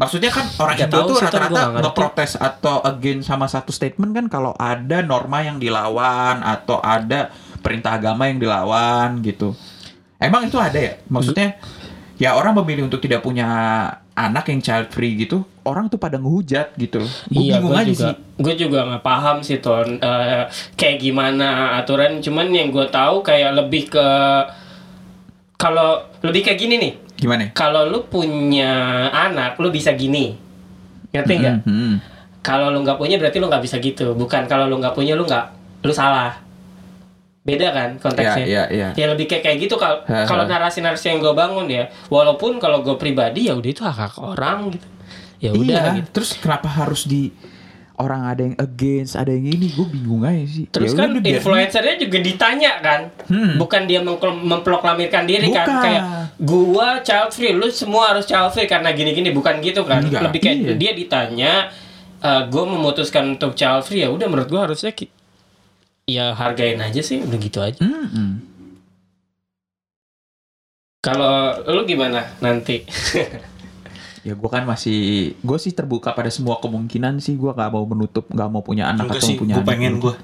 Maksudnya 0.01 0.33
kan 0.33 0.49
orang 0.57 0.77
Nggak 0.81 0.89
Indo 0.89 1.01
tuh 1.05 1.17
rata-rata 1.21 1.61
nggak 1.61 1.83
ngeprotes 1.85 2.33
atau 2.41 2.81
against 2.89 3.29
sama 3.29 3.45
satu 3.45 3.69
statement 3.69 4.17
kan 4.17 4.27
kalau 4.33 4.57
ada 4.57 5.05
norma 5.05 5.45
yang 5.45 5.61
dilawan 5.61 6.41
atau 6.41 6.81
ada 6.81 7.29
perintah 7.61 8.01
agama 8.01 8.25
yang 8.33 8.41
dilawan 8.41 9.21
gitu. 9.21 9.53
Emang 10.21 10.45
itu 10.45 10.57
ada 10.57 10.77
ya? 10.77 11.01
Maksudnya 11.09 11.57
ya 12.15 12.37
orang 12.37 12.53
memilih 12.55 12.85
untuk 12.85 13.01
tidak 13.01 13.21
punya 13.21 13.49
anak 14.13 14.45
yang 14.47 14.61
child 14.61 14.93
free 14.93 15.17
gitu, 15.17 15.41
orang 15.65 15.89
tuh 15.89 15.97
pada 15.97 16.15
ngehujat 16.15 16.77
gitu. 16.77 17.01
Gue 17.27 17.41
iya 17.41 17.57
bingung 17.57 17.73
gue 17.73 17.81
aja 17.81 17.89
juga 17.89 18.07
sih. 18.07 18.15
gue 18.37 18.55
juga 18.59 18.79
nggak 18.85 19.03
paham 19.03 19.37
sih 19.41 19.59
ton 19.59 19.89
eh, 19.97 20.45
kayak 20.75 20.97
gimana 20.99 21.49
aturan 21.77 22.21
cuman 22.21 22.47
yang 22.49 22.69
gue 22.69 22.85
tahu 22.87 23.21
kayak 23.21 23.57
lebih 23.57 23.89
ke 23.89 24.07
kalau 25.57 26.01
lebih 26.21 26.41
kayak 26.43 26.59
gini 26.59 26.75
nih 26.77 26.93
Gimana? 27.17 27.53
kalau 27.53 27.85
lu 27.85 28.05
punya 28.05 28.73
anak 29.11 29.57
lu 29.57 29.69
bisa 29.69 29.93
gini 29.93 30.33
ngerti 31.13 31.33
nggak 31.37 31.57
Hmm. 31.65 32.01
kalau 32.41 32.73
lu 32.73 32.81
nggak 32.81 32.97
punya 32.97 33.17
berarti 33.17 33.37
lu 33.37 33.49
nggak 33.49 33.61
bisa 33.61 33.77
gitu 33.77 34.13
bukan 34.15 34.45
kalau 34.45 34.65
lu 34.65 34.81
nggak 34.81 34.93
punya 34.93 35.13
lu 35.13 35.25
nggak 35.25 35.53
lu 35.81 35.93
salah 35.93 36.33
beda 37.41 37.69
kan 37.73 37.91
konteksnya 37.97 38.45
Iya, 38.45 38.65
iya, 38.69 38.89
iya. 38.93 39.01
ya 39.01 39.07
lebih 39.09 39.25
kayak 39.25 39.43
kayak 39.43 39.59
gitu 39.61 39.75
kalau 39.75 40.05
kalau 40.05 40.45
narasi-narasi 40.45 41.09
yang 41.09 41.19
gue 41.19 41.33
bangun 41.33 41.67
ya 41.67 41.89
walaupun 42.07 42.61
kalau 42.61 42.85
gue 42.85 42.95
pribadi 42.95 43.49
ya 43.49 43.57
udah 43.57 43.71
itu 43.71 43.81
hak 43.81 43.97
hak 43.97 44.15
orang 44.19 44.69
gitu 44.71 44.87
ya 45.41 45.51
udah 45.51 45.83
iya. 45.89 45.97
gitu 45.97 46.09
Terus 46.21 46.37
kenapa 46.37 46.69
harus 46.69 47.09
di 47.09 47.33
orang 47.97 48.23
ada 48.27 48.41
yang 48.43 48.57
against, 48.57 49.13
ada 49.13 49.29
yang 49.29 49.45
ini, 49.47 49.69
gue 49.71 49.85
bingung 49.85 50.25
aja 50.25 50.41
sih. 50.43 50.65
Terus 50.73 50.97
Ya 50.97 51.05
kan 51.05 51.21
influencernya 51.21 52.01
juga 52.01 52.19
ditanya 52.19 52.81
kan, 52.81 53.01
Hmm. 53.29 53.61
bukan 53.61 53.85
dia 53.85 54.01
memproklamirkan 54.01 55.29
diri 55.29 55.53
kan, 55.53 55.69
Bukan. 55.69 55.85
kayak 55.85 56.03
gua 56.41 56.89
child 57.01 57.29
free, 57.31 57.53
lu 57.53 57.69
semua 57.69 58.09
harus 58.09 58.25
child 58.25 58.51
free 58.51 58.65
karena 58.65 58.89
gini-gini, 58.91 59.29
bukan 59.31 59.61
gitu 59.61 59.85
kan? 59.85 60.01
Enggak, 60.01 60.33
Lebih 60.33 60.41
kayak 60.41 60.57
iya. 60.57 60.73
dia 60.77 60.93
ditanya, 60.97 61.53
eh 62.19 62.43
gue 62.47 62.65
memutuskan 62.67 63.37
untuk 63.37 63.53
child 63.53 63.85
free 63.85 64.01
ya 64.01 64.09
udah 64.09 64.27
menurut 64.27 64.49
gua 64.49 64.65
harusnya 64.65 64.91
ki- 64.91 65.13
ya 66.11 66.35
hargain 66.35 66.79
aja 66.79 66.99
sih, 67.01 67.21
udah 67.21 67.39
gitu 67.39 67.59
aja. 67.59 67.79
Mm-mm. 67.79 68.43
Kalau 71.01 71.33
lu 71.67 71.83
gimana 71.85 72.37
nanti? 72.39 72.83
Ya 74.21 74.37
gue 74.37 74.51
kan 74.53 74.69
masih, 74.69 75.33
gue 75.41 75.57
sih 75.57 75.73
terbuka 75.73 76.13
pada 76.13 76.29
semua 76.29 76.61
kemungkinan 76.61 77.25
sih. 77.25 77.41
Gue 77.41 77.57
gak 77.57 77.73
mau 77.73 77.89
menutup, 77.89 78.29
gak 78.29 78.53
mau 78.53 78.61
punya 78.61 78.93
anak 78.93 79.09
Enggak 79.09 79.17
atau 79.17 79.29
sih, 79.33 79.37
punya 79.41 79.57
gue 79.57 79.65
anak. 79.65 79.73
pengen 79.73 79.93
gue. 79.97 80.15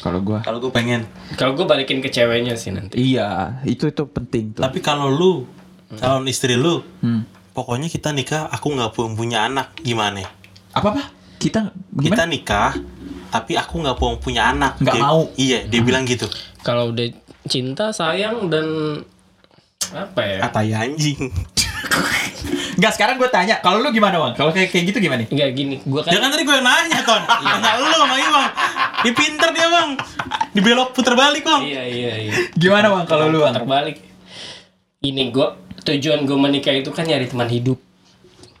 kalau 0.00 0.20
gua. 0.24 0.40
Kalau 0.40 0.58
gue 0.58 0.72
pengen. 0.72 1.04
Kalau 1.36 1.52
gue 1.52 1.68
balikin 1.68 2.00
ke 2.00 2.08
ceweknya 2.08 2.56
sih 2.56 2.72
nanti. 2.72 2.96
Iya, 2.96 3.60
itu 3.68 3.84
itu 3.84 4.00
penting 4.08 4.56
tuh. 4.56 4.64
Tapi 4.64 4.80
kalau 4.80 5.12
lu 5.12 5.44
calon 5.92 6.24
istri 6.24 6.56
lu, 6.56 6.80
Hmm. 7.04 7.28
pokoknya 7.52 7.92
kita 7.92 8.16
nikah, 8.16 8.48
aku 8.48 8.72
nggak 8.72 8.96
punya 8.96 9.12
punya 9.12 9.38
anak, 9.44 9.76
gimana? 9.76 10.24
Apa 10.72 10.96
apa? 10.96 11.02
Kita 11.36 11.68
Kita 11.92 12.00
gimana? 12.00 12.24
nikah, 12.24 12.72
tapi 13.34 13.58
aku 13.58 13.82
nggak 13.82 13.98
mau 13.98 14.14
punya 14.22 14.54
anak. 14.54 14.78
Nggak 14.78 14.94
mau. 15.02 15.26
Iya, 15.34 15.66
dia 15.66 15.82
bilang 15.82 16.06
gitu. 16.06 16.30
Kalau 16.62 16.94
udah 16.94 17.10
cinta, 17.50 17.90
sayang 17.90 18.46
dan 18.46 18.66
apa 19.90 20.20
ya? 20.22 20.38
Kata 20.46 20.60
ya 20.62 20.86
anjing. 20.86 21.18
Enggak, 22.78 22.92
sekarang 22.94 23.18
gue 23.18 23.30
tanya, 23.30 23.58
kalau 23.58 23.82
lu 23.82 23.90
gimana, 23.90 24.18
Bang? 24.18 24.34
Kalau 24.38 24.50
kayak 24.54 24.70
kayak 24.70 24.90
gitu 24.90 24.98
gimana? 25.02 25.26
Enggak 25.26 25.50
gini, 25.54 25.78
gue 25.82 26.00
kan 26.02 26.10
Jangan 26.10 26.28
tadi 26.30 26.42
gue 26.42 26.54
yang 26.58 26.66
nanya, 26.66 27.00
Ton. 27.06 27.22
Tanya 27.62 27.70
lu 27.78 27.90
sama 27.94 28.16
Iwang. 28.18 28.46
Dia 29.06 29.12
pinter 29.14 29.48
dia, 29.54 29.66
Bang. 29.70 29.90
Dibelok 30.54 30.90
puter 30.90 31.14
balik, 31.14 31.42
Bang. 31.46 31.62
Iya 31.62 31.82
iya 31.86 32.12
iya. 32.18 32.32
Gimana, 32.54 32.90
Bang, 32.90 33.06
kalau 33.06 33.30
lu, 33.30 33.42
Bang? 33.42 33.54
terbalik. 33.54 33.98
Ini 35.02 35.22
gue 35.30 35.48
tujuan 35.86 36.26
gue 36.26 36.38
menikah 36.38 36.74
itu 36.74 36.90
kan 36.90 37.06
nyari 37.06 37.30
teman 37.30 37.46
hidup. 37.46 37.78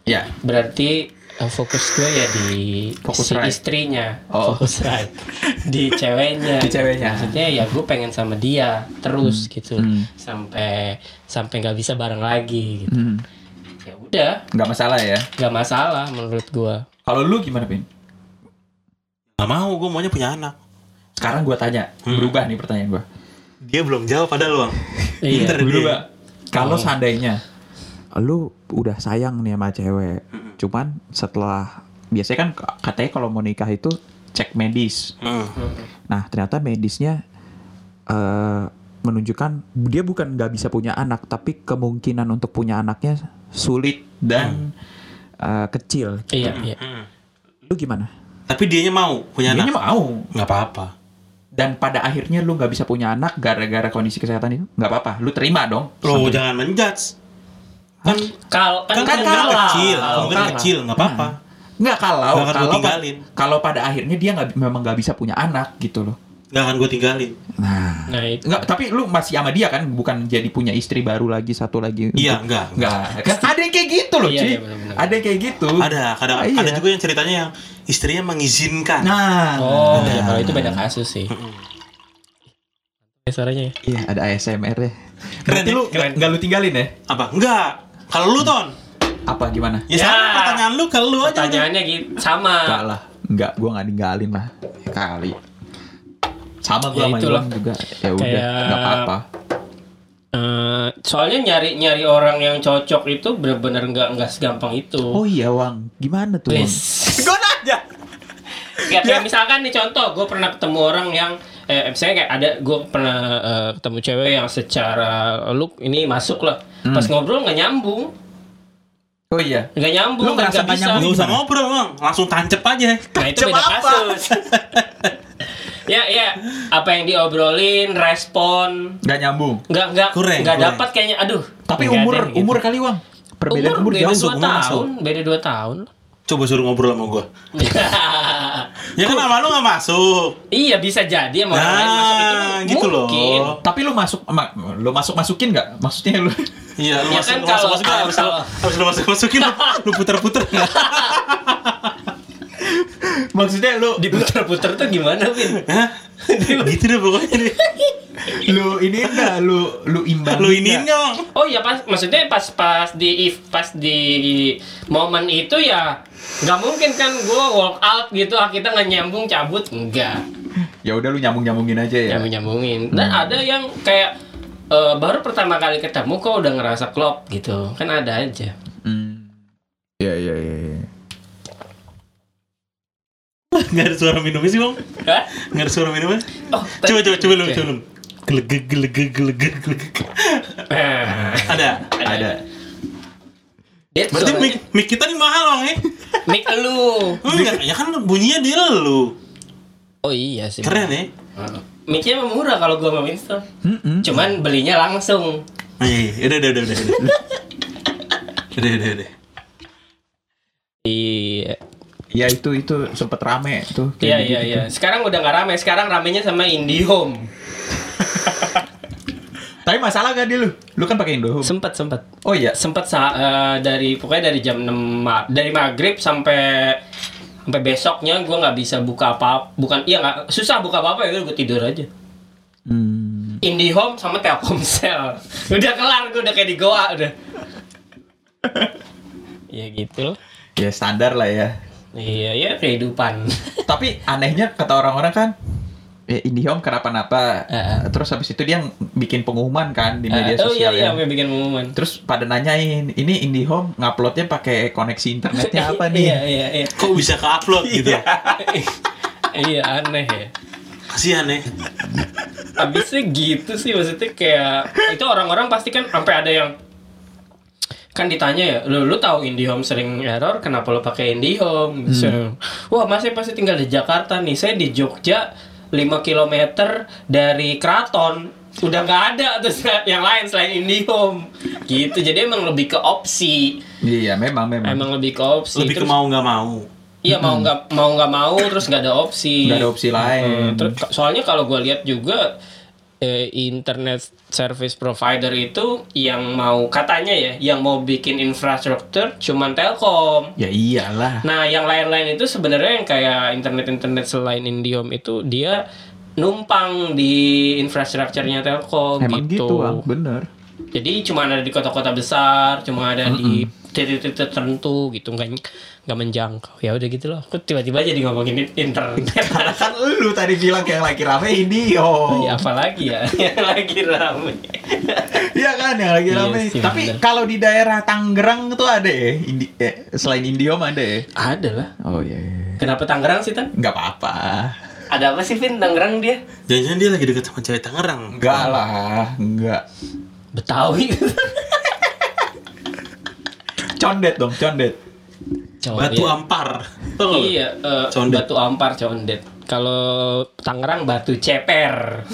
Ya. 0.06 0.30
Berarti 0.46 1.10
eh, 1.34 1.50
fokus 1.50 1.94
gue 1.94 2.06
ya 2.06 2.26
di 2.30 2.60
Fokus 2.96 3.26
si 3.26 3.34
right. 3.34 3.48
istrinya, 3.48 4.22
Oh. 4.28 4.54
fokus 4.54 4.80
right. 4.80 5.10
di 5.66 5.90
ceweknya. 5.90 6.58
Di 6.58 6.68
ceweknya. 6.68 7.10
Maksudnya 7.12 7.46
ya 7.48 7.64
gue 7.64 7.82
pengen 7.82 8.10
sama 8.10 8.34
dia 8.34 8.86
terus 9.00 9.46
gitu, 9.46 9.76
Hmm. 9.76 10.06
sampai 10.14 10.98
sampai 11.24 11.54
nggak 11.58 11.74
bisa 11.74 11.94
bareng 11.94 12.18
lagi. 12.18 12.86
Gitu. 12.86 12.94
Hmm. 12.94 13.18
Ya 13.84 13.94
udah, 13.94 14.32
Nggak 14.48 14.68
masalah 14.70 14.98
ya. 14.98 15.18
nggak 15.36 15.52
masalah 15.52 16.04
menurut 16.08 16.46
gue. 16.46 16.74
Kalau 17.04 17.20
lu 17.20 17.36
gimana, 17.38 17.66
Pin? 17.66 17.84
Gak 19.34 19.50
mau, 19.50 19.74
gue 19.74 19.88
maunya 19.88 20.08
punya 20.08 20.32
anak. 20.32 20.54
Sekarang 21.12 21.42
gue 21.42 21.54
tanya, 21.54 21.90
Hmm. 22.02 22.16
berubah 22.16 22.46
nih 22.46 22.56
pertanyaan 22.56 22.88
gue. 22.90 23.02
Dia 23.64 23.80
belum 23.82 24.04
jawab 24.04 24.28
padahal, 24.28 24.68
Bang. 24.68 24.72
Iya. 25.20 25.56
Berubah. 25.58 25.98
Kalau 26.48 26.76
Oh. 26.76 26.80
seandainya 26.80 27.42
lu 28.14 28.38
udah 28.70 28.94
sayang 28.96 29.42
nih 29.42 29.58
sama 29.58 29.68
cewek, 29.68 30.22
cuman 30.56 30.98
setelah 31.08 31.82
biasanya 32.08 32.38
kan 32.38 32.50
katanya 32.80 33.10
kalau 33.10 33.28
mau 33.28 33.40
nikah 33.40 33.66
itu 33.66 33.90
cek 34.30 34.54
medis. 34.54 35.14
Hmm. 35.18 35.46
Nah 36.04 36.26
ternyata 36.26 36.58
medisnya 36.58 37.22
eh, 38.04 38.64
menunjukkan 39.00 39.50
dia 39.84 40.00
bukan 40.00 40.34
nggak 40.34 40.50
bisa 40.50 40.66
punya 40.68 40.92
anak, 40.92 41.26
tapi 41.26 41.60
kemungkinan 41.60 42.24
untuk 42.26 42.50
punya 42.50 42.78
anaknya 42.78 43.18
sulit 43.48 44.02
dan 44.18 44.72
eh, 45.36 45.66
kecil. 45.68 46.22
Iya 46.28 46.52
iya. 46.62 46.76
Hmm. 46.78 47.04
Lu 47.64 47.74
gimana? 47.74 48.10
Tapi 48.44 48.68
dianya 48.68 48.92
mau 48.92 49.24
punya 49.24 49.56
Dianya 49.56 49.72
anak. 49.72 49.80
mau. 49.88 50.02
Nggak 50.28 50.46
apa-apa. 50.46 50.86
Dan 51.54 51.78
pada 51.78 52.02
akhirnya 52.02 52.42
lu 52.42 52.58
nggak 52.58 52.66
bisa 52.68 52.82
punya 52.82 53.14
anak 53.14 53.38
gara-gara 53.38 53.86
kondisi 53.86 54.18
kesehatan 54.18 54.50
itu, 54.52 54.64
nggak 54.74 54.90
apa-apa. 54.90 55.12
Lu 55.22 55.30
terima 55.30 55.64
dong. 55.64 55.94
Lo 56.02 56.18
Sampai- 56.18 56.34
jangan 56.34 56.54
menjudge. 56.58 57.02
Kan 58.04 58.16
Kal 58.46 58.84
kan, 58.84 59.00
kan, 59.00 59.16
kemungkinan 59.16 59.24
kalah. 59.24 59.66
kecil, 59.66 59.96
Kalau 59.96 60.14
kemungkinan 60.14 60.36
kalah. 60.38 60.54
kecil 60.54 60.76
nggak 60.84 60.96
apa-apa. 60.96 61.26
Nggak 61.74 61.96
kalau 61.98 62.22
akan 62.22 62.46
kalau 62.46 62.72
tinggalin. 62.72 63.16
kalau 63.34 63.56
pada 63.58 63.80
akhirnya 63.82 64.14
dia 64.14 64.30
nggak 64.32 64.48
memang 64.54 64.80
nggak 64.80 64.94
bisa 64.94 65.12
punya 65.12 65.34
anak 65.34 65.74
gitu 65.78 66.04
loh. 66.04 66.16
Nggak 66.46 66.62
akan 66.62 66.74
gue 66.76 66.88
tinggalin. 66.88 67.30
Nah, 67.56 68.06
Nah 68.06 68.22
itu. 68.22 68.46
nggak 68.46 68.62
tapi 68.62 68.86
lu 68.86 69.08
masih 69.08 69.34
sama 69.34 69.50
dia 69.50 69.66
kan, 69.66 69.82
bukan 69.88 70.22
jadi 70.24 70.46
punya 70.46 70.70
istri 70.70 71.00
baru 71.00 71.26
lagi 71.26 71.50
satu 71.50 71.80
lagi. 71.80 72.14
Iya, 72.14 72.38
untuk- 72.38 72.46
nggak. 72.46 72.66
nggak. 72.78 73.00
Kan 73.24 73.36
ada 73.42 73.58
yang 73.58 73.72
kayak 73.72 73.88
gitu 73.90 74.16
loh, 74.16 74.30
Iya, 74.30 74.38
cuy. 74.38 74.50
iya. 74.50 74.58
Ada 74.94 75.10
yang 75.10 75.24
kayak 75.24 75.38
gitu. 75.40 75.66
Ada, 75.72 76.04
kadang 76.14 76.36
Ah, 76.38 76.46
iya. 76.46 76.60
ada 76.60 76.70
juga 76.70 76.88
yang 76.88 77.00
ceritanya 77.00 77.34
yang 77.34 77.50
istrinya 77.84 78.22
mengizinkan. 78.24 79.02
Nah, 79.02 79.58
Oh, 79.58 79.98
ada. 79.98 80.10
ya, 80.10 80.22
kalau 80.22 80.38
itu 80.38 80.52
beda 80.52 80.70
kasus 80.72 81.08
sih. 81.08 81.26
Ya, 83.24 83.30
suaranya 83.32 83.62
ya. 83.64 83.72
Iya, 83.82 84.00
ada 84.06 84.20
ASMR 84.22 84.76
ya. 84.78 84.92
Keren 85.42 85.64
Berarti 85.64 85.66
ya, 85.66 85.74
lu 85.74 85.82
keren. 85.88 86.10
nggak 86.12 86.28
lu 86.28 86.38
tinggalin 86.38 86.70
ya? 86.72 86.86
Apa? 87.08 87.32
Enggak. 87.32 87.70
Kalau 88.14 88.30
lu 88.30 88.40
ton, 88.40 88.70
Apa 89.26 89.50
gimana? 89.50 89.82
ya, 89.86 89.96
Ya. 89.96 90.06
sama 90.06 90.28
pertanyaan 90.32 90.72
lu 90.76 90.84
kalau 90.86 91.08
lu 91.10 91.18
aja. 91.20 91.34
Pertanyaannya 91.34 91.82
gitu 91.82 92.06
sama. 92.16 92.54
Enggak 92.62 92.82
lah. 92.86 93.00
Enggak, 93.24 93.50
gua 93.56 93.68
nggak 93.72 93.86
ninggalin 93.88 94.30
lah. 94.30 94.46
Kali. 94.86 95.32
Sama 96.60 96.86
gua 96.88 97.00
Ya, 97.00 97.06
sama. 97.10 97.18
Iwan 97.18 97.44
juga. 97.50 97.72
Ya 97.98 98.10
udah, 98.12 98.22
Kayak- 98.22 98.62
nggak 98.62 98.78
apa-apa. 98.78 99.16
Eh, 100.30 100.88
soalnya 101.00 101.38
nyari 101.44 101.74
nyari 101.74 102.02
orang 102.02 102.38
yang 102.38 102.56
cocok 102.58 103.02
itu 103.08 103.28
benar-benar 103.34 103.82
nggak 103.84 104.08
nggak 104.14 104.28
segampang 104.28 104.74
itu. 104.74 104.98
Oh 105.00 105.22
iya, 105.24 105.46
Wang. 105.48 105.90
Gimana 105.96 106.38
tuh, 106.38 106.50
Wang? 106.52 106.66
Gua 107.26 107.36
nanya. 107.36 107.78
Kayak, 108.84 109.02
kayak 109.02 109.22
misalkan 109.22 109.62
nih 109.62 109.72
contoh, 109.72 110.12
gue 110.12 110.26
pernah 110.26 110.50
ketemu 110.50 110.78
orang 110.80 111.08
yang, 111.10 111.32
eh, 111.66 111.88
misalnya 111.88 112.14
kayak 112.18 112.30
ada, 112.32 112.48
gue 112.58 112.78
pernah 112.86 113.16
eh, 113.36 113.70
ketemu 113.74 113.98
cewek 114.00 114.28
yang 114.32 114.46
secara 114.46 115.12
look 115.50 115.76
ini 115.78 116.04
masuk 116.04 116.40
lah, 116.40 116.60
pas 116.82 117.04
ngobrol 117.04 117.40
nggak 117.40 117.56
nyambung, 117.56 118.12
Oh 119.28 119.40
iya. 119.40 119.66
nggak 119.70 119.92
nyambung, 119.92 120.24
Lu 120.24 120.30
dan 120.30 120.38
ngerasa 120.46 120.54
nggak 120.56 120.68
bisa. 120.70 120.84
nyambung? 120.84 121.00
Nggak 121.02 121.16
usah 121.16 121.26
ngobrol 121.26 121.64
bang, 121.66 121.88
langsung 121.98 122.26
tancep 122.26 122.62
aja. 122.62 122.86
Nah 122.94 123.26
itu 123.26 123.40
beda 123.42 123.58
apa? 123.58 123.72
kasus. 123.74 124.22
ya 125.92 126.02
ya, 126.06 126.28
apa 126.70 126.88
yang 126.90 127.04
diobrolin, 127.04 127.92
respon, 127.92 128.96
Nggak 129.00 129.18
nyambung. 129.20 129.54
nggak 129.66 129.86
nggak 129.90 130.10
Kurang, 130.12 130.40
nggak 130.40 130.56
dapat 130.62 130.88
kayaknya, 130.90 131.16
aduh. 131.18 131.42
Tapi 131.62 131.84
umur 131.88 132.14
ada 132.14 132.28
gitu. 132.30 132.40
umur 132.40 132.56
kali, 132.58 132.78
Wang. 132.78 132.96
Perbedaan 133.34 133.76
umur, 133.78 133.90
beda 133.90 134.00
jauh. 134.00 134.14
dua 134.14 134.30
umur 134.30 134.38
masuk. 134.38 134.70
tahun, 134.70 134.88
beda 135.02 135.20
dua 135.20 135.38
tahun. 135.38 135.76
Coba 136.24 136.42
suruh 136.46 136.64
ngobrol 136.64 136.90
sama 136.90 137.04
gua. 137.06 137.24
Ya 138.94 139.04
kan 139.04 139.16
sama 139.16 139.36
lu 139.38 139.48
nggak 139.48 139.66
masuk. 139.68 140.28
iya 140.48 140.76
bisa 140.76 141.00
jadi 141.02 141.34
sama 141.36 141.54
orang 141.54 141.72
lain 141.72 141.88
masuk 141.88 142.14
itu 142.14 142.34
Nah, 142.34 142.58
gitu 142.64 142.86
loh. 142.86 143.04
mungkin. 143.04 143.40
Tapi 143.60 143.80
lu 143.80 143.92
masuk 143.92 144.20
ma- 144.26 144.50
lu 144.54 144.90
masuk 144.90 145.14
masukin 145.14 145.48
nggak? 145.50 145.66
Maksudnya 145.78 146.20
lu 146.20 146.30
Iya, 146.74 146.96
lu 147.00 147.10
Ya 147.10 147.18
masuk, 147.18 147.30
kan 147.30 147.38
lu 147.38 147.46
masuk, 147.46 147.54
kalau- 147.54 147.70
masukin, 147.70 147.86
kalau- 148.16 148.42
habis 148.60 148.74
lu 148.74 148.84
masuk 148.84 149.04
masukin, 149.06 149.40
lu, 149.40 149.52
lu 149.84 149.90
puter-puter. 149.92 150.42
maksudnya 153.36 153.76
lu 153.76 153.96
diputer-puter 153.98 154.74
tuh 154.74 154.86
gimana, 154.88 155.28
Vin? 155.30 155.64
Hah? 155.64 155.88
gitu 156.64 156.84
deh 156.86 156.98
pokoknya 156.98 157.36
deh. 157.36 157.54
lu 158.48 158.78
ini 158.78 159.04
enggak 159.04 159.42
lu 159.42 159.84
lu 159.84 160.00
imbang. 160.04 160.38
Lu 160.38 160.48
ini 160.48 160.70
nggak 160.72 160.86
bang? 160.86 161.14
Oh 161.34 161.44
iya 161.44 161.60
pas 161.60 161.82
maksudnya 161.84 162.24
pas 162.26 162.44
pas 162.50 162.88
di 162.94 163.28
if 163.28 163.42
pas 163.48 163.68
di 163.70 164.54
momen 164.86 165.26
itu 165.26 165.58
ya 165.58 166.00
nggak 166.40 166.58
mungkin 166.58 166.90
kan 166.94 167.12
gue 167.12 167.44
walk 167.52 167.76
out 167.78 168.06
gitu 168.08 168.32
ah 168.34 168.48
kita 168.48 168.72
nggak 168.72 168.88
nyambung 168.88 169.26
cabut 169.26 169.66
enggak 169.70 170.24
Ya 170.80 170.94
udah 170.94 171.10
lu 171.10 171.18
nyambung-nyambungin 171.18 171.76
aja 171.76 171.98
ya. 171.98 172.08
nyambung 172.16 172.30
nyambungin 172.30 172.80
dan 172.92 173.08
ada 173.10 173.36
yang 173.36 173.66
kayak 173.82 174.16
eh, 174.70 174.94
baru 174.96 175.20
pertama 175.20 175.58
kali 175.58 175.82
ketemu 175.82 176.14
kok 176.16 176.40
udah 176.40 176.52
ngerasa 176.54 176.84
klop 176.90 177.28
gitu 177.28 177.74
kan 177.74 177.90
ada 177.90 178.22
aja 178.22 178.54
Hmm. 178.80 179.32
Iya 179.96 180.12
iya 180.14 180.34
iya. 180.36 180.56
iya. 180.62 180.76
Nggak 183.74 183.84
ada 183.84 183.96
suara 183.98 184.18
minumnya 184.22 184.48
sih 184.48 184.60
bang? 184.62 184.74
Hah? 185.04 185.22
Nggak 185.50 185.64
ada 185.66 185.72
suara 185.72 185.90
minumnya? 185.90 186.20
oh 186.52 186.62
Coba 186.80 187.00
coba 187.02 187.16
coba 187.18 187.32
lu 187.34 187.44
coba 187.50 187.66
lu. 187.68 187.82
Gelegek 188.24 188.62
gelegek 188.70 189.10
gelegek. 189.12 189.54
Eh, 190.70 191.04
Ada. 191.44 191.68
Ada. 191.92 192.30
Dia 193.90 194.10
Berarti 194.10 194.32
mic, 194.38 194.54
mic 194.72 194.86
kita 194.88 195.06
nih 195.06 195.14
mahal 195.14 195.42
bang 195.44 195.62
ya? 195.66 195.74
mic 196.32 196.42
lu 196.56 197.14
Oh, 197.14 197.32
ya, 197.36 197.52
ya 197.60 197.74
kan 197.74 197.90
bunyinya 198.00 198.38
di 198.40 198.50
lu. 198.54 199.14
oh 200.04 200.12
iya 200.12 200.46
sih 200.48 200.62
Keren 200.62 200.88
ya? 200.88 201.04
micnya 201.84 202.16
emang 202.16 202.32
murah 202.32 202.56
kalau 202.56 202.80
gue 202.80 202.88
sama 202.88 203.02
Winston 203.02 203.40
Mm-mm. 203.60 204.00
cuman 204.00 204.40
belinya 204.40 204.80
langsung 204.80 205.44
Oh, 205.74 205.84
iya, 205.84 206.14
iya. 206.16 206.30
Udah, 206.30 206.36
udah, 206.38 206.50
udah, 206.54 206.62
udah. 206.62 206.76
Udah, 206.78 206.98
udah, 208.62 208.70
udah. 208.70 208.90
udah. 208.94 209.10
iya 210.86 211.54
Ya 212.14 212.26
itu 212.26 212.54
itu 212.54 212.94
sempet 212.94 213.18
rame 213.18 213.66
tuh. 213.68 213.90
Iya 213.98 214.16
iya 214.16 214.40
gitu-gitu. 214.40 214.46
iya. 214.46 214.62
Sekarang 214.70 215.02
udah 215.02 215.18
nggak 215.18 215.36
rame. 215.36 215.54
Sekarang 215.54 215.86
ramenya 215.86 216.22
sama 216.22 216.46
IndiHome. 216.46 217.18
Tapi 219.64 219.80
masalah 219.80 220.12
gak 220.12 220.28
di 220.28 220.36
lu? 220.36 220.46
Lu 220.74 220.84
kan 220.84 220.94
pakai 220.94 221.16
Indohome. 221.16 221.40
Sempet 221.40 221.72
sempet 221.72 222.04
Oh 222.22 222.32
iya. 222.32 222.52
sempet 222.52 222.84
sa- 222.84 223.10
eh, 223.10 223.56
dari 223.58 223.96
pokoknya 223.96 224.28
dari 224.28 224.38
jam 224.38 224.60
6 224.60 224.70
ma- 225.00 225.24
dari 225.26 225.48
maghrib 225.48 225.96
sampai 225.96 226.76
sampai 227.40 227.60
besoknya 227.62 228.20
gue 228.20 228.32
nggak 228.34 228.54
bisa 228.54 228.80
buka 228.80 229.14
apa 229.14 229.52
bukan 229.54 229.84
iya 229.84 230.00
nggak 230.00 230.28
susah 230.28 230.60
buka 230.60 230.78
apa 230.78 230.96
apa 230.96 231.00
ya 231.04 231.18
gue 231.18 231.32
tidur 231.34 231.60
aja 231.60 231.84
Hmm. 232.64 233.36
IndiHome 233.38 233.92
sama 233.94 234.16
Telkomsel 234.18 235.20
udah 235.52 235.72
kelar 235.74 236.08
gue 236.08 236.20
udah 236.20 236.32
kayak 236.32 236.46
di 236.46 236.56
Goa 236.56 236.92
udah 236.92 237.10
ya 239.50 239.66
gitu 239.70 240.16
Ya 240.54 240.70
standar 240.70 241.12
lah 241.12 241.26
ya. 241.26 241.48
Iya 241.94 242.32
ya 242.32 242.50
kehidupan 242.56 243.26
Tapi 243.70 244.02
anehnya 244.04 244.50
kata 244.50 244.76
orang-orang 244.76 245.10
kan 245.10 245.28
ya 246.04 246.20
Indihome 246.20 246.60
kenapa-napa. 246.60 247.48
Heeh. 247.48 247.88
Terus 247.88 248.08
habis 248.10 248.28
itu 248.28 248.42
dia 248.42 248.60
bikin 248.92 249.22
pengumuman 249.22 249.72
kan 249.72 249.98
di 249.98 250.06
media 250.06 250.34
Eh, 250.34 250.42
oh 250.42 250.52
iya 250.52 250.68
sosial 250.68 250.72
iya 250.74 250.84
ya. 250.84 250.92
gue 250.92 251.06
bikin 251.06 251.26
pengumuman 251.26 251.64
Terus 251.72 251.96
pada 251.98 252.22
nanyain, 252.22 252.90
ini 252.90 253.24
Indihome 253.24 253.72
nguploadnya 253.74 254.26
pakai 254.26 254.68
koneksi 254.70 255.08
internetnya 255.12 255.62
apa 255.72 255.88
nih? 255.88 256.02
iya 256.02 256.18
iya 256.22 256.46
iya 256.54 256.66
Kok 256.68 256.92
bisa 256.92 257.14
ke 257.14 257.24
upload 257.24 257.64
gitu? 257.66 257.88
iya 259.46 259.60
aneh 259.64 260.04
ya 260.04 260.26
Kasihan 260.86 261.26
ya. 261.26 261.40
Abisnya 262.54 263.02
gitu 263.08 263.52
sih 263.54 263.72
maksudnya 263.72 264.12
kayak 264.12 264.70
itu 264.92 265.02
orang-orang 265.02 265.48
pasti 265.48 265.68
kan 265.68 265.88
sampai 265.88 266.14
ada 266.14 266.30
yang 266.30 266.50
kan 267.94 268.10
ditanya 268.10 268.44
ya, 268.44 268.58
lu 268.66 268.84
lu 268.84 268.98
tahu 268.98 269.22
IndiHome 269.22 269.62
sering 269.62 270.02
error, 270.02 270.42
kenapa 270.42 270.68
lu 270.68 270.82
pakai 270.82 271.14
IndiHome? 271.14 271.86
So, 271.88 272.34
Wah, 272.68 272.84
masih 272.84 273.14
pasti 273.14 273.32
tinggal 273.32 273.54
di 273.54 273.64
Jakarta 273.64 274.18
nih. 274.18 274.34
Saya 274.34 274.58
di 274.58 274.68
Jogja 274.68 275.30
5 275.70 275.78
km 276.02 276.34
dari 277.06 277.56
keraton. 277.56 278.28
Udah 278.56 278.82
nggak 278.82 279.02
ada 279.14 279.38
terus 279.38 279.62
yang 279.86 280.02
lain 280.02 280.26
selain 280.26 280.58
IndiHome. 280.58 281.30
Gitu. 281.64 281.94
Jadi 281.96 282.18
emang 282.20 282.42
lebih 282.44 282.66
ke 282.68 282.78
opsi. 282.78 283.62
Iya, 283.78 284.14
memang 284.14 284.50
memang. 284.50 284.68
Emang 284.68 284.90
lebih 284.92 285.14
ke 285.14 285.22
opsi. 285.22 285.62
Lebih 285.62 285.74
ke 285.74 285.80
Terus- 285.82 285.90
mau 285.90 286.02
nggak 286.04 286.26
mau. 286.26 286.66
Iya 287.04 287.20
mau 287.20 287.36
nggak 287.36 287.68
mau 287.76 287.92
nggak 288.00 288.10
mau 288.10 288.32
terus 288.40 288.64
nggak 288.64 288.80
ada 288.80 288.96
opsi. 288.96 289.44
Nggak 289.44 289.60
ada 289.60 289.68
opsi 289.68 289.88
lain. 289.92 290.24
Hmm, 290.24 290.56
ter- 290.56 290.88
soalnya 290.88 291.20
kalau 291.20 291.44
gue 291.44 291.60
lihat 291.60 291.84
juga 291.84 292.40
eh, 293.00 293.30
internet 293.32 294.10
service 294.30 294.74
provider 294.78 295.30
itu 295.34 295.86
yang 295.94 296.34
mau 296.34 296.66
katanya 296.68 297.14
ya, 297.14 297.32
yang 297.38 297.62
mau 297.62 297.82
bikin 297.82 298.18
infrastruktur 298.20 299.16
cuman 299.18 299.54
Telkom. 299.54 300.34
Ya 300.38 300.50
iyalah. 300.50 301.22
Nah 301.22 301.46
yang 301.46 301.64
lain-lain 301.64 302.18
itu 302.18 302.26
sebenarnya 302.26 302.82
yang 302.82 302.86
kayak 302.86 303.22
internet-internet 303.38 304.06
selain 304.06 304.44
Indihome 304.44 304.94
itu 304.94 305.22
dia 305.24 305.70
numpang 306.14 306.94
di 306.94 307.56
infrastrukturnya 307.58 308.42
Telkom 308.42 309.02
Emang 309.02 309.26
gitu, 309.26 309.50
gitu. 309.50 309.82
Bener. 309.82 310.30
Jadi 310.74 311.06
cuma 311.06 311.22
ada 311.24 311.38
di 311.38 311.54
kota-kota 311.54 311.94
besar, 311.94 312.66
cuma 312.66 312.90
ada 312.90 313.06
di 313.08 313.46
titik-titik 313.70 314.18
tertentu 314.18 314.90
gitu, 314.90 315.14
nggak 315.14 315.38
nggak 315.86 315.98
menjangkau. 315.98 316.58
Ya 316.58 316.74
udah 316.74 316.88
gitu 316.88 317.06
loh. 317.08 317.22
Aku 317.22 317.38
tiba-tiba 317.38 317.78
jadi 317.78 318.02
ngomongin 318.02 318.50
internet. 318.54 319.06
kan 319.60 319.70
lu 319.78 320.10
tadi 320.10 320.34
bilang 320.34 320.66
yang 320.66 320.82
lagi 320.82 321.06
rame 321.06 321.30
Indio. 321.30 322.26
ya 322.26 322.34
apalagi 322.34 322.90
ya 322.90 323.06
yang 323.30 323.38
lagi 323.38 323.78
rame. 323.86 324.34
Iya 325.34 325.50
kan 325.54 325.74
yang 325.78 325.94
lagi 325.94 326.10
Iya 326.10 326.18
rame. 326.26 326.40
sih, 326.50 326.58
Tapi 326.58 326.82
kalau 326.98 327.22
di 327.22 327.38
daerah 327.38 327.82
Tangerang 327.82 328.54
tuh 328.54 328.66
ada 328.66 328.90
ya, 328.90 329.14
Indi, 329.14 329.46
eh, 329.58 329.90
selain 329.94 330.26
Indiom 330.26 330.58
ada 330.58 330.82
ya. 330.82 331.06
ada 331.14 331.50
lah. 331.54 331.68
Oh 331.86 332.02
iya. 332.02 332.18
iya. 332.18 332.58
Kenapa 332.58 332.82
Tangerang 332.82 333.22
sih 333.22 333.30
Tan? 333.30 333.54
Nggak 333.54 333.74
apa-apa. 333.74 334.14
Ada 334.90 335.14
apa 335.14 335.22
sih 335.22 335.38
Vin 335.38 335.58
Tangerang 335.58 335.98
dia? 335.98 336.22
Jangan-jangan 336.46 336.78
dia 336.78 336.90
lagi 336.90 337.04
deket 337.06 337.24
sama 337.26 337.40
cewek 337.42 337.62
Tangerang. 337.62 338.18
Enggak 338.18 338.42
lah, 338.50 339.06
enggak. 339.18 339.62
Betawi. 340.34 340.90
Condet 343.80 344.14
dong, 344.16 344.32
condet. 344.34 344.74
Coba 345.60 345.88
Batu 345.88 346.02
ampar. 346.08 346.48
Tau? 346.96 347.20
Iya, 347.20 347.48
eh, 347.60 347.86
Condet. 347.92 348.24
batu 348.24 348.34
ampar 348.36 348.72
condet. 348.76 349.20
Kalau 349.44 350.24
Tangerang 350.40 350.88
batu 350.88 351.20
ceper. 351.20 352.04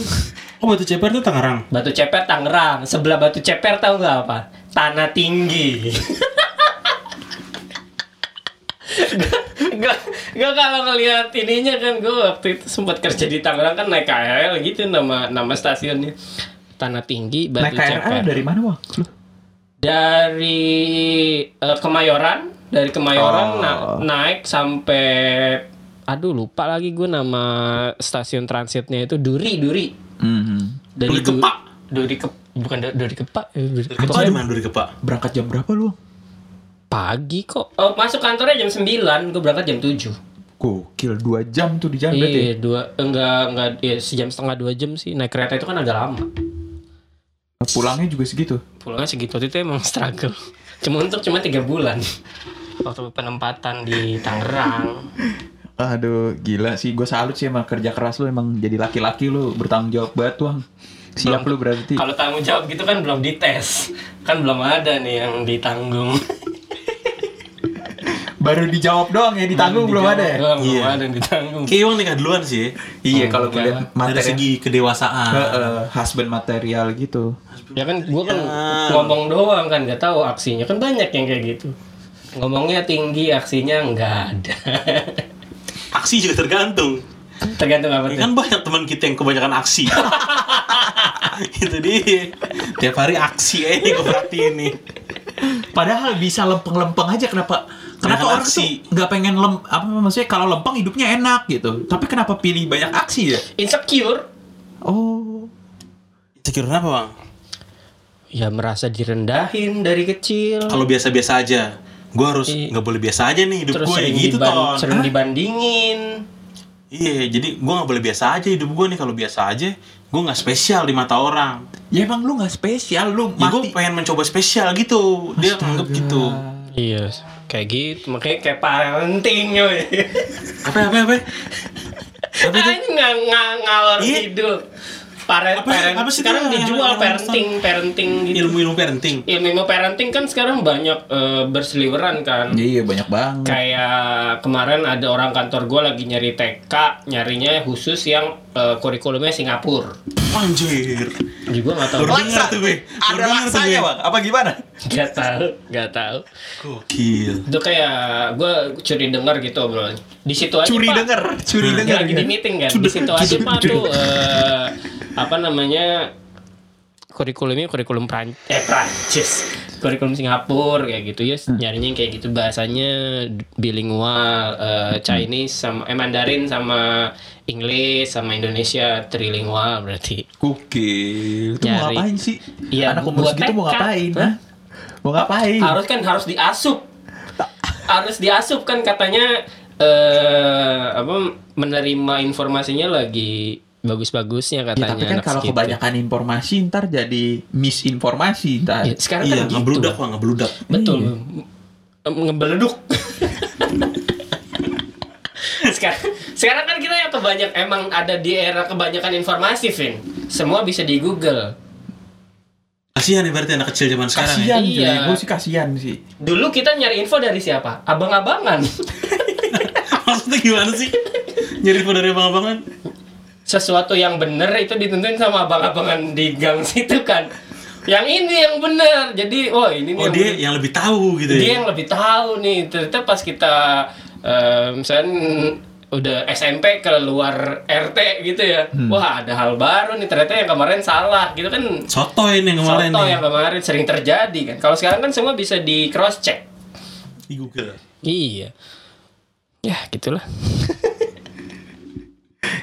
Oh 0.59 0.66
batu 0.66 0.83
ceper 0.83 1.14
tuh 1.14 1.23
Tangerang. 1.23 1.71
Batu 1.71 1.95
ceper 1.95 2.27
Tangerang. 2.27 2.83
Sebelah 2.87 3.18
batu 3.23 3.39
ceper 3.39 3.79
tahu 3.79 4.03
nggak 4.03 4.16
apa? 4.27 4.39
Tanah 4.75 5.14
tinggi. 5.14 5.91
Gak, 9.71 9.97
gak 10.35 10.53
kalau 10.53 10.83
ngeliat 10.85 11.31
ininya 11.33 11.73
kan 11.79 12.03
gue 12.03 12.11
waktu 12.11 12.59
itu 12.59 12.66
sempat 12.68 13.01
kerja 13.01 13.25
di 13.25 13.41
Tangerang 13.41 13.79
kan 13.79 13.87
naik 13.89 14.05
KRL 14.05 14.61
gitu 14.61 14.91
nama 14.91 15.31
nama 15.31 15.55
stasiunnya 15.55 16.12
Tanah 16.81 17.05
Tinggi 17.05 17.47
Batu 17.47 17.64
Naik 17.66 17.76
KRL 17.76 17.93
Ceper 18.01 18.20
dari 18.24 18.43
mana, 18.43 18.59
Bang? 18.64 18.78
Lu? 18.97 19.05
dari 19.78 20.61
eh, 21.47 21.78
Kemayoran 21.78 22.39
dari 22.66 22.89
Kemayoran 22.89 23.47
Oh. 23.47 23.59
na- 23.59 23.81
naik 23.99 24.45
sampai 24.45 25.05
aduh 26.03 26.33
lupa 26.33 26.66
lagi 26.66 26.91
gue 26.91 27.07
nama 27.07 27.45
stasiun 27.95 28.45
transitnya 28.45 29.05
itu 29.05 29.16
Duri 29.16 29.57
Duri 29.57 29.87
Mhm. 30.18 30.59
dari 30.93 31.09
Duri 31.11 31.22
Kepak. 31.22 31.55
Du- 31.87 32.03
Duri 32.03 32.14
ke 32.14 32.26
bukan 32.53 32.76
Du- 32.78 32.95
Duri 32.95 33.14
Kepak 33.14 33.45
eh, 33.53 33.64
Duri 33.64 33.87
Dari 33.87 33.99
Kepak 34.01 34.22
di 34.22 34.31
mana 34.31 34.47
dari 34.47 34.62
Kepak? 34.62 34.87
Berangkat 35.01 35.31
jam 35.33 35.45
berapa 35.47 35.70
lu? 35.70 35.91
pagi 36.87 37.41
kok 37.43 37.70
oh, 37.72 37.95
masuk 37.95 38.18
kantornya 38.18 38.59
jam 38.59 38.66
9 38.66 38.83
gue 39.31 39.39
berangkat 39.39 39.62
jam 39.64 39.78
7 39.78 40.11
Gokil, 40.57 41.16
dua 41.16 41.41
jam 41.47 41.78
tuh 41.78 41.87
di 41.87 41.97
jalan 41.97 42.18
berarti. 42.18 42.35
ya? 42.35 42.43
iya 42.45 42.55
dua 42.55 42.81
enggak 42.95 43.43
enggak 43.49 43.68
ya, 43.81 43.97
sejam 43.97 44.26
setengah 44.26 44.55
dua 44.55 44.72
jam 44.72 44.93
sih 44.93 45.14
naik 45.14 45.31
kereta 45.31 45.55
itu 45.55 45.64
kan 45.64 45.72
agak 45.74 45.95
lama 45.95 46.18
Pulangnya 47.61 48.09
juga 48.09 48.25
segitu. 48.25 48.57
pulangnya 48.81 49.05
segitu. 49.05 49.37
Itu 49.37 49.61
emang 49.61 49.85
struggle. 49.85 50.33
Cuma 50.81 51.05
untuk 51.05 51.21
cuma 51.21 51.45
tiga 51.45 51.61
bulan. 51.61 52.01
Waktu 52.81 53.13
penempatan 53.13 53.85
di 53.85 54.17
Tangerang. 54.17 55.13
Aduh, 55.77 56.41
gila 56.41 56.81
sih. 56.81 56.97
Gue 56.97 57.05
salut 57.05 57.37
sih 57.37 57.53
emang 57.53 57.69
kerja 57.69 57.93
keras 57.93 58.17
lu. 58.17 58.33
Emang 58.33 58.57
jadi 58.57 58.81
laki-laki 58.81 59.29
lu. 59.29 59.53
Bertanggung 59.53 59.93
jawab 59.93 60.17
banget, 60.17 60.41
Bang. 60.41 60.59
Siap 61.13 61.45
lu 61.45 61.61
berarti. 61.61 62.01
kalau 62.01 62.17
tanggung 62.17 62.41
jawab 62.41 62.65
gitu 62.65 62.81
kan 62.81 63.05
belum 63.05 63.21
dites. 63.21 63.93
Kan 64.25 64.41
belum 64.41 64.57
ada 64.65 64.97
nih 64.97 65.21
yang 65.21 65.45
ditanggung 65.45 66.17
Baru 68.41 68.64
dijawab 68.66 69.12
doang 69.12 69.36
ya, 69.36 69.45
ditanggung 69.45 69.84
belum 69.84 70.01
ada 70.03 70.24
ya? 70.24 70.36
Doang, 70.41 70.59
belum 70.59 70.72
Iya. 70.74 70.84
ada 70.88 71.03
yang 71.05 71.12
ditanggung 71.12 71.64
Kayak 71.64 71.80
Iwan 71.82 71.95
nikah 71.95 72.16
duluan 72.16 72.41
sih. 72.43 72.72
Iya, 73.03 73.28
kalau 73.28 73.47
gue 73.47 73.55
enggak. 73.55 73.64
lihat 73.68 73.84
Dari 73.84 73.99
materi 74.16 74.20
segi 74.24 74.51
kedewasaan. 74.59 75.30
Heeh, 75.30 75.78
husband 75.93 76.28
material 76.28 76.86
gitu. 76.95 77.36
ya 77.70 77.84
kan 77.84 78.03
gua 78.03 78.24
kan 78.24 78.34
Ya. 78.34 78.91
ngomong 78.91 79.28
doang 79.28 79.66
kan 79.66 79.84
nggak 79.84 80.01
tahu 80.01 80.24
aksinya 80.24 80.64
kan 80.64 80.76
banyak 80.76 81.07
yang 81.09 81.22
kayak 81.24 81.43
gitu 81.55 81.70
ngomongnya 82.34 82.82
tinggi 82.82 83.30
aksinya 83.30 83.86
nggak 83.86 84.11
ada 84.26 84.55
Aksi 86.01 86.18
juga 86.18 86.34
tergantung. 86.41 86.99
tergantung 87.55 87.91
apa 87.91 88.09
Ya 88.09 88.11
tuh 88.11 88.20
kan 88.20 88.32
banyak 88.34 88.61
teman 88.62 88.82
kita 88.84 89.03
yang 89.05 89.16
kebanyakan 89.16 89.53
aksi. 89.55 89.86
itu 91.62 91.76
dia. 91.78 92.34
Tiap 92.76 92.95
hari 92.97 93.14
aksi 93.14 93.59
aja 93.64 93.88
gue 93.88 94.03
perhatiin 94.03 94.55
nih. 94.57 94.72
Padahal 95.70 96.14
bisa 96.14 96.43
lempeng-lempeng 96.43 97.07
aja 97.09 97.26
kenapa? 97.26 97.70
Kenapa 98.01 98.24
orang 98.26 98.42
aksi. 98.42 98.80
tuh 98.80 98.90
nggak 98.90 99.09
pengen 99.09 99.34
lem 99.34 99.55
apa 99.61 99.84
maksudnya 99.84 100.26
kalau 100.26 100.46
lempeng 100.46 100.74
hidupnya 100.74 101.07
enak 101.12 101.44
gitu. 101.46 101.84
Tapi 101.84 102.05
kenapa 102.05 102.34
pilih 102.34 102.64
banyak 102.64 102.90
aksi 102.90 103.22
ya? 103.28 103.38
insecure 103.57 104.24
Oh. 104.80 105.44
Insecure 106.34 106.64
kenapa 106.66 106.88
bang? 106.88 107.09
ya 108.30 108.46
merasa 108.46 108.86
direndahin 108.86 109.82
dari 109.82 110.07
kecil 110.07 110.62
Kalau 110.64 110.84
biasa-biasa 110.84 111.32
aja. 111.36 111.62
Gue 112.11 112.26
harus 112.26 112.46
Iya. 112.48 112.70
nggak 112.70 112.84
boleh 112.84 113.01
biasa 113.01 113.22
aja 113.26 113.42
nih 113.44 113.59
hidup 113.61 113.74
gue 113.80 113.90
sering, 113.92 114.14
gitu 114.16 114.36
diban- 114.36 114.51
ton. 114.51 114.76
sering 114.76 114.96
Hah? 114.96 115.05
dibandingin 115.05 116.01
Iya, 116.88 117.26
jadi 117.28 117.55
gue 117.55 117.72
nggak 117.72 117.86
boleh 117.86 118.03
biasa 118.03 118.34
aja 118.34 118.48
hidup 118.48 118.66
gue 118.68 118.86
nih. 118.88 118.98
Kalau 118.98 119.14
biasa 119.14 119.46
aja, 119.46 119.70
gue 119.78 120.20
nggak 120.20 120.34
spesial 120.36 120.82
di 120.82 120.90
mata 120.90 121.14
orang. 121.16 121.62
Ya 121.86 122.03
emang 122.03 122.18
lu 122.20 122.34
nggak 122.34 122.51
spesial, 122.51 123.11
lu 123.11 123.30
Ya 123.32 123.46
gue 123.46 123.62
mati. 123.62 123.70
pengen 123.70 123.94
mencoba 123.94 124.22
spesial 124.22 124.74
gitu. 124.74 125.30
Dia 125.36 125.55
nganggep 125.55 125.86
gitu. 125.88 126.34
Iya 126.75 127.11
kayak 127.47 127.66
gitu 127.66 128.05
makanya 128.11 128.39
kayak 128.41 128.59
parenting 128.59 129.53
yoy 129.53 129.83
Apa 130.61 130.87
apa 130.87 130.99
apa? 131.05 131.14
Apa 132.41 132.57
itu? 132.57 132.71
Nggak 132.95 133.12
nggak 133.27 133.49
ngalor 133.66 133.99
Iya. 134.01 134.18
ngidul 134.23 134.55
Parent, 135.31 135.57
Apa- 135.57 135.70
parent, 135.70 135.95
apa 135.95 136.11
sih 136.11 136.20
sekarang 136.20 136.43
itu 136.43 136.51
yang- 136.51 136.59
dijual 136.66 136.91
yang- 136.91 136.99
parenting 136.99 137.49
parenting 137.57 138.11
gitu 138.26 138.37
Ilmu-ilmu 138.43 138.74
parenting. 138.74 139.16
ilmu 139.22 139.62
parenting 139.62 140.09
kan 140.09 140.26
sekarang 140.26 140.61
banyak 140.61 141.07
eh, 141.07 141.43
berseliweran 141.47 142.20
kan 142.20 142.51
Iya 142.53 142.83
banyak 142.83 143.07
banget. 143.07 143.47
kayak 143.47 143.95
kemarin 144.41 144.83
ada 144.83 145.07
orang 145.07 145.31
kantor 145.31 145.62
gue 145.64 145.81
lagi 145.85 146.03
nyari 146.05 146.35
TK 146.35 146.74
nyarinya 147.07 147.62
khusus 147.62 148.03
yang 148.05 148.26
eh, 148.51 148.74
kurikulumnya 148.76 149.31
Singapura 149.31 149.95
Anjir. 150.33 151.11
Baru 151.43 151.74
dengar 152.16 152.47
tuh 152.47 152.59
gue. 152.61 152.87
Ada 152.97 153.11
dengar 153.12 153.26
tuh 153.26 153.35
laksanya 153.51 153.66
gue. 153.72 153.83
bang? 153.85 153.99
Apa 154.01 154.16
gimana? 154.20 154.53
nggak 154.81 155.11
tahu 155.12 155.47
nggak 155.68 155.89
tahu 155.91 156.18
Gokil. 156.64 157.33
itu 157.45 157.59
kayak 157.61 157.95
gue 158.35 158.53
curi 158.81 159.07
dengar 159.09 159.37
gitu 159.39 159.61
bro 159.62 159.93
di 160.20 160.33
situ 160.33 160.57
aja 160.57 160.64
Curi 160.66 160.89
Pak. 160.89 160.97
denger, 160.99 161.20
curi 161.43 161.68
Nah, 161.68 161.76
denger. 161.78 161.99
lagi 162.01 162.12
di 162.14 162.24
meeting 162.24 162.55
kan 162.59 162.70
di 162.72 162.89
situ 162.89 163.12
aja 163.12 163.37
pak 163.39 163.55
tuh 163.61 163.85
apa 165.19 165.37
namanya 165.39 166.15
kurikulumnya 167.11 167.67
kurikulum 167.67 168.07
Pran 168.07 168.33
eh 168.47 168.63
Prancis 168.65 169.45
kurikulum 169.81 170.13
Singapura 170.13 170.87
kayak 170.87 171.03
gitu 171.17 171.23
ya 171.25 171.37
nyarinya 171.57 171.89
yang 171.91 171.99
kayak 171.99 172.11
gitu 172.21 172.29
bahasanya 172.31 172.91
bilingual 173.57 174.55
eh, 174.61 174.95
Chinese 175.01 175.57
sama 175.57 175.89
eh, 175.89 175.97
Mandarin 175.97 176.47
sama 176.47 177.11
Inggris 177.49 178.13
sama 178.13 178.37
Indonesia 178.37 179.09
trilingual 179.11 179.83
berarti 179.83 180.23
Gokil. 180.39 181.59
Itu 181.59 181.67
mau 181.67 181.91
ngapain 181.91 182.15
sih? 182.15 182.39
Iya, 182.71 182.95
Anak 182.95 183.11
umur 183.11 183.27
buat 183.27 183.35
segitu 183.35 183.53
mau 183.57 183.65
ngapain? 183.67 184.11
Hah? 184.15 184.33
Mau 185.03 185.11
ngapain? 185.17 185.61
harus 185.65 185.85
kan 185.89 186.01
harus 186.05 186.25
diasup 186.29 186.79
harus 187.91 188.17
diasup 188.23 188.63
kan 188.63 188.87
katanya 188.87 189.43
eh 189.81 190.85
apa 190.95 191.35
menerima 191.57 192.15
informasinya 192.23 193.01
lagi 193.01 193.65
bagus-bagusnya 193.81 194.61
Ya, 194.61 194.68
katanya 194.68 194.93
tapi 194.93 195.05
kan 195.07 195.18
kalau 195.20 195.41
segitu. 195.41 195.53
kebanyakan 195.53 195.93
informasi 195.99 196.55
ntar 196.66 196.85
jadi 196.87 197.24
misinformasi 197.49 198.53
ntar. 198.61 198.85
Ya, 198.85 198.95
sekarang 198.95 199.24
Iya, 199.24 199.37
kan 199.37 199.47
gitu 199.47 199.55
ngebludak 199.57 199.95
bang, 199.95 200.11
ngebludak. 200.12 200.51
betul 200.66 200.99
Iya. 200.99 201.12
Em, 202.03 202.14
ngebeleduk 202.22 202.72
sekarang 205.70 206.01
Sekarang 206.33 206.64
kan 206.64 206.76
kita 206.78 206.95
yang 206.95 207.11
kebanyak 207.11 207.51
emang 207.55 207.89
ada 207.91 208.16
di 208.16 208.33
era 208.33 208.64
kebanyakan 208.64 209.12
informasi, 209.14 209.68
Vin. 209.70 210.01
Semua 210.26 210.61
bisa 210.61 210.81
di 210.81 210.97
Google. 210.97 211.53
Kasihan 212.91 213.20
ya 213.20 213.31
berarti 213.31 213.53
anak 213.55 213.68
kecil 213.68 213.89
zaman 213.91 214.09
sekarang 214.09 214.37
ya. 214.39 214.57
Kasian 214.57 214.62
cuy, 214.62 214.72
Iya. 214.78 214.93
gue 215.05 215.16
sih 215.16 215.28
kasian 215.28 215.68
sih. 215.74 215.97
Dulu 216.16 216.49
kita 216.49 216.72
nyari 216.74 216.97
info 216.99 217.16
dari 217.16 217.37
siapa? 217.39 217.85
Abang-abangan. 217.85 218.61
Maksudnya 220.07 220.39
gimana 220.39 220.72
sih? 220.72 220.89
Nyari 221.61 221.76
info 221.78 221.93
dari 221.93 222.09
abang-abangan? 222.09 222.57
Sesuatu 223.51 223.92
yang 223.92 224.14
bener 224.16 224.46
itu 224.55 224.72
ditentuin 224.72 225.18
sama 225.18 225.44
abang-abangan 225.44 226.14
di 226.14 226.34
gang 226.34 226.62
situ 226.62 227.03
kan. 227.03 227.26
Yang 227.82 228.07
ini 228.14 228.34
yang 228.38 228.55
bener. 228.59 229.11
Jadi, 229.12 229.51
oh 229.51 229.66
ini 229.66 229.90
nih 229.90 229.98
Oh 229.98 230.05
yang 230.05 230.12
dia 230.12 230.22
bener. 230.22 230.38
yang 230.38 230.55
lebih 230.55 230.70
tahu 230.70 231.18
gitu 231.18 231.32
dia 231.32 231.42
ya. 231.42 231.53
yang 231.57 231.66
lebih 231.66 231.86
tahu 231.86 232.28
nih 232.38 232.59
ternyata 232.66 232.98
pas 233.03 233.18
kita 233.20 233.55
eh, 234.20 234.68
misalnya 234.70 235.11
udah 235.90 236.22
SMP 236.30 236.78
keluar 236.78 237.34
RT 237.66 237.98
gitu 238.22 238.42
ya 238.44 238.70
wah 238.86 239.18
ada 239.18 239.34
hal 239.34 239.59
baru 239.59 239.98
nih 239.98 240.07
ternyata 240.07 240.38
yang 240.38 240.46
kemarin 240.46 240.78
salah 240.80 241.34
gitu 241.34 241.51
kan 241.51 241.59
Sotoy 241.82 242.46
nih 242.46 242.55
yang 242.55 242.62
kemarin 242.62 242.88
Soto 242.88 243.01
nih. 243.01 243.09
yang 243.11 243.22
kemarin 243.24 243.59
sering 243.61 243.82
terjadi 243.84 244.40
kan 244.44 244.57
kalau 244.61 244.76
sekarang 244.78 245.01
kan 245.01 245.11
semua 245.11 245.34
bisa 245.34 245.59
di 245.59 245.90
cross 245.90 246.22
check 246.22 246.46
Di 247.26 247.34
Google. 247.34 247.74
iya 248.03 248.55
ya 249.61 249.82
gitulah 249.88 250.22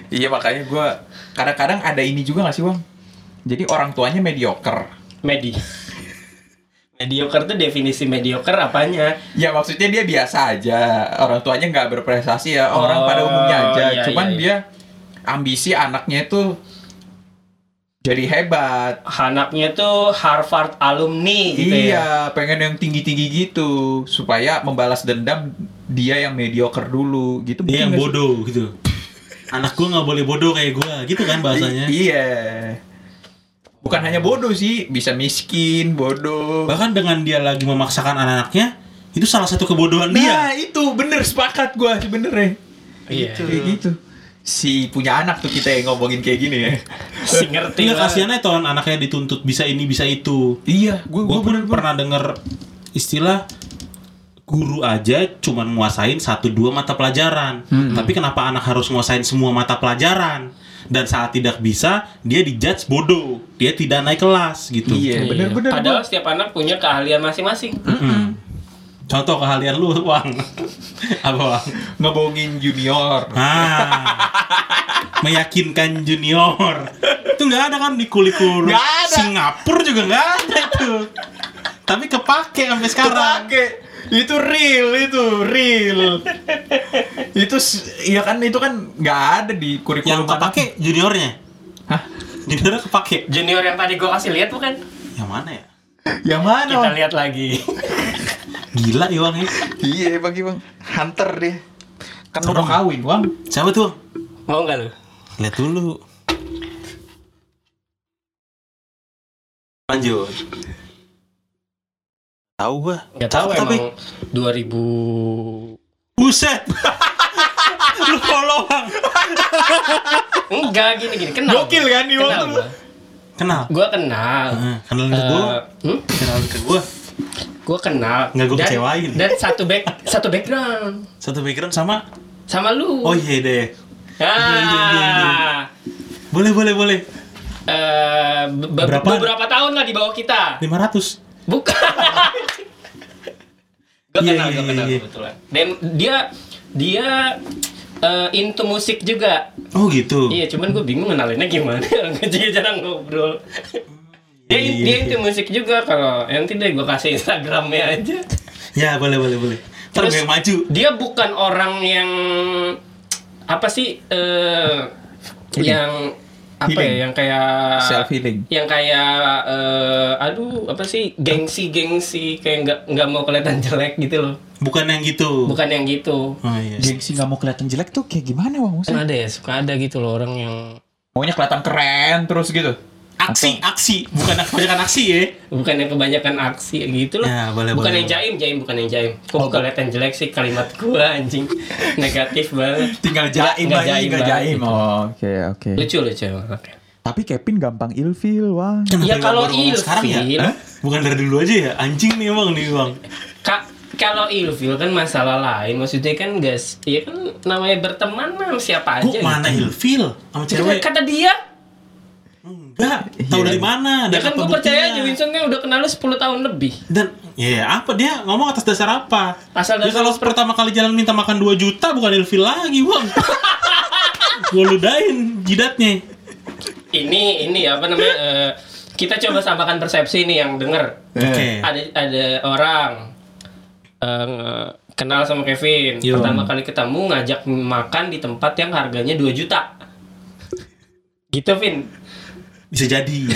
Iya 0.08 0.28
makanya 0.28 0.64
gue 0.64 0.86
kadang-kadang 1.34 1.80
ada 1.82 2.00
ini 2.00 2.24
juga 2.24 2.48
gak 2.48 2.56
sih 2.56 2.64
bang? 2.64 2.80
Jadi 3.44 3.64
orang 3.68 3.92
tuanya 3.92 4.20
mediocre. 4.20 4.88
medi 5.18 5.52
mediocre 6.98 7.46
tuh 7.46 7.54
definisi 7.54 8.06
mediocre 8.06 8.58
apanya 8.58 9.18
Ya 9.34 9.54
maksudnya 9.54 9.86
dia 9.88 10.02
biasa 10.02 10.58
aja. 10.58 10.80
Orang 11.20 11.42
tuanya 11.42 11.70
nggak 11.70 11.88
berprestasi 11.94 12.58
ya. 12.58 12.72
Orang 12.72 13.04
Oh, 13.04 13.06
pada 13.06 13.22
umumnya 13.22 13.58
aja. 13.70 13.84
iya, 13.92 14.04
Cuman 14.06 14.28
iya, 14.28 14.34
iya. 14.34 14.40
dia 14.40 14.56
ambisi 15.28 15.72
anaknya 15.72 16.26
itu 16.26 16.56
jadi 18.00 18.24
hebat. 18.24 19.04
anaknya 19.04 19.76
tuh 19.76 20.16
Harvard 20.16 20.80
alumni 20.80 21.52
gitu 21.52 21.76
ya 21.76 21.84
iya, 21.92 22.08
pengen 22.32 22.64
yang 22.64 22.76
tinggi-tinggi 22.80 23.26
gitu 23.28 24.04
supaya 24.08 24.64
membalas 24.64 25.04
dendam 25.04 25.52
dia 25.86 26.16
yang 26.16 26.32
mediocre 26.32 26.88
dulu 26.88 27.44
gitu. 27.44 27.68
Dia 27.68 27.84
yang 27.84 27.92
bodoh 27.94 28.48
gitu. 28.48 28.72
Anak 29.48 29.74
gua 29.74 29.88
nggak 29.90 30.06
boleh 30.06 30.24
bodoh 30.24 30.52
kayak 30.52 30.76
gua, 30.76 31.04
gitu 31.08 31.24
kan 31.24 31.40
bahasanya. 31.40 31.88
I- 31.88 32.12
iya. 32.12 32.28
Bukan 33.80 34.04
hanya 34.04 34.20
bodoh 34.20 34.52
sih, 34.52 34.92
bisa 34.92 35.16
miskin, 35.16 35.96
bodoh. 35.96 36.68
Bahkan 36.68 36.92
dengan 36.92 37.24
dia 37.24 37.40
lagi 37.40 37.64
memaksakan 37.64 38.20
anak-anaknya, 38.20 38.76
itu 39.16 39.24
salah 39.24 39.48
satu 39.48 39.64
kebodohan 39.64 40.12
Nah, 40.12 40.52
dia. 40.52 40.52
itu 40.60 40.82
bener 40.92 41.24
sepakat 41.24 41.80
gua 41.80 41.96
sebenernya. 41.96 42.60
Iya. 43.08 43.32
Kayak 43.32 43.64
gitu. 43.72 43.90
Si 44.44 44.92
punya 44.92 45.24
anak 45.24 45.40
tuh 45.40 45.48
kita 45.48 45.72
yang 45.72 45.92
ngomongin 45.92 46.20
kayak 46.20 46.40
gini 46.40 46.58
ya. 46.68 46.72
si 47.28 47.48
ngerti 47.48 47.88
banget. 47.88 48.00
kasihannya 48.00 48.40
tuh 48.40 48.52
anaknya 48.60 48.96
dituntut 49.00 49.44
bisa 49.44 49.64
ini 49.64 49.88
bisa 49.88 50.04
itu. 50.04 50.60
Iya, 50.68 51.04
gua 51.08 51.24
Gue 51.24 51.40
gua 51.40 51.48
pun 51.48 51.56
pernah 51.68 51.96
denger 51.96 52.24
istilah 52.92 53.48
guru 54.48 54.80
aja 54.80 55.28
cuman 55.44 55.76
nguasain 55.76 56.24
satu 56.24 56.48
dua 56.48 56.72
mata 56.72 56.96
pelajaran. 56.96 57.68
Tapi 57.68 58.16
kenapa 58.16 58.48
anak 58.48 58.64
harus 58.64 58.88
nguasain 58.88 59.28
semua 59.28 59.52
mata 59.52 59.76
pelajaran? 59.76 60.56
Dan 60.88 61.04
saat 61.04 61.36
tidak 61.36 61.60
bisa, 61.60 62.08
dia 62.24 62.48
dijudge 62.48 62.88
bodoh. 62.88 63.44
Dia 63.60 63.76
tidak 63.76 64.08
naik 64.08 64.24
kelas 64.24 64.72
gitu. 64.72 64.96
Iya, 64.96 65.28
bener-bener. 65.28 65.68
Padahal 65.68 66.00
setiap 66.00 66.32
anak 66.32 66.56
punya 66.56 66.80
keahlian 66.80 67.20
masing-masing. 67.20 67.76
Mm-mm. 67.84 68.40
Contoh 69.04 69.36
keahlian 69.36 69.76
lu, 69.76 69.92
Wang. 70.08 70.32
Apa, 71.28 71.44
Wang? 71.60 71.66
ngebohongin 72.00 72.64
junior. 72.64 73.28
Ah, 73.36 74.16
meyakinkan 75.28 76.08
junior. 76.08 76.88
Itu 77.36 77.52
nggak 77.52 77.68
ada 77.68 77.78
kan 77.84 78.00
di 78.00 78.08
kulikur. 78.08 78.72
Singapura 79.12 79.84
juga 79.84 80.08
nggak 80.08 80.26
ada 80.40 80.56
itu. 80.72 80.92
Tapi 81.84 82.08
kepake 82.08 82.64
sampai 82.64 82.88
sekarang. 82.88 83.44
Kepake. 83.52 83.66
Itu 84.08 84.36
real, 84.40 84.88
itu 84.96 85.24
real. 85.44 86.02
itu 87.38 87.56
iya 88.08 88.22
kan 88.26 88.42
itu 88.42 88.58
kan 88.58 88.96
nggak 88.98 89.22
ada 89.44 89.54
di 89.54 89.80
kurikulum 89.84 90.24
Yang 90.24 90.24
kepake 90.32 90.64
juniornya. 90.80 91.32
Hah? 91.92 92.02
Juniornya 92.48 92.82
kepake. 92.88 93.18
Junior 93.28 93.64
yang 93.64 93.78
tadi 93.78 93.94
gue 94.00 94.10
kasih 94.10 94.32
lihat 94.32 94.50
bukan? 94.50 94.74
Yang 95.20 95.30
mana 95.30 95.50
ya? 95.52 95.64
Yang 96.24 96.44
mana? 96.44 96.72
Kita 96.72 96.90
lihat 96.96 97.12
lagi. 97.12 97.50
Gila 98.78 99.06
Iwang 99.10 99.36
ya. 99.42 99.48
Iya, 99.82 100.22
bagi 100.22 100.46
bang. 100.46 100.58
Hunter 100.96 101.30
dia. 101.42 101.56
Kan 102.30 102.42
udah 102.46 102.66
kawin, 102.66 103.02
bang. 103.02 103.22
Siapa 103.50 103.74
tuh? 103.74 103.90
Mau 104.46 104.64
nggak 104.64 104.78
lu? 104.78 104.90
Lihat 105.42 105.56
dulu. 105.58 105.98
Lanjut. 109.90 110.32
Tahu 112.58 112.76
gua. 112.82 112.98
Nggak 113.14 113.30
tahu 113.30 113.48
Tapi- 113.54 113.78
emang 113.78 113.94
2000 114.34 115.78
Buset. 116.18 116.66
Lu 118.10 118.18
follow 118.20 118.66
Bang. 118.66 118.90
Enggak 120.50 120.98
gini 120.98 121.16
gini 121.18 121.32
kenal. 121.32 121.54
Gokil 121.54 121.86
gua. 121.86 121.94
kan, 121.94 122.06
Iwan 122.10 122.26
Kenal 122.26 122.46
tuh? 122.50 122.66
Kenal. 123.38 123.62
Gua 123.70 123.86
kenal. 123.94 124.48
Nah, 124.50 124.78
kenalin 124.84 125.12
ke 125.12 125.22
gua. 125.24 125.42
Eh, 125.46 125.62
hmm? 125.86 126.00
Kenalin 126.10 126.48
ke 126.50 126.58
gua. 126.66 126.82
Gua 127.62 127.78
kenal. 127.78 128.22
Nggak 128.34 128.48
gua 128.48 128.58
Dan- 128.58 128.66
kecewain. 128.66 129.10
Dan 129.14 129.30
satu 129.38 129.64
back 129.64 129.84
satu 130.04 130.28
background 130.28 130.96
Satu 131.22 131.46
pikiran 131.46 131.70
sama. 131.70 132.10
sama 132.50 132.74
lu. 132.74 133.06
Oh 133.06 133.14
iya 133.14 133.38
deh. 133.38 133.66
Ah. 134.18 134.26
iya, 134.26 134.58
iya, 134.58 134.82
iya. 134.90 135.30
Boleh 136.34 136.50
boleh 136.50 136.74
boleh. 136.74 137.00
Eh, 137.68 138.44
be- 138.50 138.66
be- 138.66 138.82
Berapa? 138.82 139.06
beberapa 139.14 139.46
tahun 139.46 139.78
lah 139.78 139.86
di 139.86 139.94
bawah 139.94 140.10
kita. 140.10 140.58
500. 140.58 141.27
Bukan. 141.48 141.74
gue 144.10 144.20
Iya, 144.20 144.34
kenal, 144.34 144.48
iya, 144.48 144.56
gue 144.56 144.66
kenal 144.66 144.86
iya. 144.86 145.00
kebetulan. 145.00 145.34
Dan 145.48 145.68
dia 145.94 146.16
dia 146.70 147.08
eh, 148.00 148.30
into 148.34 148.64
musik 148.64 149.02
juga. 149.02 149.54
Oh 149.72 149.88
gitu. 149.88 150.28
Iya, 150.28 150.46
cuman 150.48 150.72
gue 150.72 150.84
bingung 150.84 151.08
kenalinnya 151.08 151.48
gimana. 151.48 151.82
Gue 152.16 152.28
juga 152.28 152.48
jarang 152.52 152.82
ngobrol. 152.82 153.40
dia 154.48 154.58
Iya, 154.58 154.74
dia 154.80 154.96
into 155.04 155.18
musik 155.18 155.48
juga 155.48 155.84
kalau 155.84 156.24
nanti 156.26 156.56
deh 156.56 156.72
gue 156.72 156.86
kasih 156.86 157.16
Instagramnya 157.16 157.84
aja. 157.94 158.18
Ya 158.74 158.96
boleh 158.96 159.18
boleh 159.18 159.38
boleh. 159.38 159.60
Terus 159.90 159.94
Terus- 159.94 160.16
yang 160.16 160.28
maju. 160.28 160.56
Dia 160.70 160.90
bukan 160.94 161.30
orang 161.32 161.74
yang 161.80 162.10
apa 163.44 163.68
sih 163.68 164.04
Ini. 164.04 165.64
yang 165.64 166.14
apa 166.58 166.68
Healing. 166.68 166.90
ya 166.90 166.96
yang 167.00 167.14
kayak 167.14 167.48
Self 167.84 168.10
healing. 168.10 168.38
yang 168.50 168.66
kayak 168.66 169.14
eh, 169.46 170.12
aduh 170.20 170.66
apa 170.66 170.82
sih 170.82 171.14
gengsi 171.16 171.70
gengsi 171.70 172.38
kayak 172.38 172.58
nggak 172.64 172.80
nggak 172.90 173.08
mau 173.08 173.22
kelihatan 173.24 173.62
jelek 173.62 173.96
gitu 174.00 174.18
loh 174.20 174.36
Bukan 174.58 174.90
yang 174.90 175.06
gitu. 175.06 175.46
bukan 175.46 175.70
yang 175.70 175.86
gitu 175.86 176.34
Oh 176.36 176.58
iya. 176.58 176.82
Gengsi 176.82 177.14
nggak 177.14 177.26
mau 177.26 177.38
kelihatan 177.38 177.70
jelek 177.70 177.94
tuh 177.94 178.04
kayak 178.04 178.26
gimana 178.26 178.58
bang? 178.58 178.74
kan 178.82 178.98
ada 179.00 179.14
ya 179.14 179.28
suka 179.28 179.62
ada 179.62 179.74
gitu 179.74 179.98
loh 179.98 180.18
orang 180.18 180.34
yang 180.34 180.56
Maunya 181.14 181.34
kelihatan 181.34 181.62
keren 181.62 182.26
terus 182.26 182.50
gitu. 182.50 182.74
Aksi 183.20 183.58
aksi. 183.60 184.06
Bukan 184.08 184.38
kebanyakan 184.40 184.80
aksi 184.80 185.04
ya. 185.06 185.22
bukan 185.48 185.74
yang 185.76 185.90
kebanyakan 185.90 186.36
aksi 186.44 186.78
gitu 186.86 187.18
loh 187.18 187.26
Ya, 187.26 187.50
boleh, 187.50 187.72
bukan 187.72 187.88
boleh, 187.88 187.98
yang 187.98 188.08
jaim 188.08 188.34
jaim 188.36 188.56
bukan 188.60 188.76
yang 188.78 188.90
jaim 188.90 189.12
kok 189.22 189.36
Oh, 189.36 189.48
kelihatan 189.48 189.88
jelek 189.88 190.12
sih 190.12 190.28
kalimat 190.28 190.70
gua 190.76 191.16
anjing 191.16 191.48
negatif 191.98 192.52
banget 192.52 192.94
Tinggal 193.00 193.28
jaim 193.28 193.66
Nggak 193.66 193.82
aja, 193.82 193.90
jaim 193.92 194.08
nggak 194.08 194.22
banget 194.22 194.34
jaim. 194.36 194.56
gitu. 194.56 194.68
Oh, 194.68 195.00
oke 195.08 195.32
oke. 195.50 195.70
lucu 195.76 195.98
lucu 196.00 196.28
oke 196.30 196.72
Tapi 197.00 197.22
Kevin 197.24 197.56
gampang 197.58 197.92
ilfil, 197.92 198.52
wah. 198.52 198.84
Ya, 199.00 199.16
kalau 199.18 199.48
ngomong 199.48 199.74
sekarang 199.74 200.04
ya? 200.04 200.20
ilfil- 200.20 200.44
Hah? 200.44 200.54
Bukan 200.78 201.00
dari 201.02 201.16
dulu 201.18 201.40
aja 201.40 201.56
ya? 201.58 201.72
Anjing 201.78 202.14
nih 202.14 202.28
emang 202.28 202.52
nih 202.52 202.68
bang. 202.68 202.92
Kak, 203.40 203.62
kalau 203.96 204.28
ilfil 204.28 204.76
kan 204.76 204.92
masalah 204.92 205.40
lain, 205.40 205.80
maksudnya 205.80 206.12
kan 206.14 206.36
guys, 206.38 206.78
ya 206.84 207.02
kan 207.02 207.16
namanya 207.42 207.80
berteman 207.80 208.36
mah 208.36 208.52
sama 208.52 208.60
siapa 208.60 208.90
aja. 209.00 209.08
Kok 209.10 209.24
mana 209.24 209.48
gitu. 209.48 209.64
ilfil 209.64 210.04
sama 210.28 210.44
Itu 210.44 210.52
cewek? 210.60 210.78
Kata 210.78 211.00
dia, 211.02 211.32
Enggak. 212.78 213.00
Tahu 213.28 213.42
Iya. 213.42 213.48
dari 213.50 213.60
mana? 213.60 213.94
ya 214.06 214.14
Dan 214.14 214.20
kan 214.22 214.32
gue 214.38 214.48
percaya 214.48 214.80
aja 214.94 215.00
Winston 215.02 215.30
kan 215.34 215.42
udah 215.50 215.60
kenal 215.60 215.78
lu 215.82 215.90
10 215.90 215.98
tahun 216.16 216.40
lebih. 216.46 216.74
Dan 216.86 217.10
ya 217.34 217.82
apa 217.82 217.98
dia 217.98 218.22
ngomong 218.22 218.54
atas 218.54 218.62
dasar 218.62 218.86
apa? 218.86 219.34
Asal 219.52 219.82
dasar 219.82 219.98
kalau 219.98 220.14
pertama 220.16 220.54
kali 220.54 220.70
jalan 220.70 220.94
minta 220.94 221.10
makan 221.10 221.42
2 221.42 221.58
juta 221.58 221.90
bukan 221.92 222.14
ilfil 222.14 222.46
lagi 222.46 222.86
bang. 222.86 223.06
Gue 224.54 224.64
ludahin 224.64 225.42
jidatnya. 225.42 226.00
Ini 226.94 227.50
ini 227.50 227.66
apa 227.66 227.90
namanya? 227.90 228.16
eh, 228.30 228.50
kita 228.94 229.18
coba 229.18 229.42
samakan 229.42 229.82
persepsi 229.82 230.24
nih 230.24 230.46
yang 230.46 230.62
denger. 230.62 230.86
Oke. 231.18 231.60
Ada 231.66 231.82
ada 231.98 232.26
orang 232.46 232.92
eh, 233.98 234.68
kenal 234.94 235.26
sama 235.26 235.42
Kevin, 235.42 235.98
Yo. 236.02 236.22
pertama 236.22 236.46
kali 236.46 236.62
ketemu 236.62 237.02
ngajak 237.10 237.42
makan 237.46 238.06
di 238.10 238.18
tempat 238.18 238.54
yang 238.58 238.70
harganya 238.74 239.18
2 239.18 239.34
juta. 239.34 239.74
Gitu, 241.28 241.52
Vin. 241.60 241.86
Bisa 242.68 242.86
jadi. 242.86 243.18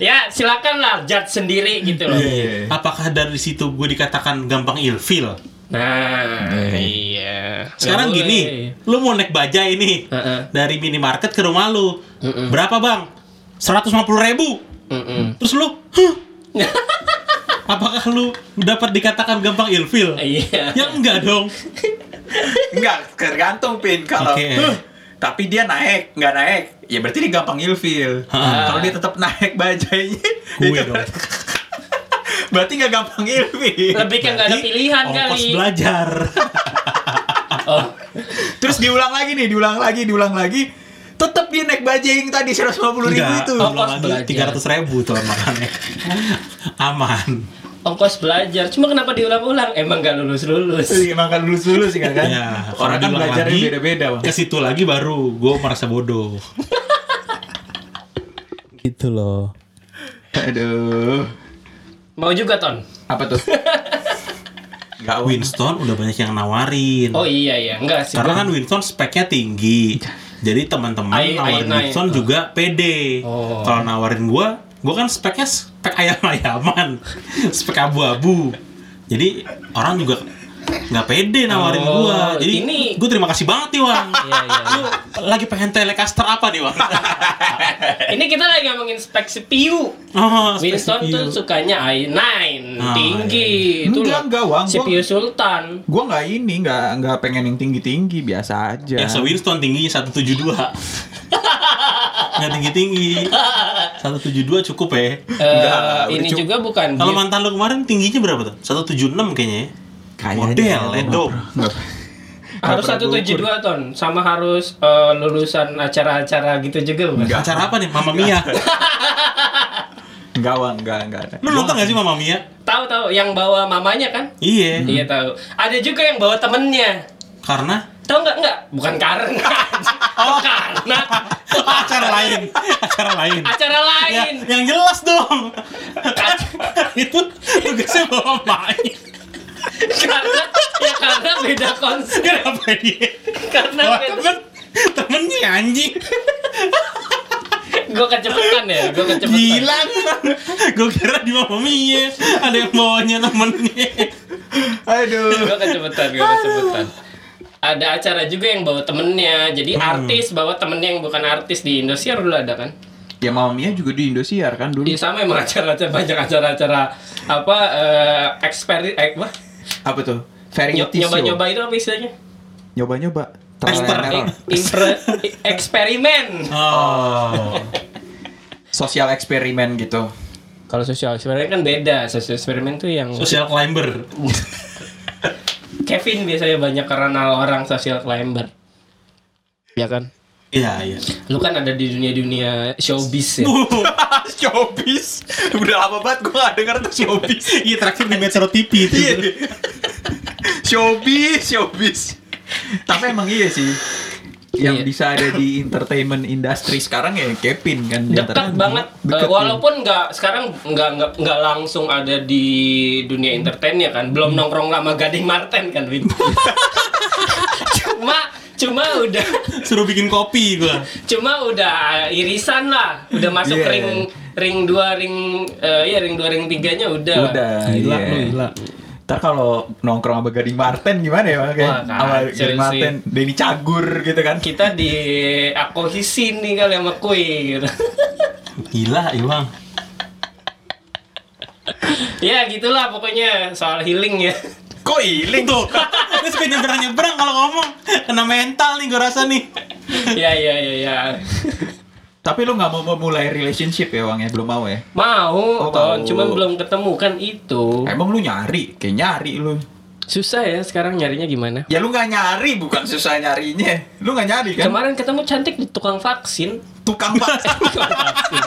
Ya, 0.00 0.26
silakan 0.26 0.82
lah 0.82 1.06
judge 1.06 1.30
sendiri 1.30 1.78
gitu 1.84 2.10
loh. 2.10 2.18
Iya. 2.18 2.66
Apakah 2.66 3.14
dari 3.14 3.38
situ 3.38 3.70
gue 3.70 3.86
dikatakan 3.86 4.50
gampang 4.50 4.74
ilfil? 4.74 5.38
Nah, 5.70 6.50
Eh. 6.50 6.74
iya. 6.74 7.70
Sekarang 7.76 8.10
Nggak 8.10 8.18
gini, 8.18 8.38
boleh. 8.42 8.66
lu 8.82 8.96
mau 8.98 9.14
naik 9.14 9.30
bajai 9.30 9.78
ini 9.78 10.10
Heeh. 10.10 10.50
dari 10.50 10.82
minimarket 10.82 11.30
ke 11.30 11.38
rumah 11.40 11.70
lu. 11.70 12.02
Mm-mm. 12.18 12.50
Berapa, 12.50 12.82
Bang? 12.82 13.14
150 13.56 13.94
ribu. 14.18 14.58
Mm-mm. 14.90 15.38
Terus 15.38 15.52
lu, 15.54 15.70
huh? 15.70 16.14
Apakah 17.70 18.02
lu 18.10 18.34
dapat 18.54 18.90
dikatakan 18.90 19.38
gampang 19.38 19.70
ilfil? 19.70 20.18
Iya. 20.18 20.74
Ya 20.74 20.90
enggak 20.90 21.22
dong. 21.22 21.46
Enggak, 22.74 23.06
tergantung 23.14 23.78
pin 23.78 24.02
kalau 24.02 24.34
Oke. 24.34 24.50
"Huh, 24.56 24.74
tapi 25.22 25.46
dia 25.46 25.62
naik, 25.62 26.18
nggak 26.18 26.32
naik, 26.34 26.62
ya 26.90 26.98
berarti 26.98 27.18
dia 27.22 27.30
gampang 27.30 27.62
ilfil. 27.62 28.26
Kalau 28.26 28.82
dia 28.82 28.90
tetap 28.90 29.14
naik 29.14 29.54
bajainya, 29.54 30.30
Gue 30.58 30.74
itu 30.74 30.82
dong. 30.90 30.98
berarti 32.52 32.72
nggak 32.74 32.90
gampang 32.90 33.24
ilfil. 33.30 33.94
Lebih 33.94 34.18
kan 34.18 34.30
nggak 34.34 34.48
ada 34.50 34.58
pilihan 34.58 35.04
ongkos 35.06 35.38
kali. 35.38 35.54
belajar. 35.54 36.08
Oh, 37.62 37.94
Terus 38.58 38.82
diulang 38.82 39.14
lagi 39.14 39.38
nih, 39.38 39.46
diulang 39.46 39.78
lagi, 39.78 40.02
diulang 40.02 40.34
lagi. 40.34 40.66
Tetap 41.14 41.46
dia 41.46 41.62
naik 41.62 41.86
bajai 41.86 42.26
yang 42.26 42.34
tadi 42.34 42.50
150 42.50 42.74
ribu 43.06 43.06
Enggak, 43.14 43.46
itu. 43.46 43.54
Oh, 43.54 43.70
ongkos 43.70 44.02
lagi 44.02 44.26
tiga 44.26 44.50
ratus 44.50 44.66
ribu 44.66 45.06
tuh 45.06 45.14
makannya. 45.14 45.70
Aman. 46.82 47.46
Ongkos 47.82 48.22
belajar. 48.22 48.70
Cuma 48.70 48.86
kenapa 48.86 49.10
diulang-ulang? 49.12 49.74
Emang 49.74 49.98
nggak 50.00 50.22
lulus-lulus. 50.22 50.88
Iya, 50.94 51.18
Emang 51.18 51.28
kan 51.28 51.42
lulus 51.42 51.66
dulu 51.66 51.84
sih 51.90 51.98
kan? 51.98 52.14
kan? 52.14 52.30
Ya, 52.30 52.46
Orang 52.78 53.02
kan 53.02 53.10
belajarnya 53.10 53.50
lagi, 53.50 53.66
beda-beda, 53.66 54.06
Bang. 54.18 54.22
Ke 54.22 54.30
situ 54.30 54.56
lagi 54.62 54.86
baru 54.86 55.34
gue 55.34 55.54
merasa 55.58 55.90
bodoh. 55.90 56.38
gitu 58.82 59.10
loh. 59.10 59.50
Aduh. 60.32 61.26
Mau 62.14 62.32
juga, 62.32 62.58
Ton? 62.58 62.86
Apa 63.10 63.26
tuh? 63.26 63.40
Enggak 65.02 65.18
Winston 65.26 65.82
udah 65.82 65.94
banyak 65.98 66.14
yang 66.14 66.30
nawarin. 66.30 67.10
Oh 67.10 67.26
iya, 67.26 67.58
iya. 67.58 67.74
Enggak 67.82 68.06
sih. 68.06 68.14
Karena 68.14 68.38
kan 68.38 68.46
Winston 68.46 68.86
speknya 68.86 69.26
tinggi. 69.26 69.98
Jadi 70.42 70.70
teman-teman 70.70 71.18
nawarin 71.18 71.66
Winston 71.66 72.14
juga 72.14 72.54
pede. 72.54 73.26
Oh. 73.26 73.66
Kalau 73.66 73.82
nawarin 73.82 74.30
gua, 74.30 74.62
gua 74.78 74.94
kan 74.94 75.10
speknya 75.10 75.42
spek 75.82 75.98
ayam-ayaman. 75.98 77.02
spek 77.50 77.74
abu-abu. 77.76 78.54
Jadi 79.04 79.42
orang 79.74 79.98
juga 79.98 80.22
nggak 80.62 81.04
pede 81.04 81.44
nawarin 81.44 81.82
Oh, 81.82 82.06
gua. 82.06 82.38
Jadi 82.38 82.54
ini- 82.62 82.94
gua 82.94 83.10
terima 83.10 83.26
kasih 83.26 83.42
banget 83.42 83.74
nih, 83.74 83.82
Wang. 83.82 84.08
Iya, 84.14 84.38
iya, 84.38 84.60
iya. 84.62 84.72
Lu 84.72 84.82
lagi 85.26 85.44
pengen 85.44 85.74
telecaster 85.74 86.22
apa 86.22 86.46
nih, 86.48 86.62
Wang? 86.62 86.78
Ini 88.14 88.24
kita 88.24 88.46
lagi 88.46 88.70
ngomongin 88.70 88.94
spek 88.94 89.26
CPU. 89.26 89.90
Oh, 90.14 90.54
spek 90.54 90.62
Winston 90.70 91.02
CPU. 91.02 91.10
tuh 91.10 91.24
sukanya 91.34 91.82
i9, 91.90 92.14
Ah, 92.78 92.94
tinggi. 92.94 93.90
Itu 93.90 93.98
Enggak, 94.00 94.06
loh. 94.06 94.22
enggak, 94.22 94.44
Wang. 94.46 94.64
Gua- 94.64 94.74
CPU 94.78 95.02
Sultan. 95.02 95.62
Gua 95.84 96.02
nggak 96.06 96.24
ini, 96.30 96.54
nggak 96.62 96.82
nggak 97.02 97.16
pengen 97.18 97.42
yang 97.44 97.58
tinggi-tinggi, 97.58 98.22
biasa 98.22 98.54
aja. 98.72 98.96
Ya, 98.96 99.10
so 99.10 99.18
Winston 99.20 99.58
tingginya 99.58 99.90
172. 99.90 100.46
Nggak 102.32 102.50
tinggi-tinggi. 102.50 103.28
172 104.02 104.66
cukup 104.74 104.88
ya. 104.92 104.98
Eh, 105.00 105.14
Enggak, 105.38 105.80
ini 106.10 106.28
cukup. 106.28 106.40
juga 106.42 106.54
bukan 106.58 106.88
Kalau 106.98 107.14
mantan 107.14 107.38
lu 107.46 107.54
kemarin 107.54 107.86
tingginya 107.86 108.18
berapa 108.18 108.42
tuh? 108.50 108.54
176 108.58 109.14
kayaknya 109.38 109.58
ya. 109.62 109.68
Kayaknya 110.18 110.42
Model, 110.42 110.82
Edo. 110.98 111.24
harus 112.62 112.84
nggak 112.86 112.98
pernah 113.02 113.58
172 113.58 113.64
ton 113.64 113.80
sama 113.90 114.20
harus 114.22 114.78
eh, 114.78 115.12
lulusan 115.18 115.74
acara-acara 115.78 116.58
gitu 116.62 116.78
juga 116.82 117.14
bukan? 117.14 117.26
Enggak. 117.26 117.40
Acara 117.46 117.60
apa 117.70 117.76
nih? 117.78 117.88
Mama 117.90 118.10
Mia. 118.10 118.38
Enggak, 120.32 120.56
Wang, 120.56 120.80
enggak, 120.80 121.00
enggak 121.12 121.22
ada. 121.28 121.36
Lu 121.44 121.52
nonton 121.52 121.76
gak 121.76 121.84
sih 121.84 121.92
Mama 121.92 122.16
Mia? 122.16 122.40
Tahu 122.64 122.88
tahu 122.88 123.12
yang 123.12 123.36
bawa 123.36 123.68
mamanya 123.68 124.08
kan? 124.08 124.24
Iya. 124.40 124.80
Iya 124.80 125.04
tahu. 125.04 125.36
Ada 125.60 125.76
juga 125.84 126.00
yang 126.08 126.16
bawa 126.16 126.40
temennya. 126.40 127.04
Karena 127.44 127.84
Tahu 128.02 128.18
nggak 128.24 128.36
nggak? 128.42 128.56
Bukan 128.74 128.94
karena. 128.98 129.46
oh 130.18 130.36
karena. 130.46 130.98
Acara 131.60 132.08
lain. 132.10 132.40
Acara 132.80 133.12
lain. 133.16 133.42
Acara 133.44 133.78
Ya, 133.78 133.82
lain. 134.24 134.34
yang 134.44 134.62
jelas 134.64 134.98
dong. 135.00 135.52
Itu 137.02 137.18
tugasnya 137.62 138.04
bawa 138.08 138.40
main. 138.44 138.92
karena 139.92 140.42
ya 140.78 140.94
karena 140.96 141.30
beda 141.40 141.68
konsep. 141.76 142.20
Kenapa 142.20 142.70
dia? 142.78 143.08
Karena 143.48 143.82
beda. 143.96 144.06
temen, 144.10 144.36
temennya 144.92 145.40
anjing. 145.50 145.94
Gue 147.92 148.06
kecepatan 148.08 148.64
ya. 148.68 148.82
Gue 148.90 149.04
kecepatan. 149.04 149.36
Gila 149.36 149.78
Gue 150.72 150.88
kira 150.92 151.16
di 151.20 151.32
Mama 151.32 151.56
Mia 151.60 152.08
ada 152.40 152.56
yang 152.56 152.72
bawanya 152.72 153.16
temennya. 153.20 153.88
Aduh. 154.84 155.28
Gue 155.30 155.56
kecepatan. 155.58 156.06
Gue 156.10 156.24
kecepatan. 156.26 156.86
Ada 157.62 157.94
acara 157.94 158.26
juga 158.26 158.50
yang 158.50 158.66
bawa 158.66 158.82
temennya. 158.82 159.54
Jadi 159.54 159.78
Hmm. 159.78 159.86
artis 160.04 160.34
bawa 160.34 160.58
temennya 160.58 160.92
yang 160.92 161.00
bukan 161.00 161.22
artis 161.22 161.62
di 161.62 161.78
Indosiar 161.78 162.18
dulu 162.18 162.34
ada 162.34 162.58
kan? 162.58 162.74
Ya 163.22 163.30
Mama 163.30 163.54
Mia 163.54 163.70
juga 163.70 163.94
di 163.94 164.10
Indosiar 164.10 164.58
kan 164.58 164.74
dulu. 164.74 164.82
Iya 164.82 164.98
sama 164.98 165.22
emang 165.22 165.38
acara-acara 165.38 165.94
banyak 165.94 166.18
acara-acara 166.18 166.90
apa 167.30 167.56
eh 167.70 168.26
eksperi 168.42 168.98
eh, 168.98 169.14
apa? 169.14 169.30
Apa 169.86 170.00
tuh? 170.02 170.18
Variety 170.50 170.98
show. 170.98 171.06
nyoba-nyoba 171.06 171.44
itu 171.48 171.60
apa 171.62 171.74
istilahnya? 171.78 172.10
Nyoba-nyoba. 172.74 173.24
Impre- 174.50 174.98
eksperimen. 175.46 176.50
Oh. 176.50 177.62
Sosial 178.74 179.06
eksperimen 179.14 179.78
gitu. 179.78 180.10
Kalau 180.66 180.82
sosial 180.82 181.14
eksperimen 181.14 181.46
kan 181.46 181.62
beda. 181.62 182.10
Sosial 182.10 182.42
eksperimen 182.42 182.74
tuh 182.82 182.90
yang 182.90 183.14
Social 183.14 183.46
climber. 183.46 184.02
Kevin 185.84 186.24
biasanya 186.28 186.56
banyak 186.58 186.86
kenal 186.86 187.28
orang 187.42 187.62
social 187.66 188.00
climber. 188.00 188.48
Ya 189.76 189.88
kan? 189.88 190.12
Iya, 190.52 190.84
iya. 190.84 190.98
Lu 191.32 191.40
kan 191.40 191.56
ada 191.56 191.72
di 191.72 191.88
dunia-dunia 191.88 192.76
showbiz 192.76 193.40
ya. 193.40 193.48
showbiz. 194.40 195.24
Udah 195.56 195.88
lama 195.88 196.04
banget 196.04 196.28
gue 196.28 196.36
gak 196.36 196.54
denger 196.60 196.76
tuh 196.84 196.92
showbiz. 196.92 197.44
Iya, 197.64 197.76
terakhir 197.80 198.04
di 198.12 198.16
Metro 198.20 198.44
TV 198.52 198.72
itu. 198.84 198.96
Iya. 199.00 199.16
showbiz, 200.68 201.40
showbiz. 201.48 202.00
Tapi 202.84 203.16
emang 203.16 203.32
iya 203.32 203.48
sih. 203.48 203.64
Yang 204.52 204.76
Iya. 204.76 204.84
bisa 204.84 205.04
ada 205.10 205.26
di 205.32 205.60
entertainment 205.60 206.24
industry 206.24 206.76
sekarang 206.76 207.16
ya 207.16 207.24
Kevin 207.34 207.88
kan. 207.88 208.02
Dekat 208.04 208.52
banget. 208.52 208.84
Deket 209.00 209.24
Eh, 209.24 209.30
walaupun 209.30 209.80
nggak 209.80 210.12
sekarang 210.12 210.52
nggak 210.62 210.88
nggak 210.94 211.10
nggak 211.16 211.38
langsung 211.40 211.88
ada 211.88 212.20
di 212.20 212.44
dunia 213.02 213.32
entertain 213.32 213.80
ya 213.80 213.88
kan. 213.90 214.12
Belum 214.12 214.32
nongkrong 214.32 214.68
lama 214.68 214.92
Gading 214.92 215.24
Marten 215.24 215.72
kan, 215.72 215.88
Win. 215.88 216.04
cuma 217.78 218.18
cuma 218.54 218.84
udah 219.00 219.26
Suruh 219.62 219.82
bikin 219.82 220.06
kopi 220.06 220.56
gua. 220.56 220.84
cuma 221.04 221.42
udah 221.42 221.74
irisan 222.08 222.68
lah. 222.68 223.08
Udah 223.08 223.30
masuk 223.30 223.56
Iya. 223.56 223.68
ring 223.68 223.88
ring 224.34 224.56
2 224.64 224.72
ring 224.94 225.16
eh 225.58 225.82
ya 225.88 225.98
ring 225.98 226.14
2 226.14 226.28
ring 226.28 226.44
3-nya 226.46 226.86
udah. 226.88 227.18
Udah. 227.26 227.56
Gila 227.68 227.96
lu, 227.98 228.16
gila. 228.28 228.48
Ntar 229.12 229.28
kalau 229.28 229.68
nongkrong 229.84 230.24
sama 230.24 230.30
Gading 230.32 230.56
Marten 230.56 231.04
gimana 231.04 231.28
ya 231.28 231.36
Bang? 231.44 231.52
Kayak 231.52 231.84
sama 231.84 232.16
Gading 232.32 232.32
sih. 232.32 232.56
Marten, 232.56 232.94
Denny 233.04 233.34
Cagur 233.36 233.86
gitu 234.00 234.20
kan. 234.24 234.36
Kita 234.40 234.72
di 234.72 234.88
akuisisi 235.52 236.32
nih 236.40 236.56
kali 236.56 236.80
sama 236.80 236.92
kue 236.96 237.20
gitu. 237.60 237.68
Gila, 238.72 239.12
Iwang. 239.12 239.44
ya 242.24 242.48
gitulah 242.48 242.88
pokoknya 242.88 243.52
soal 243.52 243.84
healing 243.84 244.32
ya. 244.32 244.34
Kok 244.80 245.00
iling 245.04 245.44
Tuh, 245.44 245.68
lu 246.24 246.28
suka 246.32 246.48
nyebrang-nyebrang 246.48 247.14
kalau 247.20 247.32
ngomong. 247.36 247.68
Kena 248.08 248.24
mental 248.24 248.80
nih 248.80 248.88
gua 248.88 249.12
rasa 249.12 249.28
nih. 249.28 249.44
ya 250.16 250.32
ya 250.32 250.54
ya 250.56 250.74
ya. 250.88 250.96
Tapi 252.22 252.46
lu 252.46 252.54
nggak 252.54 252.70
mau 252.70 252.86
memulai 252.86 253.28
relationship 253.28 253.90
ya 253.90 254.06
Bang 254.06 254.22
ya? 254.22 254.30
Belum 254.30 254.46
mau 254.46 254.62
ya? 254.64 254.78
Mau, 254.94 255.42
Oh, 255.58 255.74
Ton, 255.74 255.98
mau. 255.98 256.06
cuman 256.06 256.26
belum 256.30 256.52
ketemu 256.54 256.92
kan 256.94 257.12
itu. 257.18 257.82
Emang 257.82 258.08
lu 258.08 258.22
nyari? 258.22 258.78
Kayak 258.78 258.94
nyari 258.94 259.32
lu. 259.36 259.58
Susah 260.02 260.46
ya 260.46 260.62
sekarang 260.62 260.94
nyarinya 260.94 261.26
gimana? 261.26 261.60
Ya 261.66 261.82
lu 261.82 261.90
nggak 261.90 262.06
nyari, 262.06 262.62
bukan 262.62 262.86
susah 262.86 263.18
nyarinya. 263.18 263.74
Lu 263.98 264.14
nggak 264.14 264.28
nyari 264.28 264.50
kan? 264.54 264.70
Kemarin 264.70 264.94
ketemu 264.94 265.20
cantik 265.24 265.54
di 265.56 265.66
tukang 265.66 265.98
vaksin. 265.98 266.62
Tukang 266.82 267.18
vaksin. 267.18 267.50
Tukang 267.58 267.90
vaksin. 268.06 268.42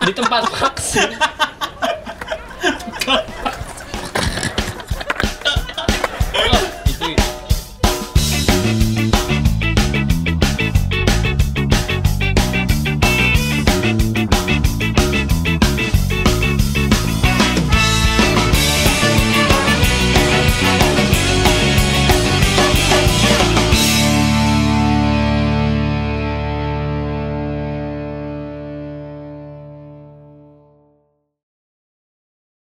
di 0.00 0.12
tempat 0.12 0.42
vaksin. 0.48 1.08